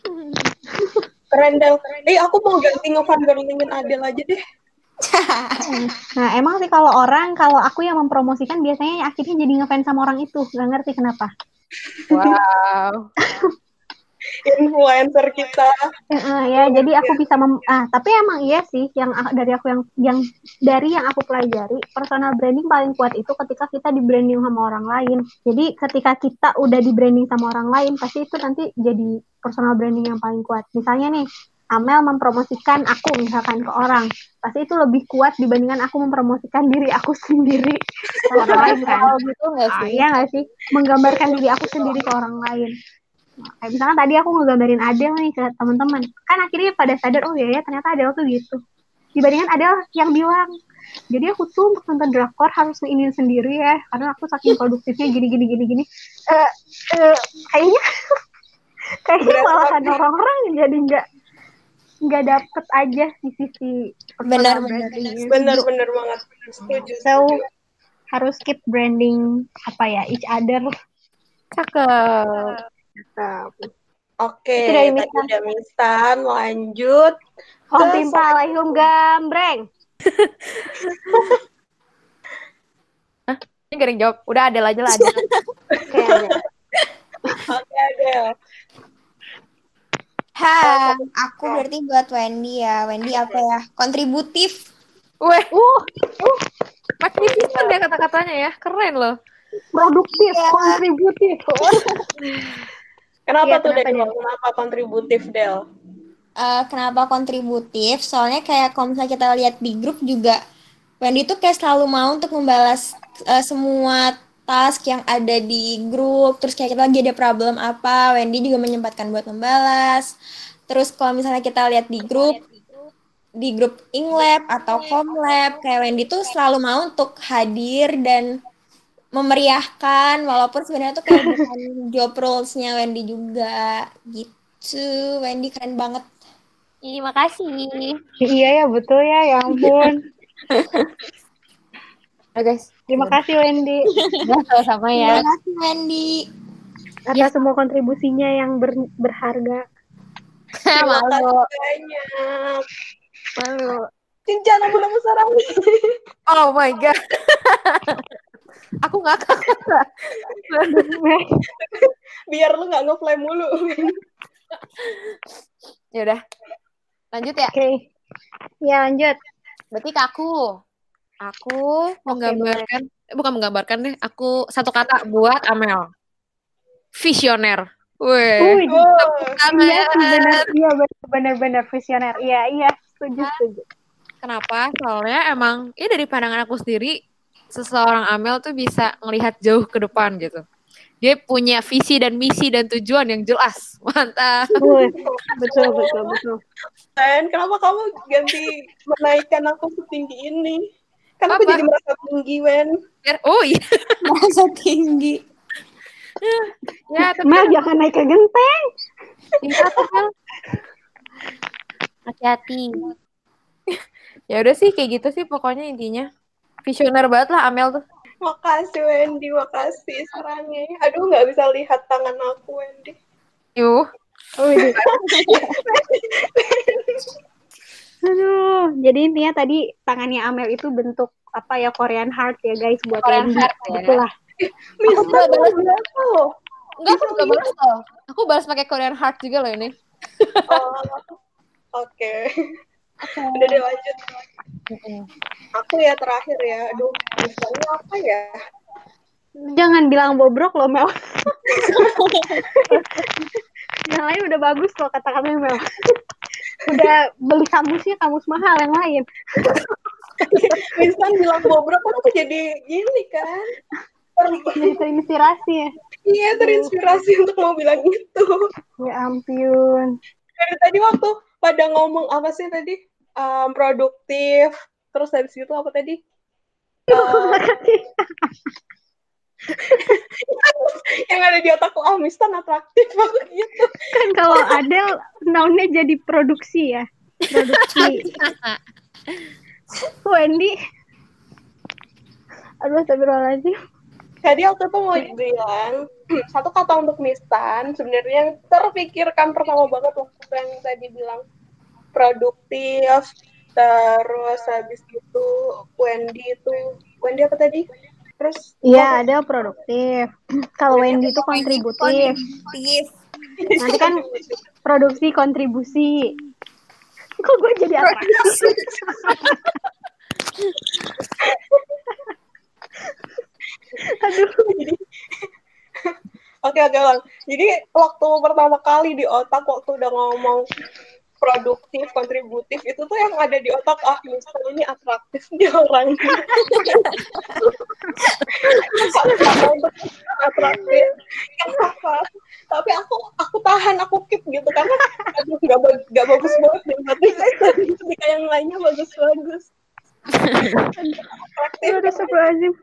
Keren 1.30 1.58
Del. 1.62 1.78
Eh 2.06 2.18
aku 2.18 2.38
mau 2.42 2.58
ganti 2.58 2.86
ngefangirlingin 2.90 3.70
Adele 3.70 4.04
aja 4.06 4.22
deh. 4.26 4.42
Nah, 6.16 6.32
emang 6.40 6.56
sih 6.56 6.72
kalau 6.72 6.88
orang, 6.88 7.36
kalau 7.36 7.60
aku 7.60 7.84
yang 7.84 8.00
mempromosikan 8.00 8.64
biasanya 8.64 9.12
akhirnya 9.12 9.36
jadi 9.44 9.52
ngefans 9.60 9.84
sama 9.84 10.08
orang 10.08 10.24
itu. 10.24 10.40
Gak 10.48 10.68
ngerti 10.72 10.96
kenapa. 10.96 11.36
Wow. 12.08 13.12
Influencer 14.58 15.26
kita. 15.32 15.68
Eh, 16.08 16.16
eh, 16.16 16.42
ya, 16.50 16.62
jadi 16.70 16.90
aku 17.02 17.18
bisa 17.18 17.34
mem 17.34 17.58
ah, 17.66 17.84
tapi 17.90 18.08
emang 18.14 18.38
iya 18.46 18.62
sih 18.66 18.88
yang 18.94 19.10
dari 19.34 19.50
aku 19.52 19.66
yang 19.68 19.80
yang 19.98 20.18
dari 20.60 20.88
yang 20.94 21.04
aku 21.06 21.20
pelajari, 21.26 21.78
personal 21.90 22.32
branding 22.38 22.66
paling 22.66 22.92
kuat 22.94 23.12
itu 23.14 23.28
ketika 23.28 23.66
kita 23.68 23.88
di 23.90 24.00
branding 24.02 24.40
sama 24.40 24.60
orang 24.70 24.86
lain. 24.86 25.18
Jadi 25.42 25.74
ketika 25.74 26.12
kita 26.16 26.48
udah 26.56 26.80
di 26.80 26.92
branding 26.94 27.26
sama 27.26 27.50
orang 27.50 27.68
lain, 27.70 27.92
pasti 27.98 28.22
itu 28.22 28.36
nanti 28.38 28.70
jadi 28.74 29.08
personal 29.42 29.74
branding 29.74 30.06
yang 30.06 30.20
paling 30.22 30.42
kuat. 30.42 30.66
Misalnya 30.72 31.10
nih, 31.10 31.26
Amel 31.66 31.98
mempromosikan 32.06 32.86
aku 32.86 33.18
misalkan 33.18 33.66
ke 33.66 33.72
orang, 33.74 34.06
pasti 34.38 34.62
itu 34.62 34.74
lebih 34.78 35.02
kuat 35.10 35.34
dibandingkan 35.34 35.82
aku 35.82 35.98
mempromosikan 35.98 36.70
diri 36.70 36.94
aku 36.94 37.10
sendiri 37.26 37.74
ke 37.74 38.30
orang 38.30 38.54
lain 38.54 38.78
kan. 38.86 39.02
Gitu 39.18 39.44
nggak 39.50 39.70
Ah, 39.74 39.78
sih? 39.82 39.90
iya 39.90 40.06
nggak 40.14 40.28
sih? 40.30 40.42
Menggambarkan 40.70 41.28
diri 41.34 41.48
aku 41.50 41.66
sendiri 41.66 42.00
ke 42.06 42.10
orang 42.14 42.38
lain. 42.38 42.70
Kayak 43.36 43.70
misalnya 43.76 43.96
tadi 44.00 44.14
aku 44.16 44.28
ngegambarin 44.32 44.80
Adele 44.80 45.16
nih 45.20 45.32
ke 45.36 45.44
teman-teman. 45.60 46.02
Kan 46.24 46.38
akhirnya 46.40 46.72
pada 46.72 46.94
sadar, 46.96 47.22
oh 47.28 47.34
iya 47.36 47.48
ya 47.56 47.60
ternyata 47.60 47.88
Adele 47.92 48.12
tuh 48.16 48.24
gitu. 48.24 48.56
Dibandingkan 49.12 49.50
Adele 49.52 49.78
yang 49.92 50.10
bilang, 50.16 50.48
jadi 51.12 51.36
aku 51.36 51.44
tuh 51.52 51.76
untuk 51.76 51.84
nonton 51.84 52.08
drakor 52.12 52.48
harus 52.56 52.80
ngeinin 52.80 53.12
sendiri 53.12 53.60
ya, 53.60 53.76
karena 53.92 54.16
aku 54.16 54.24
saking 54.28 54.56
produktifnya 54.56 55.06
gini 55.12 55.26
gini 55.28 55.44
gini 55.52 55.64
gini. 55.68 55.84
Eh, 56.32 56.50
eh, 56.96 57.16
kayaknya 57.52 57.82
kayaknya 59.06 59.40
malahan 59.44 59.84
orang-orang 59.84 60.36
jadi 60.56 60.76
nggak 60.88 61.06
nggak 61.96 62.22
dapet 62.28 62.64
aja 62.76 63.06
di 63.24 63.30
sisi 63.40 63.72
Benar, 64.20 64.60
benar, 64.60 64.88
branding-nya. 64.88 65.28
Bener-bener 65.28 65.88
banget. 65.92 66.20
Setuju. 66.52 66.92
So 67.04 67.12
setuju. 67.24 67.44
harus 68.12 68.36
keep 68.40 68.60
branding 68.64 69.44
apa 69.68 69.84
ya 69.84 70.02
each 70.08 70.24
other. 70.28 70.64
Cakep. 71.52 72.75
Oke, 74.16 74.56
Itu 74.56 74.72
dari 74.72 74.88
tadi 74.88 74.96
Mistan. 74.96 75.22
udah 75.22 75.40
Mistan, 75.44 76.16
lanjut. 76.24 77.14
Om 77.66 77.76
Ke 77.76 77.84
Timpa 77.92 78.22
alaihum 78.32 78.68
gambreng. 78.72 79.58
Ini 83.66 83.74
gak 83.74 83.82
ada 83.82 83.90
yang 83.90 84.00
jawab. 84.00 84.16
Udah 84.24 84.42
ada 84.46 84.58
aja 84.62 84.80
lah 84.80 84.92
ada. 84.94 85.06
Kayaknya. 85.92 86.30
Oke, 87.26 87.74
Adele. 87.76 88.32
Ha, 90.36 90.94
aku 91.18 91.44
berarti 91.50 91.78
buat 91.82 92.06
Wendy 92.08 92.62
ya. 92.62 92.86
Wendy 92.86 93.12
apa 93.12 93.34
ya? 93.34 93.58
Kontributif. 93.74 94.70
Weh, 95.18 95.44
Uh, 95.50 95.80
magnificent 97.00 97.66
ya 97.66 97.78
kata-katanya 97.82 98.34
ya. 98.48 98.50
Keren 98.54 98.94
loh. 98.94 99.16
produktif, 99.72 100.32
Iya. 100.32 100.48
kontributif. 100.52 101.36
Kenapa 103.26 103.54
Iya, 103.54 103.56
tuh, 103.64 103.72
kenapa, 103.72 103.88
Del? 103.92 103.92
Del? 103.92 104.10
Kenapa 104.16 104.48
kontributif, 104.58 105.20
Del? 105.34 105.56
Eh, 106.36 106.62
kenapa 106.70 107.08
kontributif? 107.12 108.04
Soalnya 108.04 108.40
kayak 108.44 108.76
kalau 108.76 108.92
misalnya 108.92 109.12
kita 109.16 109.26
lihat 109.40 109.54
di 109.64 109.72
grup 109.80 109.98
juga, 110.04 110.36
Wendy 111.00 111.24
tuh 111.24 111.36
kayak 111.40 111.56
selalu 111.60 111.84
mau 111.88 112.08
untuk 112.16 112.30
membalas 112.36 112.92
eh, 113.24 113.40
semua 113.44 114.16
task 114.48 114.84
yang 114.92 115.02
ada 115.08 115.36
di 115.40 115.80
grup. 115.92 116.32
Terus 116.40 116.54
kayak 116.56 116.70
kita 116.76 116.82
lagi 116.86 117.00
ada 117.04 117.14
problem 117.16 117.54
apa, 117.56 118.16
Wendy 118.16 118.44
juga 118.46 118.58
menyempatkan 118.60 119.08
buat 119.12 119.24
membalas. 119.30 120.04
Terus 120.68 120.92
kalau 120.92 121.16
misalnya 121.16 121.40
kita 121.40 121.68
lihat 121.72 121.86
di 121.88 122.00
grup, 122.04 122.36
di 123.36 123.48
grup 123.56 123.74
Inglab 124.00 124.42
atau 124.48 124.76
Comlab, 124.90 125.60
kayak 125.62 125.80
Wendy 125.84 126.04
tuh 126.12 126.22
selalu 126.24 126.56
mau 126.66 126.78
untuk 126.88 127.16
hadir 127.30 127.88
dan 128.00 128.24
memeriahkan, 129.14 130.26
walaupun 130.26 130.62
sebenarnya 130.66 130.98
tuh 130.98 131.04
kayak 131.06 131.24
bukan 131.24 131.58
job 131.94 132.12
roles-nya 132.18 132.76
Wendy 132.76 133.06
juga, 133.06 133.86
gitu. 134.10 135.22
Wendy 135.22 135.48
keren 135.50 135.78
banget. 135.78 136.02
Ih, 136.84 137.00
makasih. 137.00 137.48
iya 138.20 138.62
ya, 138.62 138.64
betul 138.68 139.00
ya, 139.00 139.20
ya 139.34 139.38
ampun. 139.42 139.94
Oke 142.36 142.44
guys. 142.44 142.68
Terima 142.84 143.08
kasih 143.08 143.32
Wendy 143.40 143.80
Ya, 144.28 144.36
sama-sama 144.44 144.92
ya. 144.92 145.18
Terima 145.18 145.24
kasih 145.24 145.52
Wendy. 145.56 146.08
atas 147.06 147.32
semua 147.32 147.56
kontribusinya 147.56 148.28
yang 148.28 148.60
ber- 148.60 148.92
berharga. 149.00 149.64
Terima 150.62 151.00
kasih 151.00 151.24
banyak. 151.32 152.62
Malu. 153.40 153.88
Cincana 154.26 154.66
bulan 154.68 154.90
besar 154.90 155.16
Oh 156.34 156.50
my 156.52 156.76
god. 156.76 156.98
Aku 158.84 159.00
ngakak. 159.00 159.38
Biar 162.30 162.50
lu 162.58 162.64
nggak 162.68 162.84
ngeflame 162.84 163.20
mulu. 163.22 163.48
ya 165.94 166.00
udah. 166.04 166.20
Lanjut 167.14 167.34
ya. 167.38 167.48
Oke. 167.48 167.68
Ya 168.60 168.76
lanjut. 168.88 169.16
Berarti 169.72 169.90
ke 169.94 170.02
aku. 170.02 170.32
Aku 171.16 171.96
menggambarkan, 172.04 172.80
eh, 172.92 173.14
bukan 173.16 173.32
menggambarkan 173.40 173.76
deh. 173.80 173.94
Aku 174.04 174.44
satu 174.52 174.68
kata 174.68 175.08
buat 175.08 175.48
Amel. 175.48 175.88
Visioner. 176.92 177.72
Weh. 177.96 178.40
Wih. 178.44 178.68
Iya 179.56 179.82
benar, 179.96 180.44
iya 180.52 180.70
benar-benar 181.08 181.64
visioner. 181.72 182.14
Iya 182.20 182.40
iya, 182.52 182.68
setuju 182.92 183.24
setuju. 183.24 183.62
Kenapa? 184.20 184.68
Soalnya 184.76 185.32
emang 185.32 185.72
ya 185.72 185.88
dari 185.88 186.04
pandangan 186.04 186.44
aku 186.44 186.60
sendiri 186.60 187.00
seseorang 187.50 188.10
Amel 188.10 188.42
tuh 188.42 188.52
bisa 188.52 188.94
melihat 189.02 189.36
jauh 189.42 189.64
ke 189.66 189.78
depan 189.80 190.18
gitu. 190.18 190.42
Dia 190.96 191.20
punya 191.20 191.60
visi 191.60 192.00
dan 192.00 192.16
misi 192.16 192.48
dan 192.48 192.66
tujuan 192.72 193.06
yang 193.12 193.22
jelas. 193.22 193.76
Mantap. 193.84 194.48
Betul 194.50 195.68
betul 195.76 196.02
betul. 196.08 196.36
Dan 196.96 197.28
kenapa 197.28 197.60
kamu 197.60 197.82
ganti 198.08 198.44
menaikkan 198.88 199.44
aku 199.52 199.68
setinggi 199.76 200.16
ini? 200.32 200.56
Kan 201.16 201.32
aku 201.32 201.48
jadi 201.48 201.64
merasa 201.64 201.92
tinggi, 202.08 202.36
Wen. 202.44 202.68
Oh 203.24 203.42
iya. 203.44 203.60
Masa 204.08 204.44
tinggi. 204.52 205.24
Ya, 206.92 207.12
tapi 207.12 207.28
Mel 207.28 207.48
jangan 207.52 207.76
naik 207.76 207.92
ke 207.92 208.04
genteng. 208.04 208.62
Iya, 209.44 209.64
Mel. 209.68 210.06
Hati-hati. 212.08 212.72
ya 214.30 214.36
udah 214.40 214.54
sih 214.56 214.72
kayak 214.72 215.00
gitu 215.00 215.08
sih 215.12 215.24
pokoknya 215.28 215.68
intinya. 215.68 216.12
Visioner 216.66 217.06
banget 217.06 217.30
lah 217.30 217.46
Amel 217.46 217.70
tuh. 217.78 217.84
Makasih, 218.18 218.82
Wendy. 218.82 219.30
Makasih 219.30 220.02
sarannya. 220.10 220.66
Aduh, 220.82 221.06
nggak 221.06 221.30
bisa 221.30 221.46
lihat 221.54 221.86
tangan 221.86 222.18
aku, 222.34 222.58
Wendy. 222.58 222.98
Yuh. 223.54 223.86
Wih. 224.42 224.74
Aduh, 228.06 228.74
jadi 228.82 228.98
intinya 229.08 229.32
tadi 229.32 229.70
tangannya 229.86 230.20
Amel 230.26 230.52
itu 230.52 230.68
bentuk 230.74 231.14
apa 231.32 231.60
ya 231.60 231.70
Korean 231.70 232.08
heart 232.10 232.40
ya 232.40 232.56
guys 232.56 232.80
buat 232.88 233.04
Korean 233.04 233.30
Wendy. 233.30 233.40
heart 233.40 233.56
ya. 233.70 233.80
Itulah. 233.86 234.10
Bisa 234.76 235.00
juga 235.06 235.24
balas. 235.30 235.54
loh. 235.54 236.28
Enggak, 236.76 236.92
aku 236.98 237.04
juga 237.14 237.24
balas 237.30 237.50
loh. 237.56 237.78
Aku 238.10 238.20
balas 238.28 238.44
pakai 238.44 238.66
Korean 238.68 238.96
heart 238.96 239.16
juga 239.22 239.38
loh 239.44 239.52
ini. 239.52 239.68
Oh, 240.48 240.82
Oke. 241.84 242.32
Udah 243.16 243.46
deh 243.48 243.60
lanjut. 243.60 243.96
Aku 245.62 245.74
ya 245.78 245.92
terakhir 245.94 246.38
ya. 246.42 246.60
Aduh, 246.74 246.92
misalnya 247.20 247.68
apa 247.76 247.94
ya? 248.00 248.22
Jangan 249.36 249.92
bilang 249.92 250.16
bobrok 250.16 250.56
loh 250.56 250.68
Mel. 250.68 250.88
yang 253.86 254.04
lain 254.08 254.22
udah 254.32 254.38
bagus 254.40 254.72
loh 254.80 254.88
kata-katanya 254.88 255.38
Mel. 255.38 255.58
udah 256.66 256.98
beli 257.20 257.46
kamusnya 257.52 257.94
kamus 258.00 258.24
mahal 258.26 258.56
yang 258.58 258.72
lain. 258.72 259.02
Winston 260.80 261.12
bilang 261.20 261.44
bobrok 261.44 261.80
kan 261.84 261.94
aku 262.00 262.10
jadi 262.16 262.56
gini 262.64 263.02
kan. 263.12 263.46
Jadi 264.56 264.72
terinspirasi 264.80 265.52
ya. 265.52 265.70
Iya, 266.06 266.28
terinspirasi 266.40 267.20
untuk 267.20 267.36
mau 267.36 267.52
bilang 267.52 267.84
itu. 267.84 268.24
Ya 268.80 269.04
ampun. 269.04 270.00
Dari 270.36 270.54
tadi 270.64 270.78
waktu 270.80 271.10
pada 271.42 271.68
ngomong 271.72 272.08
apa 272.12 272.32
sih 272.32 272.48
tadi? 272.48 272.76
Um, 273.16 273.54
produktif. 273.56 274.52
Terus 274.92 275.10
habis 275.12 275.36
itu 275.36 275.52
apa 275.52 275.70
tadi? 275.72 276.00
Um, 276.86 277.34
yang 281.10 281.20
ada 281.22 281.38
di 281.42 281.50
otakku 281.52 281.80
ah 281.82 281.96
Winston 281.98 282.34
atraktif 282.34 282.88
aku 283.04 283.18
gitu. 283.30 283.66
kan 283.68 284.08
kalau 284.16 284.38
Adele 284.54 284.98
nounnya 285.26 285.66
jadi 285.70 285.94
produksi 286.06 286.70
ya. 286.78 286.84
Produksi. 287.20 288.02
Wendy. 290.08 290.56
Aduh, 292.64 292.80
astagfirullahaladzim. 292.80 293.75
Jadi 294.26 294.42
waktu 294.42 294.66
itu 294.66 294.78
mau 294.82 294.98
bilang 295.14 295.72
satu 296.34 296.50
kata 296.50 296.82
untuk 296.82 296.98
Mistan 296.98 297.78
sebenarnya 297.78 298.14
yang 298.26 298.30
terpikirkan 298.50 299.30
pertama 299.30 299.70
banget 299.70 299.94
waktu 299.94 300.34
yang 300.34 300.50
tadi 300.66 300.86
bilang 300.90 301.22
produktif 301.94 303.06
terus 303.54 304.42
habis 304.50 304.82
itu 304.90 305.28
Wendy 305.78 306.34
itu 306.34 306.54
Wendy 306.98 307.22
apa 307.22 307.38
tadi 307.38 307.70
terus 308.18 308.58
Iya, 308.66 309.06
Adele 309.06 309.22
produktif. 309.22 310.10
Kalau 310.60 310.82
Wendy 310.82 311.14
itu 311.14 311.22
kontributif. 311.22 312.18
Nanti 313.38 313.78
kan 313.78 313.94
produksi 314.66 315.14
kontribusi. 315.14 316.18
Kok 317.24 317.36
gue 317.40 317.52
jadi 317.62 317.78
atraktif? 317.78 318.18
Aduh. 324.06 324.30
Oke 326.46 326.60
oke 326.62 326.78
Bang. 326.78 327.00
Jadi 327.26 327.46
waktu 327.74 328.08
pertama 328.22 328.56
kali 328.62 328.94
di 328.94 329.04
otak 329.08 329.42
waktu 329.44 329.70
udah 329.82 329.90
ngomong 329.90 330.40
produktif, 331.16 331.88
kontributif 331.96 332.60
itu 332.60 332.76
tuh 332.76 332.98
yang 333.00 333.16
ada 333.16 333.40
di 333.40 333.48
otak 333.48 333.80
ah 333.88 333.98
Mister 334.04 334.36
ini 334.52 334.62
atraktif. 334.62 335.26
Kata-kata 338.92 339.46
untuk 339.50 339.72
atraktif. 340.22 340.86
Kenapa? 341.40 341.94
Tapi 342.46 342.70
aku 342.78 342.96
aku 343.18 343.36
tahan, 343.42 343.76
aku 343.82 343.96
keep 344.06 344.22
gitu 344.28 344.48
karena 344.52 344.76
aduh 345.18 345.36
nggak 345.40 345.58
ba- 345.58 345.84
nggak 345.90 346.06
bagus 346.06 346.34
banget 346.38 346.62
nih 346.68 346.78
tapi 346.86 347.06
yang 348.06 348.24
lainnya 348.30 348.58
bagus-bagus. 348.60 349.44
Atraktif. 351.26 351.72
Aduh, 351.74 351.90
astagfirullahaladzim. 351.90 352.54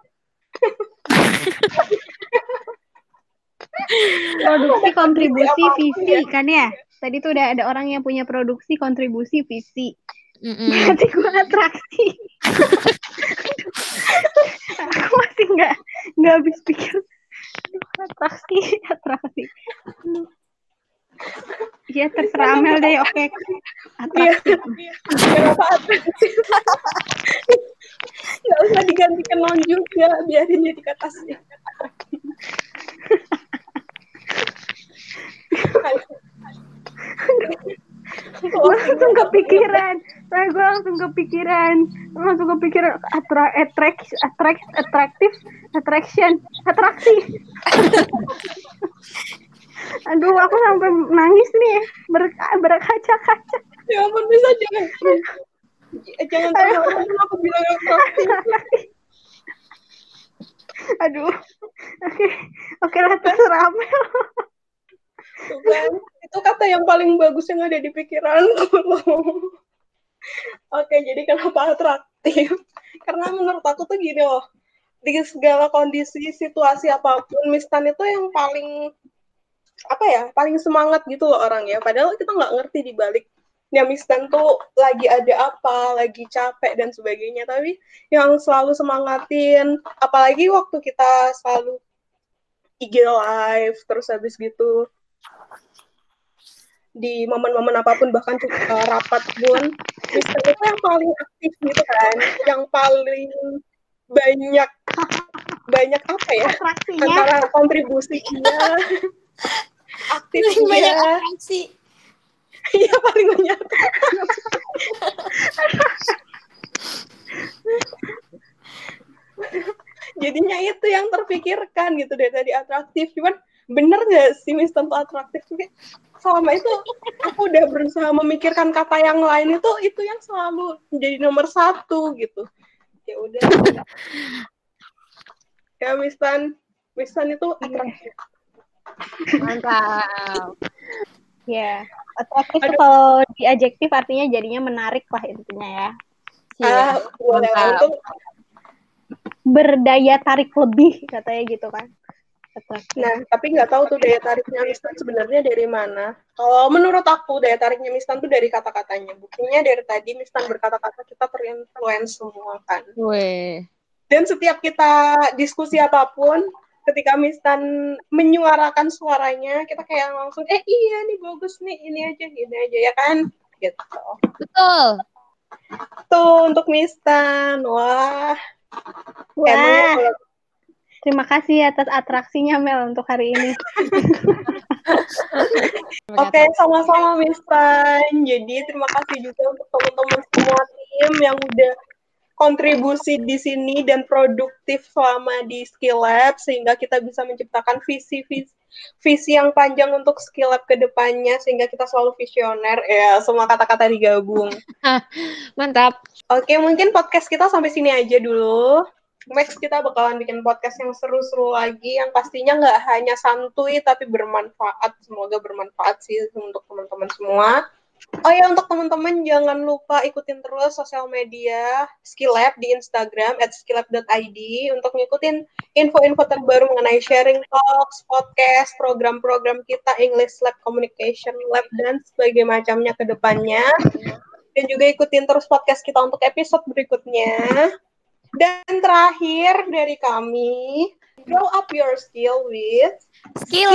Produksi 4.44 4.90
kontribusi 4.96 5.64
visi 5.78 6.16
kan 6.30 6.46
ya? 6.48 6.72
Tadi 7.00 7.20
tuh 7.20 7.36
udah 7.36 7.46
ada 7.52 7.64
orang 7.68 7.92
yang 7.92 8.02
punya 8.02 8.24
produksi 8.24 8.80
kontribusi 8.80 9.44
visi. 9.44 9.92
Mm-mm. 10.44 10.72
Berarti 10.72 11.06
gue 11.08 11.32
atraksi. 11.32 12.06
Aku 14.84 15.14
masih 15.16 15.48
nggak 15.56 15.76
nggak 16.20 16.34
habis 16.36 16.58
pikir. 16.68 16.96
Atraksi, 18.00 18.60
atraksi. 18.92 19.44
Ya 21.94 22.10
terserah 22.12 22.60
Amel 22.60 22.82
deh, 22.84 23.00
oke. 23.00 23.24
Iya. 23.24 23.30
Atraksi. 24.04 24.52
Atraktif? 25.48 26.34
Nggak 28.44 28.60
usah 28.68 28.82
diganti 28.84 29.22
ke 29.24 29.36
non 29.40 29.60
juga, 29.64 30.08
biarin 30.28 30.68
jadi 30.68 30.82
kata 30.84 31.08
sih. 31.08 31.36
Gue 38.44 38.76
langsung 38.76 39.14
kepikiran. 39.16 39.96
Saya 40.30 40.46
gue 40.52 40.64
langsung 40.64 40.96
kepikiran. 41.00 41.76
Langsung 42.14 42.48
kepikiran 42.58 43.00
attra 43.16 43.50
attract 43.58 44.06
attract 44.22 44.64
atraktif 44.78 45.32
attraction 45.74 46.32
atraksi. 46.68 47.16
Aduh 50.10 50.36
aku 50.36 50.56
sampai 50.70 50.90
nangis 51.12 51.50
nih. 51.54 51.80
Ber 52.12 52.24
berkaca-kaca. 52.62 53.58
Ya 53.92 54.00
ampun, 54.08 54.24
bisa 54.32 54.50
jangan. 54.60 54.86
Jangan 56.32 56.52
terlalu 56.56 57.14
aku 57.28 57.36
bilang 57.44 57.66
atraktif. 57.68 58.82
aduh. 61.00 61.32
Oke 62.04 62.28
oke 62.84 62.98
lah 63.00 63.16
terserah 63.24 63.72
Itu 66.24 66.38
kata 66.40 66.66
yang 66.70 66.84
paling 66.86 67.18
bagus 67.18 67.50
yang 67.50 67.62
ada 67.66 67.78
di 67.82 67.90
pikiranku 67.90 68.78
loh. 68.86 69.54
Oke, 70.72 70.96
jadi 71.04 71.22
kenapa 71.28 71.76
atraktif? 71.76 72.56
Karena 73.04 73.28
menurut 73.34 73.66
aku 73.66 73.84
tuh 73.84 74.00
gini 74.00 74.24
loh, 74.24 74.46
di 75.04 75.20
segala 75.28 75.68
kondisi, 75.68 76.32
situasi 76.32 76.88
apa 76.88 77.20
pun, 77.28 77.44
Mistan 77.52 77.84
itu 77.92 78.04
yang 78.08 78.32
paling 78.32 78.94
apa 79.92 80.06
ya, 80.08 80.24
paling 80.32 80.56
semangat 80.62 81.04
gitu 81.12 81.28
loh 81.28 81.44
orangnya. 81.44 81.84
Padahal 81.84 82.16
kita 82.16 82.32
nggak 82.32 82.54
ngerti 82.56 82.80
di 82.88 82.94
balik 82.96 83.28
ya 83.74 83.84
Mistan 83.84 84.32
tuh 84.32 84.62
lagi 84.80 85.10
ada 85.12 85.52
apa, 85.52 86.00
lagi 86.00 86.24
capek 86.32 86.80
dan 86.80 86.96
sebagainya. 86.96 87.44
Tapi 87.44 87.76
yang 88.14 88.40
selalu 88.40 88.72
semangatin, 88.72 89.76
apalagi 90.00 90.48
waktu 90.48 90.80
kita 90.80 91.36
selalu 91.44 91.84
IG 92.80 92.96
live, 93.04 93.78
terus 93.84 94.08
habis 94.08 94.40
gitu 94.40 94.88
di 96.94 97.26
momen-momen 97.26 97.74
apa 97.82 97.98
pun 97.98 98.14
bahkan 98.14 98.38
uh, 98.38 98.86
rapat 98.86 99.24
pun 99.42 99.62
Mister 100.14 100.40
itu 100.46 100.62
yang 100.62 100.80
paling 100.86 101.10
aktif 101.10 101.52
gitu 101.58 101.84
kan 101.84 102.16
yang 102.46 102.62
paling 102.70 103.30
banyak 104.14 104.70
banyak 105.66 106.02
apa 106.06 106.30
ya 106.38 106.48
Atraksinya. 106.54 107.06
antara 107.10 107.38
kontribusinya 107.50 108.58
aktifnya 110.22 110.54
Paling 110.54 110.70
banyak 110.70 110.94
atraksi. 110.94 111.62
iya 112.78 112.94
paling 113.02 113.28
banyak 113.34 113.60
jadinya 120.22 120.58
itu 120.62 120.86
yang 120.88 121.10
terpikirkan 121.10 121.98
gitu 121.98 122.14
dari 122.14 122.30
tadi 122.30 122.52
atraktif 122.54 123.10
cuman 123.18 123.34
bener 123.68 124.00
gak 124.12 124.30
sih 124.44 124.52
Miss 124.52 124.76
tentu 124.76 124.92
atraktif 124.92 125.44
selama 126.20 126.56
itu 126.56 126.72
aku 127.24 127.48
udah 127.48 127.64
berusaha 127.72 128.10
memikirkan 128.12 128.76
kata 128.76 129.00
yang 129.00 129.20
lain 129.24 129.60
itu 129.60 129.72
itu 129.84 130.02
yang 130.04 130.20
selalu 130.20 130.80
jadi 130.92 131.20
nomor 131.20 131.48
satu 131.48 132.16
gitu 132.20 132.44
ya 133.08 133.16
udah 133.20 133.44
ya 135.80 135.92
Miss 136.00 136.16
Tan 136.20 136.56
Miss 136.96 137.12
Tan 137.12 137.32
itu 137.32 137.48
atraktif 137.60 138.12
Mantap. 139.40 140.56
Ya, 141.44 141.84
atraktif 142.16 142.62
itu 142.64 142.72
Aduh. 142.72 142.80
kalau 142.80 143.10
di 143.36 143.44
adjektif 143.44 143.90
artinya 143.92 144.26
jadinya 144.32 144.62
menarik 144.64 145.04
lah 145.12 145.24
intinya 145.28 145.68
ya. 145.68 145.90
ah 146.64 146.96
boleh 147.18 147.52
lah 147.52 147.66
mantap. 147.74 147.80
itu 147.82 147.88
Berdaya 149.44 150.16
tarik 150.24 150.56
lebih 150.56 151.04
katanya 151.04 151.44
gitu 151.52 151.68
kan. 151.68 151.92
Atraktif. 152.54 153.02
Nah, 153.02 153.26
tapi 153.34 153.46
nggak 153.58 153.66
tahu 153.66 153.84
tuh 153.90 153.98
daya 153.98 154.22
tariknya 154.22 154.62
Mistan 154.62 154.94
sebenarnya 154.94 155.42
dari 155.42 155.66
mana. 155.66 156.14
Kalau 156.38 156.70
menurut 156.70 157.02
aku 157.02 157.42
daya 157.42 157.58
tariknya 157.58 157.90
Mistan 157.90 158.22
tuh 158.22 158.30
dari 158.30 158.46
kata-katanya. 158.46 159.18
Buktinya 159.18 159.66
dari 159.66 159.82
tadi 159.82 160.14
Mistan 160.14 160.46
berkata-kata 160.46 161.02
kita 161.02 161.26
terinfluence 161.34 162.22
semua 162.22 162.62
kan. 162.70 162.86
Weh. 162.94 163.66
Dan 164.06 164.30
setiap 164.30 164.62
kita 164.62 165.18
diskusi 165.34 165.82
apa 165.82 166.06
pun, 166.14 166.46
ketika 166.86 167.18
Mistan 167.18 167.96
menyuarakan 168.14 168.94
suaranya, 168.94 169.66
kita 169.66 169.82
kayak 169.82 170.14
langsung, 170.14 170.46
eh 170.46 170.62
iya 170.62 170.98
nih 171.10 171.18
bagus 171.18 171.58
nih, 171.58 171.78
ini 171.90 172.00
aja, 172.06 172.26
ini 172.30 172.56
aja 172.70 172.78
ya 172.78 172.94
kan? 172.94 173.18
Gitu. 173.58 173.98
Betul. 174.38 175.02
Tuh 176.06 176.54
untuk 176.54 176.70
Mistan, 176.70 177.66
wah. 177.66 178.38
Wah, 179.34 179.98
terima 181.04 181.28
kasih 181.28 181.70
atas 181.70 181.88
atraksinya 181.92 182.58
Mel 182.58 182.92
untuk 182.92 183.06
hari 183.06 183.36
ini. 183.36 183.52
Oke, 186.20 186.42
sama-sama 186.60 187.20
Miss 187.20 187.40
Tan. 187.48 188.24
Jadi 188.24 188.56
terima 188.68 188.88
kasih 188.88 189.32
juga 189.32 189.44
untuk 189.52 189.68
teman-teman 189.72 190.20
semua 190.32 190.62
tim 190.68 191.14
yang 191.20 191.38
udah 191.38 191.74
kontribusi 192.34 193.22
di 193.22 193.38
sini 193.38 193.86
dan 193.86 194.04
produktif 194.10 194.84
selama 194.90 195.46
di 195.46 195.64
Skill 195.64 196.02
Lab 196.02 196.42
sehingga 196.42 196.74
kita 196.76 197.00
bisa 197.00 197.22
menciptakan 197.24 197.80
visi 197.86 198.26
visi 198.26 198.50
visi 199.06 199.38
yang 199.38 199.54
panjang 199.54 199.94
untuk 199.94 200.18
Skill 200.18 200.50
Lab 200.50 200.66
ke 200.66 200.74
depannya 200.74 201.38
sehingga 201.40 201.70
kita 201.70 201.86
selalu 201.86 202.18
visioner 202.18 202.82
ya 202.90 203.22
semua 203.22 203.46
kata-kata 203.46 203.86
digabung. 203.86 204.50
Mantap. 205.60 206.02
Oke, 206.34 206.58
mungkin 206.58 206.90
podcast 206.90 207.30
kita 207.30 207.54
sampai 207.54 207.70
sini 207.70 207.94
aja 207.94 208.18
dulu. 208.18 208.82
Next 209.32 209.56
kita 209.64 209.80
bakalan 209.80 210.20
bikin 210.20 210.44
podcast 210.44 210.76
yang 210.84 210.92
seru-seru 210.92 211.56
lagi, 211.56 211.96
yang 211.96 212.12
pastinya 212.12 212.60
nggak 212.60 212.80
hanya 212.92 213.16
santuy 213.16 213.80
tapi 213.80 214.04
bermanfaat. 214.08 215.00
Semoga 215.00 215.40
bermanfaat 215.40 216.04
sih 216.04 216.28
untuk 216.36 216.68
teman-teman 216.68 217.10
semua. 217.16 217.50
Oh 218.28 218.34
ya, 218.36 218.52
untuk 218.52 218.68
teman-teman 218.68 219.24
jangan 219.24 219.64
lupa 219.64 220.04
ikutin 220.04 220.44
terus 220.44 220.76
sosial 220.76 221.08
media 221.08 221.88
Skill 222.04 222.36
Lab 222.36 222.52
di 222.60 222.76
Instagram 222.76 223.40
at 223.40 223.56
skillab.id 223.56 224.40
untuk 224.76 224.92
ngikutin 224.92 225.48
info-info 225.80 226.24
terbaru 226.28 226.68
mengenai 226.68 227.00
sharing 227.00 227.40
talks, 227.48 228.04
podcast, 228.12 228.76
program-program 228.76 229.64
kita 229.72 229.96
English 230.04 230.36
Lab, 230.44 230.54
Communication 230.68 231.32
Lab, 231.48 231.64
dan 231.80 232.04
sebagainya 232.12 232.44
macamnya 232.44 232.92
ke 233.00 233.08
depannya 233.08 233.64
dan 234.54 234.66
juga 234.70 234.86
ikutin 234.86 235.26
terus 235.26 235.50
podcast 235.50 235.82
kita 235.82 235.98
untuk 236.04 236.22
episode 236.22 236.62
berikutnya. 236.70 237.72
Dan 238.34 238.82
terakhir 238.82 239.70
dari 239.70 239.94
kami, 240.02 240.90
grow 241.30 241.46
up 241.54 241.70
your 241.70 241.94
skill 242.02 242.50
with 242.50 242.98
Skill. 243.46 243.72